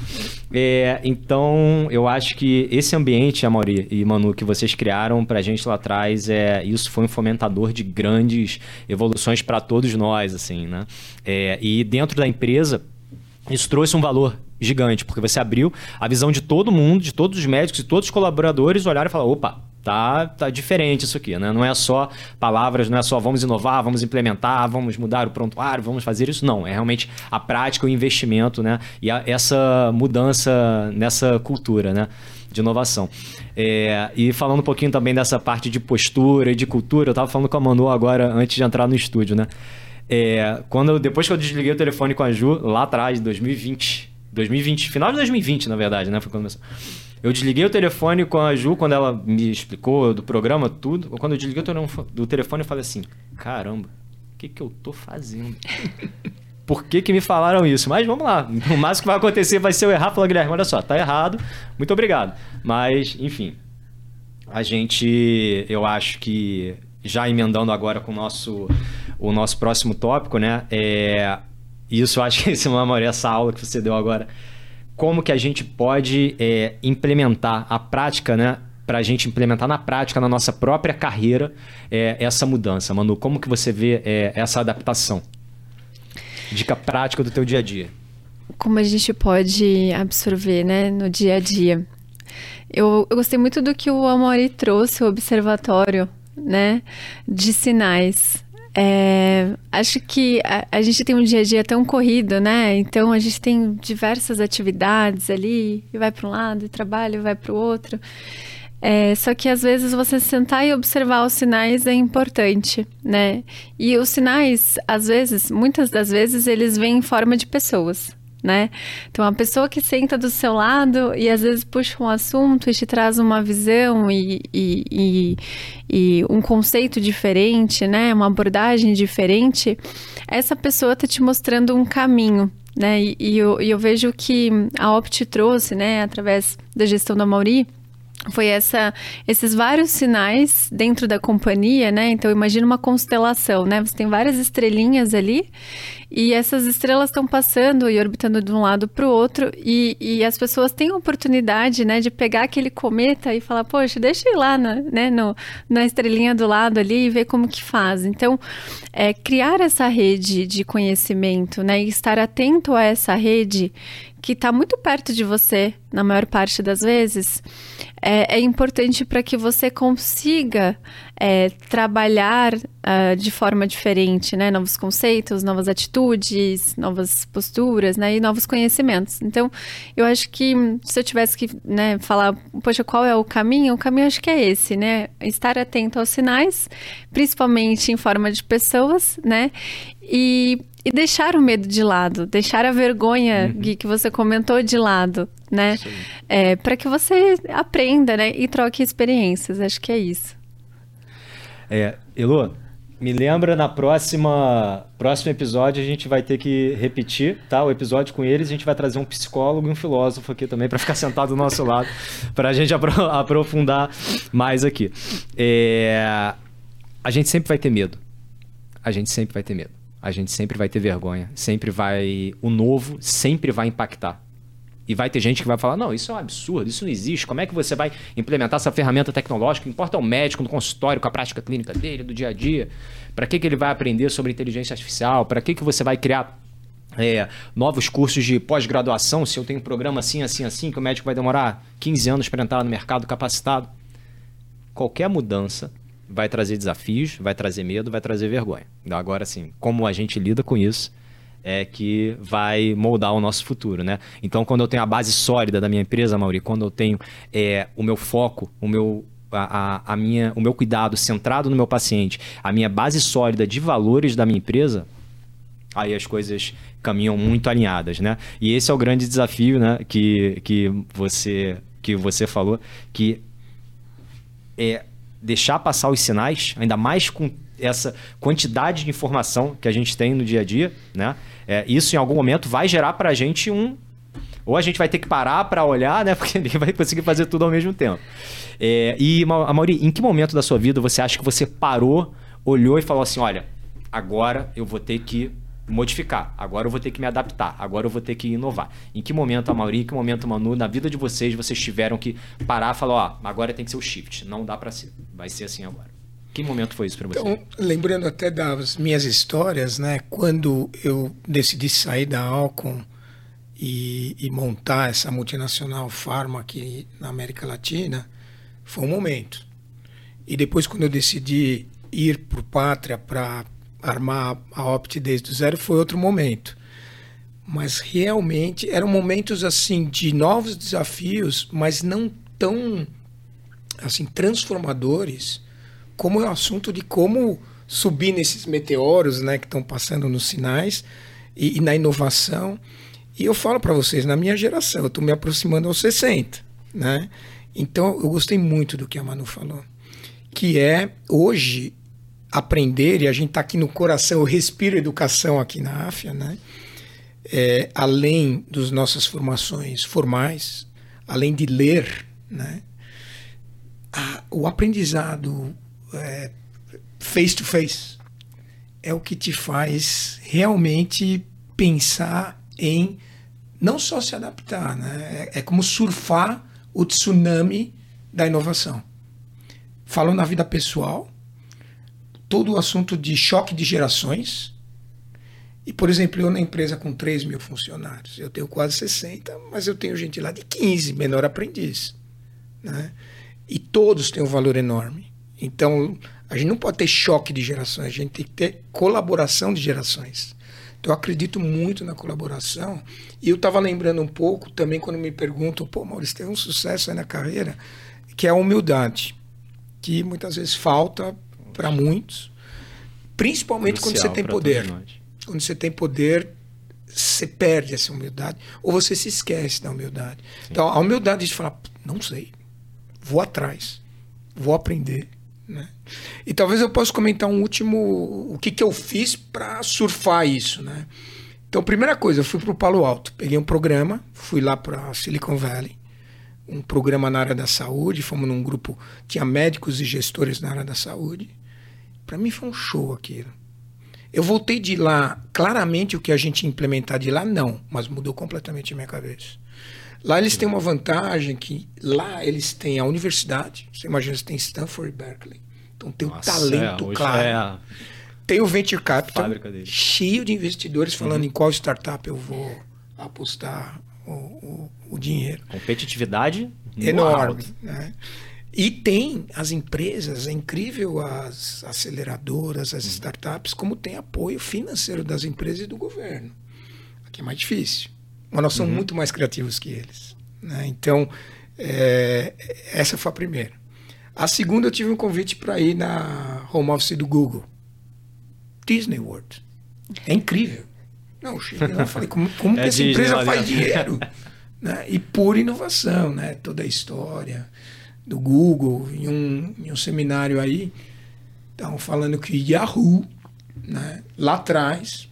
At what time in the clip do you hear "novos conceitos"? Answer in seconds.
174.50-175.44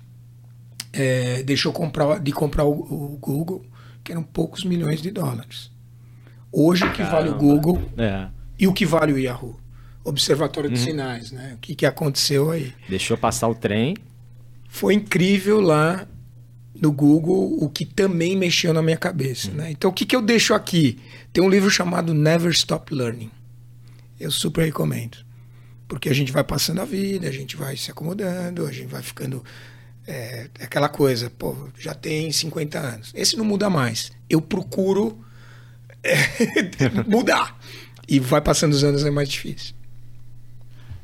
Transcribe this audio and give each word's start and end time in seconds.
é, 0.91 1.41
deixou 1.43 1.71
comprar, 1.71 2.19
de 2.19 2.33
comprar 2.33 2.65
o, 2.65 2.71
o, 2.71 3.17
Google, 3.17 3.65
que 4.03 4.11
eram 4.11 4.21
poucos 4.21 4.65
milhões 4.65 5.01
de 5.01 5.11
dólares. 5.11 5.71
Hoje 6.51 6.83
o 6.83 6.91
que 6.91 6.97
Caramba. 6.97 7.15
vale 7.15 7.29
o 7.29 7.35
Google 7.35 7.81
é. 7.97 8.27
e 8.59 8.67
o 8.67 8.73
que 8.73 8.85
vale 8.85 9.13
o 9.13 9.17
Yahoo. 9.17 9.57
Observatório 10.03 10.69
de 10.69 10.77
uhum. 10.77 10.85
Sinais, 10.85 11.31
né? 11.31 11.53
O 11.55 11.57
que, 11.59 11.75
que 11.75 11.85
aconteceu 11.85 12.51
aí? 12.51 12.73
Deixou 12.89 13.17
passar 13.17 13.47
o 13.47 13.55
trem. 13.55 13.95
Foi 14.67 14.93
incrível 14.93 15.61
lá 15.61 16.05
no 16.81 16.91
Google, 16.91 17.57
o 17.61 17.69
que 17.69 17.85
também 17.85 18.35
mexeu 18.35 18.73
na 18.73 18.81
minha 18.81 18.97
cabeça. 18.97 19.49
Uhum. 19.49 19.55
Né? 19.55 19.71
Então, 19.71 19.89
o 19.89 19.93
que, 19.93 20.05
que 20.05 20.15
eu 20.15 20.21
deixo 20.21 20.53
aqui? 20.53 20.99
Tem 21.33 21.43
um 21.43 21.49
livro 21.49 21.69
chamado 21.69 22.13
Never 22.13 22.51
Stop 22.51 22.93
Learning. 22.93 23.31
Eu 24.19 24.31
super 24.31 24.63
recomendo. 24.63 25.17
Porque 25.87 26.09
a 26.09 26.13
gente 26.13 26.31
vai 26.31 26.43
passando 26.43 26.81
a 26.81 26.85
vida, 26.85 27.27
a 27.27 27.31
gente 27.31 27.55
vai 27.55 27.75
se 27.75 27.89
acomodando, 27.89 28.65
a 28.65 28.71
gente 28.71 28.87
vai 28.87 29.01
ficando. 29.01 29.43
É, 30.07 30.47
é 30.59 30.63
aquela 30.63 30.87
coisa, 30.89 31.29
pô, 31.29 31.55
já 31.77 31.93
tem 31.93 32.31
50 32.31 32.79
anos. 32.79 33.11
Esse 33.15 33.35
não 33.35 33.45
muda 33.45 33.69
mais. 33.69 34.11
Eu 34.29 34.41
procuro 34.41 35.19
é, 36.03 36.15
mudar. 37.07 37.57
E 38.07 38.19
vai 38.19 38.41
passando 38.41 38.73
os 38.73 38.83
anos, 38.83 39.03
é 39.03 39.11
mais 39.11 39.29
difícil. 39.29 39.75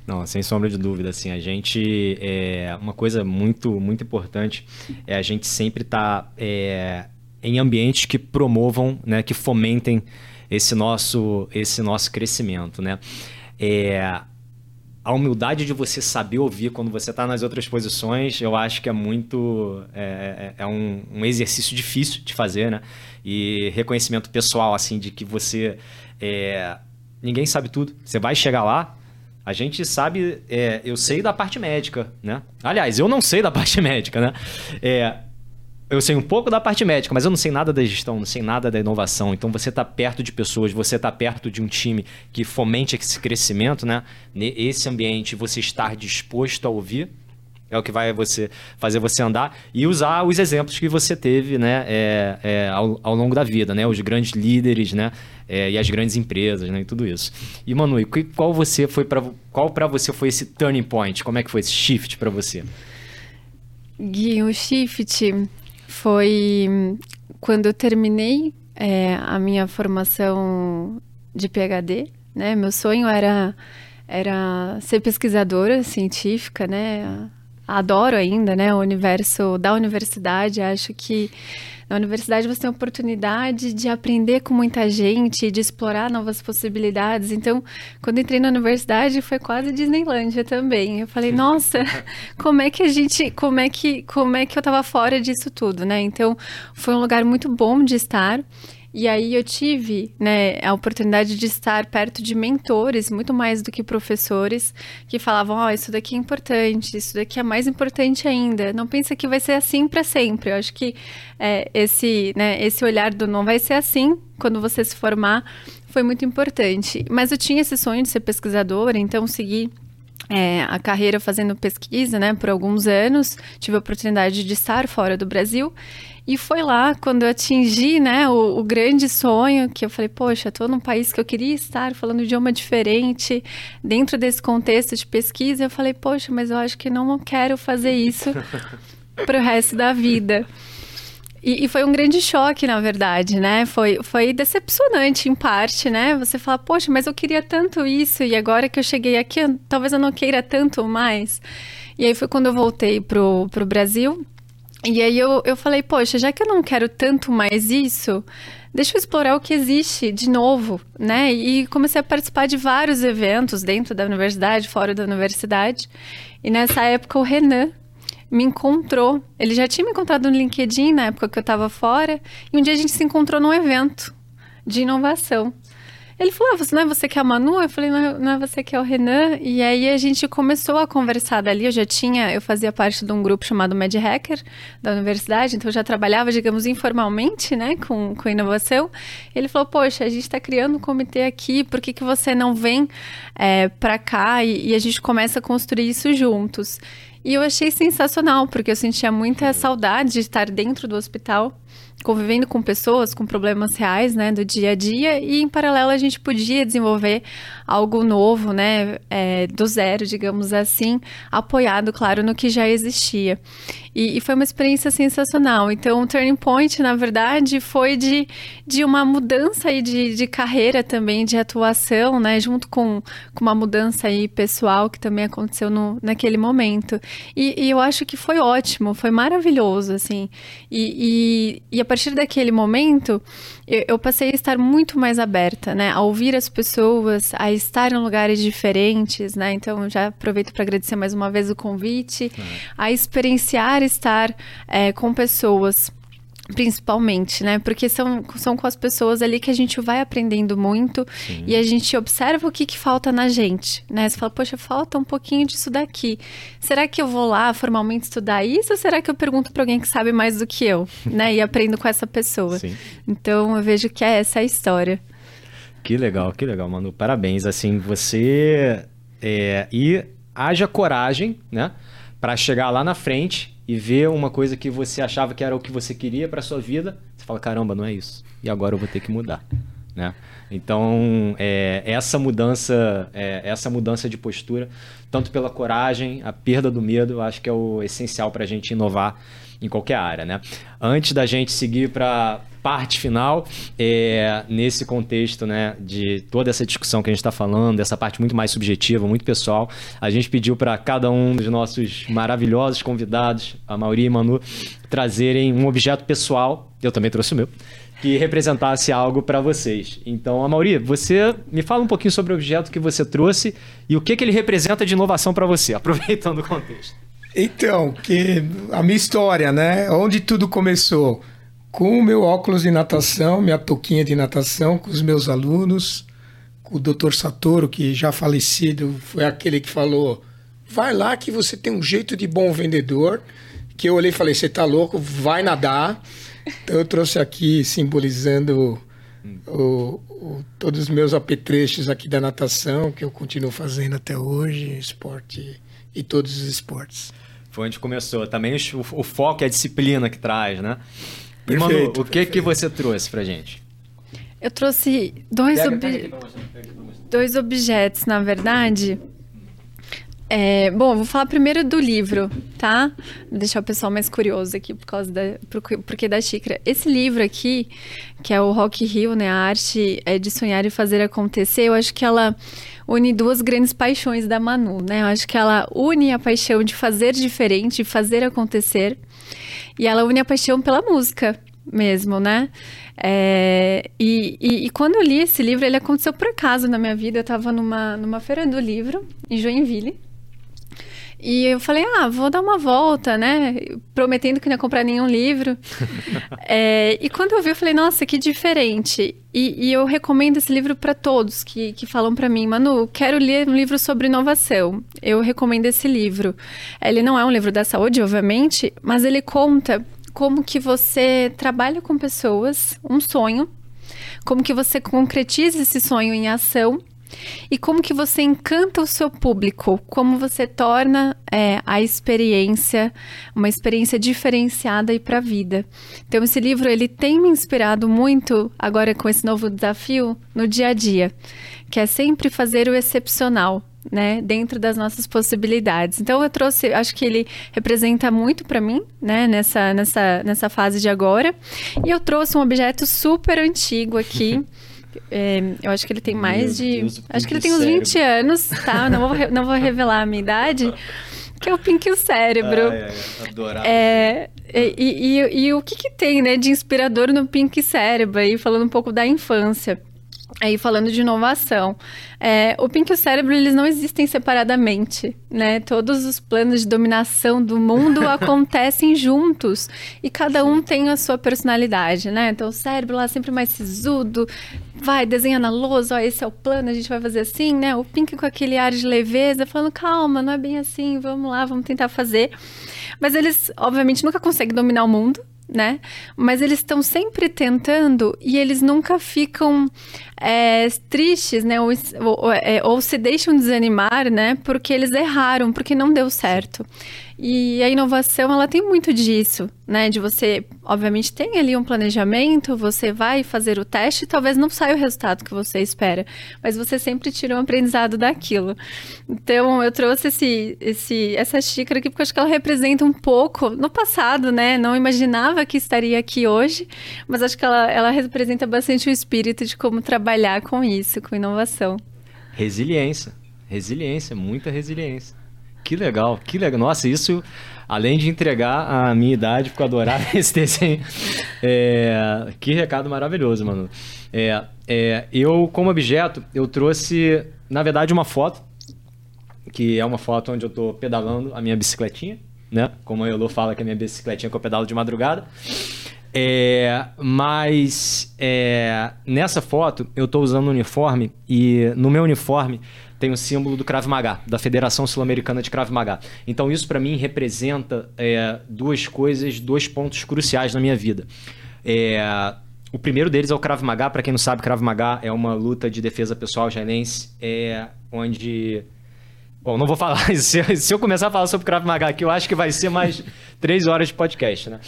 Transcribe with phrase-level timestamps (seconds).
[0.08, 4.66] Não, sem sombra de dúvida, assim, a gente é uma coisa muito muito importante
[5.08, 7.06] é a gente sempre estar tá, é,
[7.42, 10.04] em ambientes que promovam, né, que fomentem
[10.50, 13.00] esse nosso esse nosso crescimento, né?
[13.60, 14.22] É,
[15.06, 18.90] a humildade de você saber ouvir quando você está nas outras posições, eu acho que
[18.90, 22.82] é muito é, é, é um, um, exercício difícil de fazer, né?
[23.24, 25.78] E reconhecimento pessoal, assim, de que você
[26.20, 26.78] é,
[27.22, 27.96] ninguém sabe tudo.
[28.04, 28.98] Você vai chegar lá,
[29.46, 32.42] a gente sabe, é, eu sei da parte médica, né?
[32.64, 34.34] Aliás, eu não sei da parte médica, né?
[34.82, 35.18] É,
[35.88, 38.26] eu sei um pouco da parte médica, mas eu não sei nada da gestão, não
[38.26, 39.36] sei nada da inovação.
[39.36, 43.20] Então você está perto de pessoas, você está perto de um time que fomente esse
[43.20, 44.04] crescimento, né?
[44.34, 47.12] Esse ambiente, você estar disposto a ouvir,
[47.70, 51.58] é o que vai você fazer você andar e usar os exemplos que você teve
[51.58, 53.88] né, é, é, ao, ao, longo da vida, né?
[53.88, 55.12] Os grandes líderes, né?
[55.48, 56.82] É, e as grandes empresas, né?
[56.82, 57.32] E tudo isso.
[57.66, 57.98] E Manu,
[58.36, 61.24] qual você foi para qual para você foi esse turning point?
[61.24, 62.64] Como é que foi esse shift para você?
[64.00, 65.34] Gui, o shift
[65.88, 66.68] foi
[67.40, 71.02] quando eu terminei é, a minha formação
[71.34, 72.56] de PhD, né?
[72.56, 73.56] Meu sonho era
[74.08, 77.30] era ser pesquisadora científica, né?
[77.68, 80.62] Adoro ainda, né, o universo da universidade.
[80.62, 81.32] Acho que
[81.90, 87.32] na universidade você tem a oportunidade de aprender com muita gente, de explorar novas possibilidades.
[87.32, 87.64] Então,
[88.02, 91.02] quando entrei na universidade, foi quase Disneylândia também.
[91.02, 91.84] Eu falei, nossa,
[92.38, 95.52] como é que a gente, como é que, como é que eu estava fora disso
[95.52, 96.02] tudo, né?
[96.02, 96.36] Então,
[96.74, 98.44] foi um lugar muito bom de estar.
[98.98, 103.70] E aí eu tive né, a oportunidade de estar perto de mentores, muito mais do
[103.70, 104.74] que professores,
[105.06, 108.72] que falavam: Ó, oh, isso daqui é importante, isso daqui é mais importante ainda.
[108.72, 110.50] Não pensa que vai ser assim para sempre.
[110.50, 110.96] Eu acho que
[111.38, 115.44] é, esse, né, esse olhar do não vai ser assim quando você se formar
[115.90, 117.06] foi muito importante.
[117.10, 119.70] Mas eu tinha esse sonho de ser pesquisadora, então segui
[120.30, 123.38] é, a carreira fazendo pesquisa, né, por alguns anos.
[123.60, 125.74] Tive a oportunidade de estar fora do Brasil
[126.28, 130.50] e foi lá quando eu atingi, né, o, o grande sonho, que eu falei, poxa,
[130.50, 133.44] estou num país que eu queria estar, falando um idioma diferente,
[133.84, 137.92] dentro desse contexto de pesquisa, eu falei, poxa, mas eu acho que não quero fazer
[137.92, 138.34] isso
[139.26, 140.48] para o resto da vida.
[141.44, 143.68] E, e, foi um grande choque, na verdade, né?
[143.68, 146.18] Foi, foi decepcionante em parte, né?
[146.18, 149.94] Você fala, poxa, mas eu queria tanto isso e agora que eu cheguei aqui, talvez
[149.94, 151.40] eu não queira tanto mais.
[152.00, 154.26] E aí foi quando eu voltei pro, pro Brasil
[154.86, 158.24] e aí eu, eu falei, poxa, já que eu não quero tanto mais isso,
[158.74, 161.34] deixa eu explorar o que existe de novo, né?
[161.34, 165.90] E comecei a participar de vários eventos dentro da universidade, fora da universidade.
[166.44, 167.72] E nessa época o Renan
[168.30, 169.24] me encontrou.
[169.40, 172.22] Ele já tinha me encontrado no LinkedIn na época que eu estava fora,
[172.52, 174.14] e um dia a gente se encontrou num evento
[174.66, 175.54] de inovação.
[176.18, 177.62] Ele falou: ah, você, não é você que é a Manu?
[177.62, 179.38] Eu falei: não é, não é você que é o Renan.
[179.42, 181.66] E aí a gente começou a conversar dali.
[181.66, 184.42] Eu já tinha, eu fazia parte de um grupo chamado Mad Hacker
[184.82, 188.90] da universidade, então eu já trabalhava, digamos, informalmente, né, com, com inovação.
[189.36, 192.54] Ele falou: poxa, a gente está criando um comitê aqui, por que, que você não
[192.56, 192.88] vem
[193.36, 196.80] é, para cá e, e a gente começa a construir isso juntos?
[197.26, 201.60] E eu achei sensacional, porque eu sentia muita saudade de estar dentro do hospital
[202.06, 205.98] convivendo com pessoas com problemas reais, né, do dia a dia, e em paralelo a
[205.98, 207.24] gente podia desenvolver
[207.66, 211.00] algo novo, né, é, do zero, digamos assim,
[211.32, 213.40] apoiado, claro, no que já existia.
[213.96, 215.72] E, e, foi uma experiência sensacional.
[215.72, 218.28] Então, o Turning Point, na verdade, foi de,
[218.68, 223.02] de uma mudança aí de, de carreira também, de atuação, né, junto com,
[223.34, 227.00] com uma mudança aí pessoal que também aconteceu no, naquele momento.
[227.34, 230.30] E, e eu acho que foi ótimo, foi maravilhoso, assim.
[230.70, 233.22] E, e, e a partir daquele momento,
[233.66, 235.92] eu, eu, passei a estar muito mais aberta, né?
[235.92, 239.54] A ouvir as pessoas, a estar em lugares diferentes, né?
[239.54, 242.44] Então, já aproveito para agradecer mais uma vez o convite, uhum.
[242.78, 244.36] a experienciar estar
[244.68, 245.92] é, com pessoas
[246.54, 247.58] principalmente, né?
[247.60, 251.44] Porque são, são com as pessoas ali que a gente vai aprendendo muito Sim.
[251.48, 254.08] e a gente observa o que, que falta na gente, né?
[254.08, 256.20] Você fala, poxa, falta um pouquinho disso daqui.
[256.60, 259.80] Será que eu vou lá formalmente estudar isso ou será que eu pergunto para alguém
[259.80, 261.34] que sabe mais do que eu, né?
[261.34, 262.60] E aprendo com essa pessoa.
[262.60, 262.76] Sim.
[263.08, 265.02] Então eu vejo que é essa a história.
[265.86, 266.92] Que legal, que legal, Manu.
[266.92, 267.46] Parabéns.
[267.46, 268.88] Assim, você
[269.22, 271.74] é, e haja coragem, né?
[272.20, 275.60] Para chegar lá na frente e ver uma coisa que você achava que era o
[275.60, 278.24] que você queria para sua vida, você fala caramba, não é isso.
[278.44, 279.46] E agora eu vou ter que mudar,
[279.96, 280.16] né?
[280.50, 284.70] Então é, essa mudança, é, essa mudança de postura,
[285.12, 288.72] tanto pela coragem, a perda do medo, acho que é o essencial para a gente
[288.72, 289.22] inovar
[289.66, 290.42] em qualquer área, né?
[290.80, 293.46] Antes da gente seguir para parte final,
[293.78, 298.20] é, nesse contexto né, de toda essa discussão que a gente está falando, dessa parte
[298.20, 299.70] muito mais subjetiva, muito pessoal,
[300.02, 304.42] a gente pediu para cada um dos nossos maravilhosos convidados, a Mauri e Manu,
[304.90, 307.48] trazerem um objeto pessoal, eu também trouxe o meu,
[308.02, 310.00] que representasse algo para vocês.
[310.04, 313.54] Então, a Mauri, você me fala um pouquinho sobre o objeto que você trouxe
[313.88, 317.05] e o que, que ele representa de inovação para você, aproveitando o contexto.
[317.36, 319.92] Então, que a minha história, né?
[319.92, 321.22] Onde tudo começou?
[321.76, 326.06] com o meu óculos de natação, minha touquinha de natação, com os meus alunos,
[326.64, 327.12] com o Dr.
[327.12, 330.24] Satoru, que já falecido, foi aquele que falou:
[330.66, 333.22] vai lá que você tem um jeito de bom vendedor.
[333.76, 336.02] Que eu olhei e falei: você tá louco, vai nadar.
[336.64, 338.82] Então eu trouxe aqui simbolizando
[339.46, 344.78] o, o, todos os meus apetrechos aqui da natação, que eu continuo fazendo até hoje,
[344.78, 345.60] esporte
[345.94, 347.12] e todos os esportes.
[347.56, 348.28] Foi onde começou.
[348.28, 350.78] Também o, o foco é a disciplina que traz, né?
[351.46, 352.32] Perfeito, Manu, o que perfeito.
[352.34, 353.64] que você trouxe pra gente?
[354.42, 355.80] Eu trouxe dois, pega, ob...
[355.80, 356.70] pega
[357.10, 359.00] dois objetos, na verdade.
[360.30, 362.92] É, bom, vou falar primeiro do livro, tá?
[363.30, 365.22] Vou deixar o pessoal mais curioso aqui por causa da
[365.86, 366.60] porque da xícara.
[366.66, 367.70] Esse livro aqui,
[368.22, 371.74] que é o Rock Rio, né, a arte é de sonhar e fazer acontecer, eu
[371.74, 372.36] acho que ela
[372.88, 375.02] une duas grandes paixões da Manu, né?
[375.02, 378.98] Eu acho que ela une a paixão de fazer diferente, fazer acontecer,
[379.78, 381.40] e ela une a paixão pela música
[381.72, 382.50] mesmo, né?
[382.98, 386.96] É, e, e, e, quando eu li esse livro, ele aconteceu por acaso na minha
[386.96, 387.18] vida.
[387.18, 390.00] Eu estava numa, numa feira do livro, em Joinville.
[391.20, 393.56] E eu falei, ah, vou dar uma volta, né?
[393.94, 395.58] Prometendo que não ia comprar nenhum livro.
[396.48, 399.16] é, e quando eu vi, eu falei, nossa, que diferente.
[399.34, 403.18] E, e eu recomendo esse livro para todos que, que falam para mim, Manu, quero
[403.18, 404.84] ler um livro sobre inovação.
[405.02, 406.36] Eu recomendo esse livro.
[406.82, 411.82] Ele não é um livro da saúde, obviamente, mas ele conta como que você trabalha
[411.82, 413.50] com pessoas, um sonho,
[414.24, 416.80] como que você concretiza esse sonho em ação
[417.50, 419.80] e como que você encanta o seu público?
[419.88, 422.94] Como você torna é, a experiência
[423.36, 425.66] uma experiência diferenciada e para a vida?
[426.08, 430.70] Então esse livro ele tem me inspirado muito agora com esse novo desafio no dia
[430.70, 431.12] a dia,
[431.70, 436.02] que é sempre fazer o excepcional, né, dentro das nossas possibilidades.
[436.02, 440.82] Então eu trouxe, acho que ele representa muito para mim, né, nessa, nessa, nessa fase
[440.82, 441.36] de agora.
[441.86, 444.44] E eu trouxe um objeto super antigo aqui.
[445.12, 446.80] É, eu acho que ele tem mais Meu de.
[446.82, 448.90] Deus, acho que ele tem uns 20 anos, tá?
[448.90, 450.74] Não vou, não vou revelar a minha idade.
[451.40, 452.70] Que é o Pink o Cérebro.
[452.70, 452.94] Ai,
[453.30, 453.68] adorava.
[453.68, 458.20] É, e, e, e, e, o que, que tem, né, de inspirador no Pink Cérebro?
[458.20, 459.82] Aí, falando um pouco da infância.
[460.42, 461.76] Aí falando de inovação,
[462.20, 465.60] é, o Pink e o cérebro eles não existem separadamente, né?
[465.60, 469.70] Todos os planos de dominação do mundo acontecem juntos
[470.02, 472.32] e cada um tem a sua personalidade, né?
[472.32, 474.28] Então o cérebro lá sempre mais sisudo,
[474.74, 477.76] vai desenha na lousa, ó, esse é o plano, a gente vai fazer assim, né?
[477.76, 481.46] O Pink com aquele ar de leveza, falando calma, não é bem assim, vamos lá,
[481.46, 482.32] vamos tentar fazer.
[483.00, 485.80] Mas eles, obviamente, nunca conseguem dominar o mundo, né?
[486.16, 489.70] Mas eles estão sempre tentando e eles nunca ficam
[490.20, 491.60] é, tristes, né?
[491.62, 491.72] Ou,
[492.02, 494.38] ou, é, ou, se deixam desanimar, né?
[494.44, 496.66] Porque eles erraram, porque não deu certo.
[497.18, 499.90] E a inovação, ela tem muito disso, né?
[499.90, 504.76] De você, obviamente, tem ali um planejamento, você vai fazer o teste, talvez não saia
[504.76, 506.06] o resultado que você espera,
[506.44, 508.58] mas você sempre tira um aprendizado daquilo.
[509.08, 512.92] Então, eu trouxe esse, esse, essa xícara aqui porque eu acho que ela representa um
[512.92, 514.58] pouco no passado, né?
[514.58, 516.68] Não imaginava que estaria aqui hoje,
[517.08, 521.16] mas acho que ela, ela representa bastante o espírito de como trabalhar com isso, com
[521.16, 521.78] inovação.
[522.34, 523.14] Resiliência.
[523.48, 525.16] Resiliência, muita resiliência.
[525.66, 526.60] Que legal, que legal.
[526.60, 527.24] Nossa, isso,
[527.68, 530.80] além de entregar a minha idade, porque eu adorava esse desenho.
[531.42, 533.68] É, que recado maravilhoso, mano.
[534.14, 538.44] É, é, eu, como objeto, eu trouxe, na verdade, uma foto,
[539.52, 542.20] que é uma foto onde eu estou pedalando a minha bicicletinha,
[542.52, 542.70] né?
[542.84, 545.26] Como a Elô fala que a minha bicicletinha que eu pedalo de madrugada.
[546.14, 552.62] É, mas é, nessa foto eu estou usando um uniforme e no meu uniforme
[553.00, 556.00] tem o símbolo do Krav Maga, da Federação Sul-Americana de Krav Maga.
[556.26, 561.06] Então isso para mim representa é, duas coisas, dois pontos cruciais na minha vida.
[561.64, 562.00] É,
[562.72, 563.90] o primeiro deles é o Krav Maga.
[563.90, 568.66] Para quem não sabe, Krav Maga é uma luta de defesa pessoal israelense, é, onde
[569.46, 570.10] Bom, não vou falar.
[570.18, 572.70] Se, se, eu começar a falar sobre Krav Maga aqui, eu acho que vai ser
[572.70, 573.04] mais
[573.40, 574.60] três horas de podcast, né?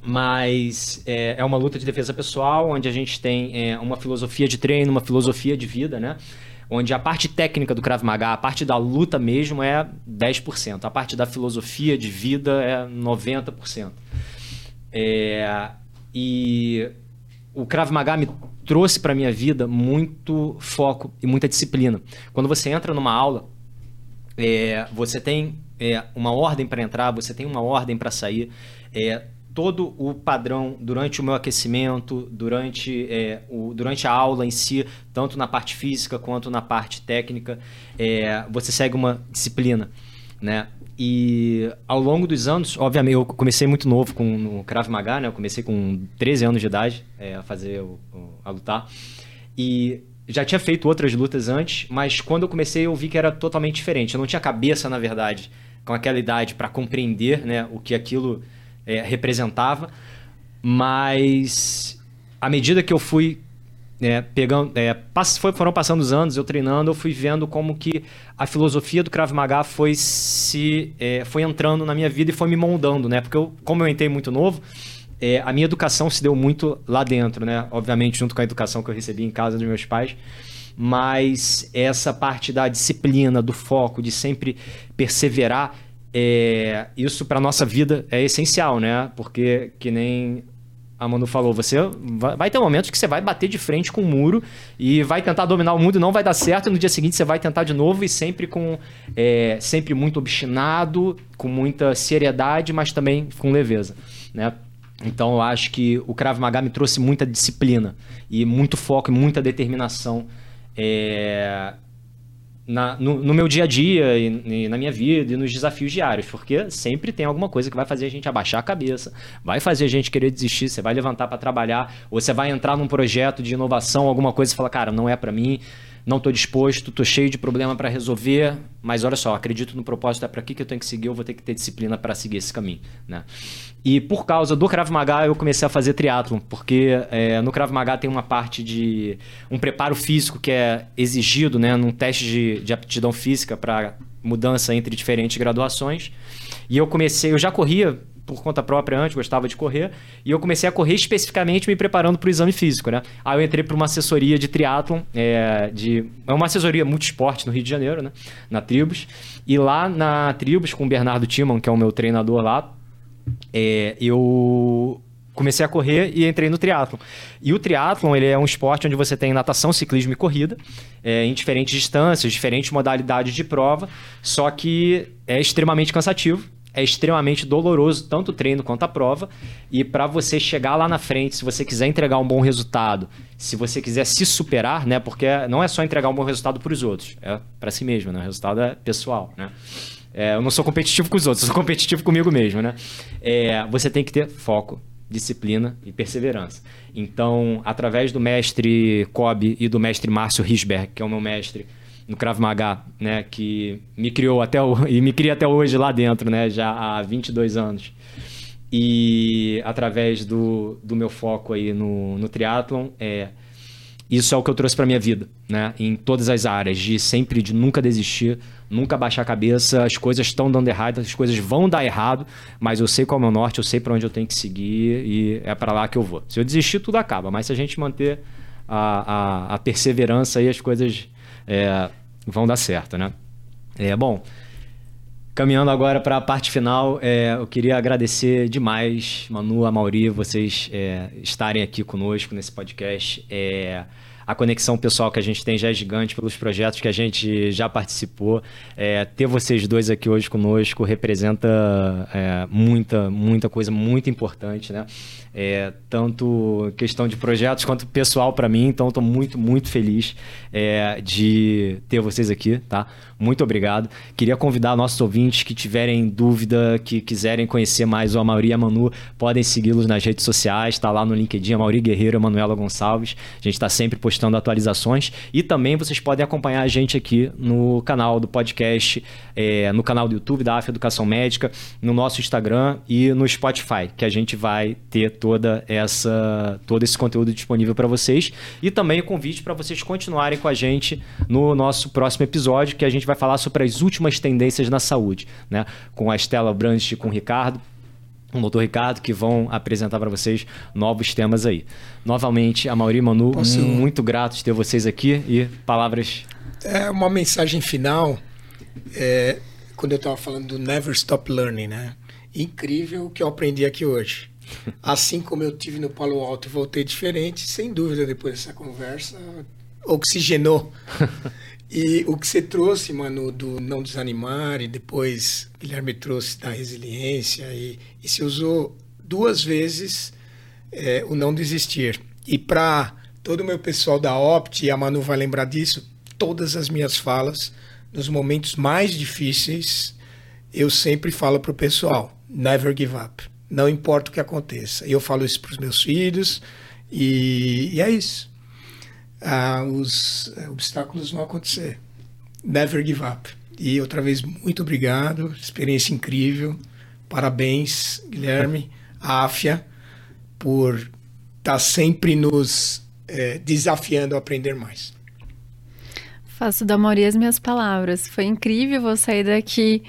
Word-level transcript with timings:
Mas 0.00 1.02
é, 1.04 1.34
é 1.36 1.44
uma 1.44 1.56
luta 1.58 1.80
de 1.80 1.84
defesa 1.84 2.14
pessoal, 2.14 2.70
onde 2.70 2.88
a 2.88 2.92
gente 2.92 3.20
tem 3.20 3.70
é, 3.70 3.76
uma 3.76 3.96
filosofia 3.96 4.46
de 4.46 4.56
treino, 4.56 4.88
uma 4.92 5.00
filosofia 5.00 5.56
de 5.56 5.66
vida, 5.66 5.98
né? 5.98 6.16
Onde 6.70 6.92
a 6.92 6.98
parte 6.98 7.28
técnica 7.28 7.74
do 7.74 7.80
Krav 7.80 8.04
Maga, 8.04 8.32
a 8.32 8.36
parte 8.36 8.64
da 8.64 8.76
luta 8.76 9.18
mesmo 9.18 9.62
é 9.62 9.88
10%, 10.08 10.84
a 10.84 10.90
parte 10.90 11.16
da 11.16 11.24
filosofia 11.24 11.96
de 11.96 12.08
vida 12.08 12.62
é 12.62 12.86
90%. 12.86 13.90
É, 14.92 15.70
e 16.14 16.90
o 17.54 17.66
Krav 17.66 17.90
Maga 17.90 18.16
me 18.16 18.28
trouxe 18.66 19.00
para 19.00 19.14
minha 19.14 19.32
vida 19.32 19.66
muito 19.66 20.56
foco 20.60 21.12
e 21.22 21.26
muita 21.26 21.48
disciplina. 21.48 22.00
Quando 22.32 22.48
você 22.48 22.70
entra 22.70 22.92
numa 22.92 23.12
aula, 23.12 23.48
é, 24.36 24.86
você 24.92 25.20
tem 25.20 25.58
é, 25.80 26.04
uma 26.14 26.32
ordem 26.32 26.66
para 26.66 26.82
entrar, 26.82 27.10
você 27.10 27.32
tem 27.32 27.46
uma 27.46 27.62
ordem 27.62 27.96
para 27.96 28.10
sair. 28.10 28.50
É, 28.92 29.24
todo 29.58 29.92
o 29.98 30.14
padrão 30.14 30.76
durante 30.78 31.20
o 31.20 31.24
meu 31.24 31.34
aquecimento, 31.34 32.28
durante, 32.30 33.08
é, 33.10 33.42
o, 33.50 33.74
durante 33.74 34.06
a 34.06 34.12
aula 34.12 34.46
em 34.46 34.52
si, 34.52 34.86
tanto 35.12 35.36
na 35.36 35.48
parte 35.48 35.74
física 35.74 36.16
quanto 36.16 36.48
na 36.48 36.62
parte 36.62 37.02
técnica, 37.02 37.58
é, 37.98 38.44
você 38.48 38.70
segue 38.70 38.94
uma 38.94 39.20
disciplina, 39.32 39.90
né? 40.40 40.68
E 40.96 41.72
ao 41.88 41.98
longo 41.98 42.24
dos 42.24 42.46
anos, 42.46 42.78
obviamente, 42.78 43.14
eu 43.14 43.26
comecei 43.26 43.66
muito 43.66 43.88
novo 43.88 44.14
com 44.14 44.60
o 44.60 44.62
Krav 44.62 44.88
Maga, 44.88 45.18
né? 45.18 45.26
Eu 45.26 45.32
comecei 45.32 45.64
com 45.64 46.06
13 46.16 46.44
anos 46.44 46.60
de 46.60 46.68
idade 46.68 47.04
é, 47.18 47.34
a 47.34 47.42
fazer, 47.42 47.80
o, 47.80 47.98
a 48.44 48.50
lutar. 48.52 48.88
E 49.56 50.04
já 50.28 50.44
tinha 50.44 50.60
feito 50.60 50.86
outras 50.86 51.12
lutas 51.14 51.48
antes, 51.48 51.88
mas 51.90 52.20
quando 52.20 52.44
eu 52.44 52.48
comecei 52.48 52.86
eu 52.86 52.94
vi 52.94 53.08
que 53.08 53.18
era 53.18 53.32
totalmente 53.32 53.74
diferente. 53.74 54.14
Eu 54.14 54.18
não 54.18 54.26
tinha 54.26 54.38
cabeça, 54.38 54.88
na 54.88 55.00
verdade, 55.00 55.50
com 55.84 55.92
aquela 55.92 56.16
idade 56.16 56.54
para 56.54 56.68
compreender 56.68 57.44
né, 57.44 57.66
o 57.72 57.80
que 57.80 57.92
aquilo 57.92 58.40
é, 58.88 59.02
representava, 59.02 59.90
mas 60.62 62.02
à 62.40 62.48
medida 62.48 62.82
que 62.82 62.92
eu 62.92 62.98
fui 62.98 63.38
é, 64.00 64.22
pegando, 64.22 64.72
é, 64.76 64.94
pass 64.94 65.36
foram 65.36 65.72
passando 65.72 66.00
os 66.00 66.12
anos, 66.12 66.36
eu 66.36 66.44
treinando, 66.44 66.90
eu 66.90 66.94
fui 66.94 67.12
vendo 67.12 67.46
como 67.46 67.76
que 67.76 68.02
a 68.36 68.46
filosofia 68.46 69.02
do 69.02 69.10
Krav 69.10 69.32
Maga 69.32 69.62
foi 69.62 69.94
se 69.94 70.94
é, 70.98 71.24
foi 71.24 71.42
entrando 71.42 71.84
na 71.84 71.94
minha 71.94 72.08
vida 72.08 72.30
e 72.30 72.34
foi 72.34 72.48
me 72.48 72.56
moldando, 72.56 73.08
né? 73.08 73.20
Porque 73.20 73.36
eu, 73.36 73.52
como 73.64 73.82
eu 73.82 73.88
entrei 73.88 74.08
muito 74.08 74.30
novo, 74.30 74.62
é, 75.20 75.42
a 75.44 75.52
minha 75.52 75.64
educação 75.64 76.08
se 76.08 76.22
deu 76.22 76.34
muito 76.34 76.78
lá 76.86 77.04
dentro, 77.04 77.44
né? 77.44 77.66
Obviamente 77.70 78.18
junto 78.18 78.34
com 78.34 78.40
a 78.40 78.44
educação 78.44 78.82
que 78.82 78.90
eu 78.90 78.94
recebi 78.94 79.24
em 79.24 79.30
casa 79.30 79.58
dos 79.58 79.66
meus 79.66 79.84
pais, 79.84 80.16
mas 80.76 81.68
essa 81.74 82.14
parte 82.14 82.52
da 82.52 82.68
disciplina, 82.68 83.42
do 83.42 83.52
foco, 83.52 84.00
de 84.00 84.12
sempre 84.12 84.56
perseverar 84.96 85.74
é, 86.20 86.88
isso 86.96 87.24
para 87.24 87.40
nossa 87.40 87.64
vida 87.64 88.04
é 88.10 88.20
essencial, 88.22 88.80
né? 88.80 89.10
Porque, 89.14 89.72
que 89.78 89.90
nem 89.90 90.42
a 90.98 91.06
Manu 91.06 91.26
falou, 91.26 91.54
você 91.54 91.76
vai 92.36 92.50
ter 92.50 92.58
momentos 92.58 92.90
que 92.90 92.98
você 92.98 93.06
vai 93.06 93.20
bater 93.20 93.48
de 93.48 93.56
frente 93.56 93.92
com 93.92 94.00
o 94.00 94.04
um 94.04 94.08
muro 94.08 94.42
e 94.76 95.04
vai 95.04 95.22
tentar 95.22 95.46
dominar 95.46 95.72
o 95.74 95.78
mundo 95.78 95.96
e 95.96 96.00
não 96.00 96.10
vai 96.10 96.24
dar 96.24 96.34
certo. 96.34 96.68
E 96.68 96.72
no 96.72 96.78
dia 96.78 96.88
seguinte 96.88 97.14
você 97.14 97.24
vai 97.24 97.38
tentar 97.38 97.62
de 97.62 97.72
novo 97.72 98.04
e 98.04 98.08
sempre 98.08 98.48
com 98.48 98.76
é, 99.16 99.58
sempre 99.60 99.94
muito 99.94 100.18
obstinado, 100.18 101.16
com 101.36 101.46
muita 101.46 101.94
seriedade, 101.94 102.72
mas 102.72 102.90
também 102.90 103.28
com 103.38 103.52
leveza, 103.52 103.94
né? 104.34 104.52
Então 105.04 105.34
eu 105.34 105.40
acho 105.40 105.70
que 105.70 106.02
o 106.04 106.14
Krav 106.14 106.40
Maga 106.40 106.60
me 106.60 106.70
trouxe 106.70 106.98
muita 106.98 107.24
disciplina 107.24 107.94
e 108.28 108.44
muito 108.44 108.76
foco 108.76 109.12
e 109.12 109.14
muita 109.14 109.40
determinação. 109.40 110.26
É, 110.76 111.74
na, 112.68 112.96
no, 113.00 113.14
no, 113.14 113.32
meu 113.32 113.48
dia 113.48 113.64
a 113.64 113.66
dia 113.66 114.18
e, 114.18 114.26
e, 114.44 114.68
na 114.68 114.76
minha 114.76 114.92
vida 114.92 115.32
e 115.32 115.36
nos 115.38 115.50
desafios 115.50 115.90
diários, 115.90 116.26
porque 116.26 116.70
sempre 116.70 117.10
tem 117.10 117.24
alguma 117.24 117.48
coisa 117.48 117.70
que 117.70 117.76
vai 117.76 117.86
fazer 117.86 118.04
a 118.04 118.10
gente 118.10 118.28
abaixar 118.28 118.60
a 118.60 118.62
cabeça, 118.62 119.10
vai 119.42 119.58
fazer 119.58 119.86
a 119.86 119.88
gente 119.88 120.10
querer 120.10 120.30
desistir, 120.30 120.68
você 120.68 120.82
vai 120.82 120.92
levantar 120.92 121.28
para 121.28 121.38
trabalhar, 121.38 121.94
ou 122.10 122.20
você 122.20 122.34
vai 122.34 122.50
entrar 122.50 122.76
num 122.76 122.86
projeto 122.86 123.42
de 123.42 123.54
inovação, 123.54 124.06
alguma 124.06 124.34
coisa 124.34 124.52
e 124.52 124.56
falar, 124.56 124.68
cara, 124.68 124.92
não 124.92 125.08
é 125.08 125.16
para 125.16 125.32
mim, 125.32 125.60
não 126.08 126.16
estou 126.16 126.32
disposto, 126.32 126.88
estou 126.88 127.04
cheio 127.04 127.28
de 127.28 127.36
problema 127.36 127.76
para 127.76 127.86
resolver, 127.86 128.56
mas 128.80 129.04
olha 129.04 129.14
só, 129.14 129.34
acredito 129.34 129.76
no 129.76 129.84
propósito, 129.84 130.24
é 130.24 130.28
para 130.28 130.40
aqui 130.40 130.54
que 130.54 130.62
eu 130.62 130.66
tenho 130.66 130.78
que 130.78 130.86
seguir, 130.86 131.08
eu 131.08 131.14
vou 131.14 131.22
ter 131.22 131.34
que 131.34 131.42
ter 131.42 131.52
disciplina 131.52 131.98
para 131.98 132.14
seguir 132.14 132.38
esse 132.38 132.50
caminho, 132.50 132.80
né? 133.06 133.24
E 133.84 134.00
por 134.00 134.24
causa 134.24 134.56
do 134.56 134.66
Krav 134.66 134.90
Maga 134.90 135.26
eu 135.26 135.36
comecei 135.36 135.66
a 135.66 135.68
fazer 135.68 135.92
triatlon, 135.92 136.38
porque 136.40 136.98
é, 137.10 137.42
no 137.42 137.52
Krav 137.52 137.70
Maga 137.70 137.98
tem 137.98 138.08
uma 138.08 138.22
parte 138.22 138.64
de 138.64 139.18
um 139.50 139.58
preparo 139.58 139.94
físico 139.94 140.40
que 140.40 140.50
é 140.50 140.86
exigido, 140.96 141.58
né, 141.58 141.76
num 141.76 141.92
teste 141.92 142.24
de, 142.24 142.60
de 142.60 142.72
aptidão 142.72 143.12
física 143.12 143.54
para 143.54 143.94
mudança 144.22 144.74
entre 144.74 144.96
diferentes 144.96 145.36
graduações. 145.36 146.10
E 146.70 146.78
eu 146.78 146.86
comecei, 146.86 147.32
eu 147.32 147.38
já 147.38 147.50
corria 147.50 147.98
por 148.28 148.42
conta 148.42 148.62
própria 148.62 148.98
antes, 148.98 149.16
gostava 149.16 149.48
de 149.48 149.56
correr, 149.56 149.90
e 150.24 150.30
eu 150.30 150.38
comecei 150.38 150.68
a 150.68 150.72
correr 150.72 150.94
especificamente 150.94 151.66
me 151.66 151.74
preparando 151.74 152.18
para 152.18 152.26
o 152.26 152.30
exame 152.30 152.52
físico, 152.52 152.90
né? 152.90 153.02
Aí 153.24 153.38
eu 153.38 153.42
entrei 153.42 153.64
para 153.64 153.74
uma 153.74 153.86
assessoria 153.86 154.38
de 154.38 154.46
triatlon, 154.46 155.00
é, 155.14 155.70
de, 155.72 156.04
é 156.26 156.32
uma 156.32 156.46
assessoria 156.46 156.84
multisporte 156.84 157.46
no 157.46 157.52
Rio 157.52 157.62
de 157.62 157.70
Janeiro, 157.70 158.02
né? 158.02 158.12
Na 158.50 158.60
Tribos. 158.60 159.08
E 159.46 159.56
lá 159.56 159.88
na 159.88 160.34
Tribos, 160.34 160.74
com 160.74 160.84
o 160.84 160.88
Bernardo 160.88 161.26
Timon, 161.26 161.58
que 161.58 161.68
é 161.68 161.72
o 161.72 161.76
meu 161.76 161.90
treinador 161.90 162.42
lá, 162.42 162.74
é, 163.52 163.96
eu 163.98 165.00
comecei 165.32 165.64
a 165.64 165.68
correr 165.68 166.10
e 166.14 166.26
entrei 166.26 166.50
no 166.50 166.58
triatlon. 166.58 166.98
E 167.40 167.52
o 167.54 167.58
triatlon 167.58 168.14
ele 168.14 168.26
é 168.26 168.36
um 168.36 168.44
esporte 168.44 168.86
onde 168.86 168.96
você 168.96 169.16
tem 169.16 169.32
natação, 169.32 169.72
ciclismo 169.72 170.12
e 170.12 170.16
corrida, 170.16 170.56
é, 171.02 171.24
em 171.24 171.32
diferentes 171.32 171.72
distâncias, 171.72 172.32
diferentes 172.32 172.72
modalidades 172.72 173.32
de 173.32 173.44
prova, 173.44 173.88
só 174.20 174.50
que 174.50 175.06
é 175.26 175.40
extremamente 175.40 175.92
cansativo 175.92 176.44
é 176.72 176.82
extremamente 176.82 177.46
doloroso, 177.46 178.08
tanto 178.08 178.30
o 178.30 178.32
treino 178.32 178.62
quanto 178.62 178.82
a 178.82 178.88
prova. 178.88 179.28
E 179.70 179.84
para 179.84 180.06
você 180.06 180.38
chegar 180.38 180.76
lá 180.76 180.88
na 180.88 180.98
frente, 180.98 181.36
se 181.36 181.44
você 181.44 181.64
quiser 181.64 181.86
entregar 181.86 182.18
um 182.18 182.26
bom 182.26 182.40
resultado, 182.40 183.08
se 183.36 183.56
você 183.56 183.80
quiser 183.80 184.04
se 184.04 184.24
superar, 184.26 184.86
né? 184.86 184.98
Porque 185.00 185.26
não 185.48 185.62
é 185.62 185.68
só 185.68 185.82
entregar 185.82 186.08
um 186.08 186.14
bom 186.14 186.24
resultado 186.24 186.60
para 186.60 186.72
os 186.72 186.82
outros, 186.82 187.16
é 187.22 187.40
para 187.58 187.70
si 187.70 187.84
mesmo, 187.84 188.12
né? 188.12 188.20
O 188.20 188.22
resultado 188.22 188.60
é 188.60 188.74
pessoal, 188.74 189.32
né? 189.36 189.50
É, 190.12 190.34
eu 190.34 190.42
não 190.42 190.50
sou 190.50 190.64
competitivo 190.64 191.08
com 191.08 191.16
os 191.16 191.26
outros, 191.26 191.42
eu 191.42 191.46
sou 191.52 191.54
competitivo 191.54 192.02
comigo 192.02 192.30
mesmo, 192.30 192.62
né? 192.62 192.74
É, 193.20 193.66
você 193.66 193.90
tem 193.90 194.04
que 194.04 194.12
ter 194.12 194.28
foco, 194.28 194.80
disciplina 195.08 195.76
e 195.84 195.92
perseverança. 195.92 196.62
Então, 196.94 197.62
através 197.64 198.12
do 198.12 198.20
mestre 198.20 199.06
Kobe 199.12 199.56
e 199.58 199.68
do 199.68 199.78
mestre 199.78 200.10
Márcio 200.10 200.44
Risberg, 200.44 200.90
que 200.94 201.02
é 201.02 201.04
o 201.04 201.08
meu 201.08 201.20
mestre 201.20 201.66
no 202.08 202.16
Krav 202.16 202.40
Maga, 202.40 202.78
né, 202.98 203.22
que 203.22 203.82
me 203.94 204.10
criou 204.10 204.40
até 204.40 204.60
o, 204.62 204.74
e 204.88 205.00
me 205.02 205.12
cria 205.12 205.34
até 205.34 205.46
hoje 205.46 205.76
lá 205.76 205.92
dentro, 205.92 206.30
né, 206.30 206.48
já 206.48 206.70
há 206.70 207.02
22 207.02 207.56
anos. 207.56 207.92
E 208.72 209.62
através 209.64 210.24
do, 210.24 210.78
do 210.82 210.96
meu 210.96 211.08
foco 211.08 211.52
aí 211.52 211.72
no, 211.72 212.18
no 212.18 212.28
triatlon, 212.28 212.88
é, 212.98 213.28
isso 214.10 214.34
é 214.34 214.38
o 214.38 214.42
que 214.42 214.50
eu 214.50 214.54
trouxe 214.54 214.74
para 214.74 214.86
minha 214.86 214.98
vida, 214.98 215.28
né, 215.48 215.74
em 215.78 215.96
todas 215.96 216.30
as 216.30 216.46
áreas, 216.46 216.78
de 216.78 216.98
sempre 216.98 217.42
de 217.42 217.54
nunca 217.54 217.80
desistir, 217.82 218.38
nunca 218.70 218.96
baixar 218.96 219.22
a 219.22 219.24
cabeça, 219.24 219.84
as 219.84 219.98
coisas 219.98 220.26
estão 220.26 220.50
dando 220.50 220.68
errado, 220.68 221.00
as 221.00 221.14
coisas 221.14 221.36
vão 221.38 221.68
dar 221.68 221.84
errado, 221.84 222.26
mas 222.58 222.80
eu 222.80 222.86
sei 222.86 223.04
qual 223.04 223.18
é 223.18 223.20
o 223.20 223.22
meu 223.22 223.30
norte, 223.30 223.58
eu 223.58 223.64
sei 223.64 223.80
para 223.80 223.92
onde 223.92 224.04
eu 224.04 224.10
tenho 224.10 224.26
que 224.26 224.34
seguir 224.34 225.04
e 225.04 225.42
é 225.44 225.54
para 225.54 225.72
lá 225.72 225.86
que 225.88 225.98
eu 225.98 226.02
vou. 226.02 226.22
Se 226.26 226.40
eu 226.40 226.44
desistir, 226.44 226.80
tudo 226.80 226.96
acaba, 226.96 227.30
mas 227.30 227.46
se 227.46 227.52
a 227.52 227.54
gente 227.54 227.78
manter 227.78 228.20
a, 228.66 229.50
a, 229.50 229.54
a 229.54 229.58
perseverança 229.58 230.38
aí, 230.38 230.48
as 230.48 230.60
coisas 230.60 231.08
é, 231.46 231.90
vão 232.30 232.46
dar 232.46 232.56
certo, 232.56 232.96
né? 232.96 233.12
É, 233.78 233.94
bom, 233.96 234.22
caminhando 235.34 235.70
agora 235.70 236.00
para 236.00 236.16
a 236.16 236.20
parte 236.20 236.50
final, 236.50 236.98
é, 237.00 237.36
eu 237.38 237.46
queria 237.46 237.76
agradecer 237.76 238.48
demais, 238.48 239.26
Manu, 239.30 239.64
a 239.64 239.70
Mauri, 239.70 240.08
vocês 240.08 240.68
é, 240.72 241.10
estarem 241.22 241.62
aqui 241.62 241.84
conosco 241.84 242.34
nesse 242.34 242.50
podcast. 242.50 243.24
É, 243.30 243.84
a 244.28 244.34
conexão 244.34 244.76
pessoal 244.76 245.10
que 245.10 245.18
a 245.18 245.22
gente 245.22 245.42
tem 245.42 245.56
já 245.56 245.70
é 245.70 245.72
gigante 245.72 246.14
pelos 246.14 246.36
projetos 246.36 246.82
que 246.82 246.86
a 246.86 246.92
gente 246.92 247.50
já 247.50 247.66
participou. 247.66 248.42
É, 248.76 249.02
ter 249.06 249.26
vocês 249.26 249.66
dois 249.66 249.88
aqui 249.88 250.06
hoje 250.06 250.28
conosco 250.28 250.84
representa 250.84 251.48
é, 252.12 252.46
muita, 252.50 253.08
muita 253.08 253.48
coisa 253.48 253.70
muito 253.70 254.10
importante, 254.10 254.70
né? 254.70 254.84
É, 255.34 255.72
tanto 255.88 256.72
questão 256.76 257.06
de 257.06 257.16
projetos 257.16 257.64
quanto 257.64 257.86
pessoal 257.86 258.32
para 258.32 258.48
mim. 258.48 258.66
Então, 258.66 258.88
estou 258.88 259.02
muito, 259.02 259.38
muito 259.38 259.68
feliz 259.68 260.16
é, 260.52 261.00
de 261.00 261.78
ter 261.88 262.00
vocês 262.00 262.30
aqui, 262.30 262.58
tá? 262.68 262.86
Muito 263.18 263.42
obrigado. 263.42 263.90
Queria 264.16 264.36
convidar 264.36 264.76
nossos 264.76 265.00
ouvintes 265.00 265.42
que 265.42 265.52
tiverem 265.52 266.08
dúvida, 266.08 266.78
que 266.84 267.00
quiserem 267.00 267.46
conhecer 267.46 267.84
mais 267.84 268.14
o 268.14 268.20
Amauri 268.20 268.48
e 268.48 268.52
a 268.52 268.58
Manu, 268.58 268.92
podem 269.18 269.42
segui-los 269.42 269.86
nas 269.86 270.04
redes 270.04 270.24
sociais, 270.24 270.76
está 270.76 270.92
lá 270.92 271.04
no 271.04 271.14
LinkedIn, 271.14 271.54
Amauri 271.54 271.80
Guerreiro 271.80 272.16
e 272.16 272.20
Manuela 272.20 272.54
Gonçalves. 272.54 273.16
A 273.40 273.42
gente 273.42 273.54
está 273.54 273.68
sempre 273.68 273.98
postando 273.98 274.36
atualizações 274.36 275.12
e 275.32 275.42
também 275.42 275.76
vocês 275.76 275.98
podem 275.98 276.22
acompanhar 276.22 276.62
a 276.62 276.68
gente 276.68 276.96
aqui 276.96 277.30
no 277.36 277.82
canal 277.82 278.20
do 278.20 278.28
podcast, 278.28 279.02
é, 279.34 279.72
no 279.72 279.82
canal 279.82 280.06
do 280.06 280.14
YouTube 280.14 280.44
da 280.44 280.58
AF 280.58 280.70
Educação 280.70 281.04
Médica, 281.04 281.50
no 281.82 281.92
nosso 281.92 282.20
Instagram 282.20 282.78
e 282.88 283.12
no 283.12 283.26
Spotify, 283.26 283.90
que 283.96 284.04
a 284.04 284.08
gente 284.08 284.36
vai 284.36 284.76
ter 284.90 285.17
toda 285.18 285.64
essa 285.68 286.60
todo 286.66 286.82
esse 286.82 286.96
conteúdo 286.96 287.32
disponível 287.32 287.74
para 287.74 287.86
vocês 287.86 288.32
e 288.62 288.70
também 288.70 289.00
o 289.00 289.04
convite 289.04 289.42
para 289.42 289.54
vocês 289.54 289.82
continuarem 289.82 290.38
com 290.38 290.48
a 290.48 290.54
gente 290.54 291.02
no 291.28 291.54
nosso 291.54 291.90
próximo 291.90 292.24
episódio, 292.24 292.76
que 292.76 292.84
a 292.84 292.90
gente 292.90 293.06
vai 293.06 293.16
falar 293.16 293.38
sobre 293.38 293.64
as 293.64 293.82
últimas 293.82 294.18
tendências 294.20 294.68
na 294.68 294.80
saúde, 294.80 295.26
né? 295.50 295.66
Com 295.94 296.10
a 296.10 296.16
Estela 296.16 296.52
Brandt 296.54 296.94
e 296.94 296.96
com 296.96 297.08
o 297.08 297.10
Ricardo 297.10 297.60
o 298.32 298.40
doutor 298.40 298.60
Ricardo, 298.60 299.00
que 299.00 299.12
vão 299.12 299.48
apresentar 299.50 299.98
para 299.98 300.10
vocês 300.10 300.46
novos 300.74 301.14
temas 301.14 301.46
aí. 301.46 301.64
Novamente, 302.04 302.68
a 302.68 302.76
Mauri 302.76 303.00
Manu, 303.00 303.32
Posso... 303.32 303.58
muito 303.58 304.02
grato 304.02 304.36
de 304.36 304.44
ter 304.44 304.52
vocês 304.52 304.86
aqui 304.86 305.22
e 305.26 305.46
palavras. 305.64 306.24
É 306.62 306.90
uma 306.90 307.08
mensagem 307.08 307.60
final. 307.60 308.18
É, 308.94 309.38
quando 309.76 309.92
eu 309.92 309.96
estava 309.96 310.16
falando 310.16 310.46
do 310.46 310.58
Never 310.58 310.92
Stop 310.92 311.30
Learning, 311.32 311.68
né? 311.68 311.94
Incrível 312.34 313.06
o 313.06 313.10
que 313.10 313.22
eu 313.22 313.28
aprendi 313.28 313.64
aqui 313.64 313.86
hoje. 313.86 314.30
Assim 314.82 315.20
como 315.20 315.42
eu 315.42 315.56
tive 315.56 315.78
no 315.78 315.90
Palo 315.90 316.20
Alto 316.20 316.48
e 316.48 316.50
voltei 316.50 316.84
diferente, 316.84 317.48
sem 317.48 317.72
dúvida, 317.72 318.06
depois 318.06 318.34
dessa 318.34 318.52
conversa, 318.52 319.16
oxigenou. 319.84 320.72
E 321.70 322.02
o 322.06 322.16
que 322.16 322.26
você 322.26 322.40
trouxe, 322.40 322.94
mano, 322.94 323.30
do 323.30 323.60
não 323.60 323.82
desanimar, 323.82 324.62
e 324.62 324.66
depois 324.66 325.50
Guilherme 325.60 325.92
trouxe 325.92 326.38
da 326.38 326.48
resiliência, 326.48 327.44
e, 327.52 327.78
e 328.02 328.08
se 328.08 328.24
usou 328.24 328.74
duas 329.04 329.44
vezes 329.44 330.14
é, 330.72 331.04
o 331.06 331.14
não 331.14 331.34
desistir. 331.34 332.00
E 332.26 332.38
para 332.38 332.96
todo 333.22 333.40
o 333.40 333.44
meu 333.44 333.58
pessoal 333.58 334.00
da 334.00 334.18
Opt, 334.18 334.64
e 334.64 334.70
a 334.70 334.78
Manu 334.78 335.02
vai 335.02 335.18
lembrar 335.18 335.44
disso, 335.44 335.86
todas 336.16 336.56
as 336.56 336.70
minhas 336.70 336.96
falas, 336.96 337.52
nos 337.92 338.08
momentos 338.08 338.56
mais 338.56 338.92
difíceis, 338.92 339.94
eu 340.52 340.70
sempre 340.70 341.10
falo 341.10 341.38
para 341.38 341.50
o 341.50 341.54
pessoal: 341.54 342.18
never 342.28 342.74
give 342.76 342.96
up. 342.96 343.22
Não 343.50 343.68
importa 343.68 344.10
o 344.10 344.14
que 344.14 344.20
aconteça. 344.20 344.86
Eu 344.86 345.00
falo 345.00 345.24
isso 345.24 345.40
para 345.40 345.52
os 345.52 345.58
meus 345.58 345.82
filhos, 345.82 346.42
e, 346.90 347.70
e 347.74 347.80
é 347.80 347.90
isso 347.90 348.28
ah, 349.20 349.64
os 349.64 350.32
eh, 350.36 350.48
obstáculos 350.48 351.10
vão 351.10 351.22
acontecer. 351.22 351.78
Never 352.42 352.84
give 352.84 353.02
up. 353.02 353.30
E 353.58 353.80
outra 353.80 354.00
vez, 354.00 354.22
muito 354.22 354.62
obrigado. 354.62 355.34
Experiência 355.40 355.92
incrível. 355.92 356.58
Parabéns, 357.08 358.02
Guilherme, 358.08 358.70
Áfia, 359.00 359.64
por 360.38 360.76
estar 360.76 360.92
tá 361.42 361.58
sempre 361.58 362.14
nos 362.14 362.82
é, 363.08 363.38
desafiando 363.38 364.14
a 364.14 364.18
aprender 364.18 364.54
mais. 364.54 364.92
Faço 366.26 366.64
da 366.64 366.78
maioria 366.78 367.08
as 367.08 367.16
minhas 367.16 367.38
palavras. 367.38 368.06
Foi 368.06 368.24
incrível 368.24 368.80
vou 368.80 368.96
sair 368.96 369.24
daqui 369.24 369.82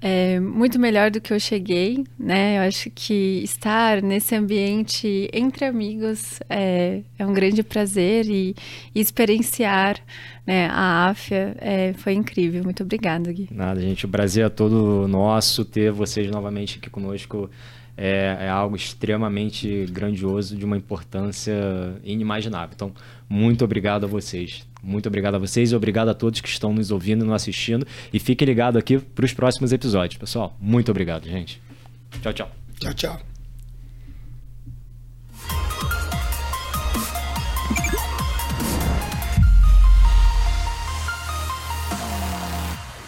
é, 0.00 0.40
muito 0.40 0.78
melhor 0.78 1.10
do 1.10 1.20
que 1.20 1.32
eu 1.32 1.38
cheguei, 1.38 2.04
né? 2.18 2.56
Eu 2.58 2.62
acho 2.62 2.90
que 2.90 3.42
estar 3.44 4.00
nesse 4.02 4.34
ambiente 4.34 5.28
entre 5.32 5.66
amigos 5.66 6.40
é, 6.48 7.02
é 7.18 7.26
um 7.26 7.32
grande 7.34 7.62
prazer 7.62 8.26
e, 8.26 8.56
e 8.94 9.00
experienciar 9.00 9.98
né, 10.46 10.68
a 10.72 11.10
AFIA 11.10 11.54
é, 11.58 11.92
foi 11.92 12.14
incrível. 12.14 12.64
Muito 12.64 12.82
obrigada, 12.82 13.30
Gui. 13.30 13.48
Nada, 13.50 13.80
gente. 13.80 14.06
O 14.06 14.08
Brasil 14.08 14.46
é 14.46 14.48
todo 14.48 15.06
nosso. 15.06 15.64
Ter 15.64 15.92
vocês 15.92 16.30
novamente 16.30 16.78
aqui 16.78 16.88
conosco 16.88 17.50
é, 18.02 18.46
é, 18.46 18.48
algo 18.48 18.74
extremamente 18.74 19.84
grandioso, 19.90 20.56
de 20.56 20.64
uma 20.64 20.74
importância 20.74 21.54
inimaginável. 22.02 22.70
Então, 22.74 22.92
muito 23.28 23.62
obrigado 23.62 24.04
a 24.04 24.06
vocês. 24.06 24.66
Muito 24.82 25.06
obrigado 25.06 25.34
a 25.34 25.38
vocês 25.38 25.70
e 25.70 25.76
obrigado 25.76 26.08
a 26.08 26.14
todos 26.14 26.40
que 26.40 26.48
estão 26.48 26.72
nos 26.72 26.90
ouvindo 26.90 27.22
e 27.22 27.28
nos 27.28 27.34
assistindo. 27.34 27.86
E 28.10 28.18
fique 28.18 28.42
ligado 28.42 28.78
aqui 28.78 28.98
para 28.98 29.26
os 29.26 29.34
próximos 29.34 29.70
episódios, 29.70 30.16
pessoal. 30.16 30.56
Muito 30.58 30.90
obrigado, 30.90 31.28
gente. 31.28 31.60
Tchau, 32.22 32.32
tchau. 32.32 32.50
Tchau, 32.80 32.94
tchau. 32.94 33.20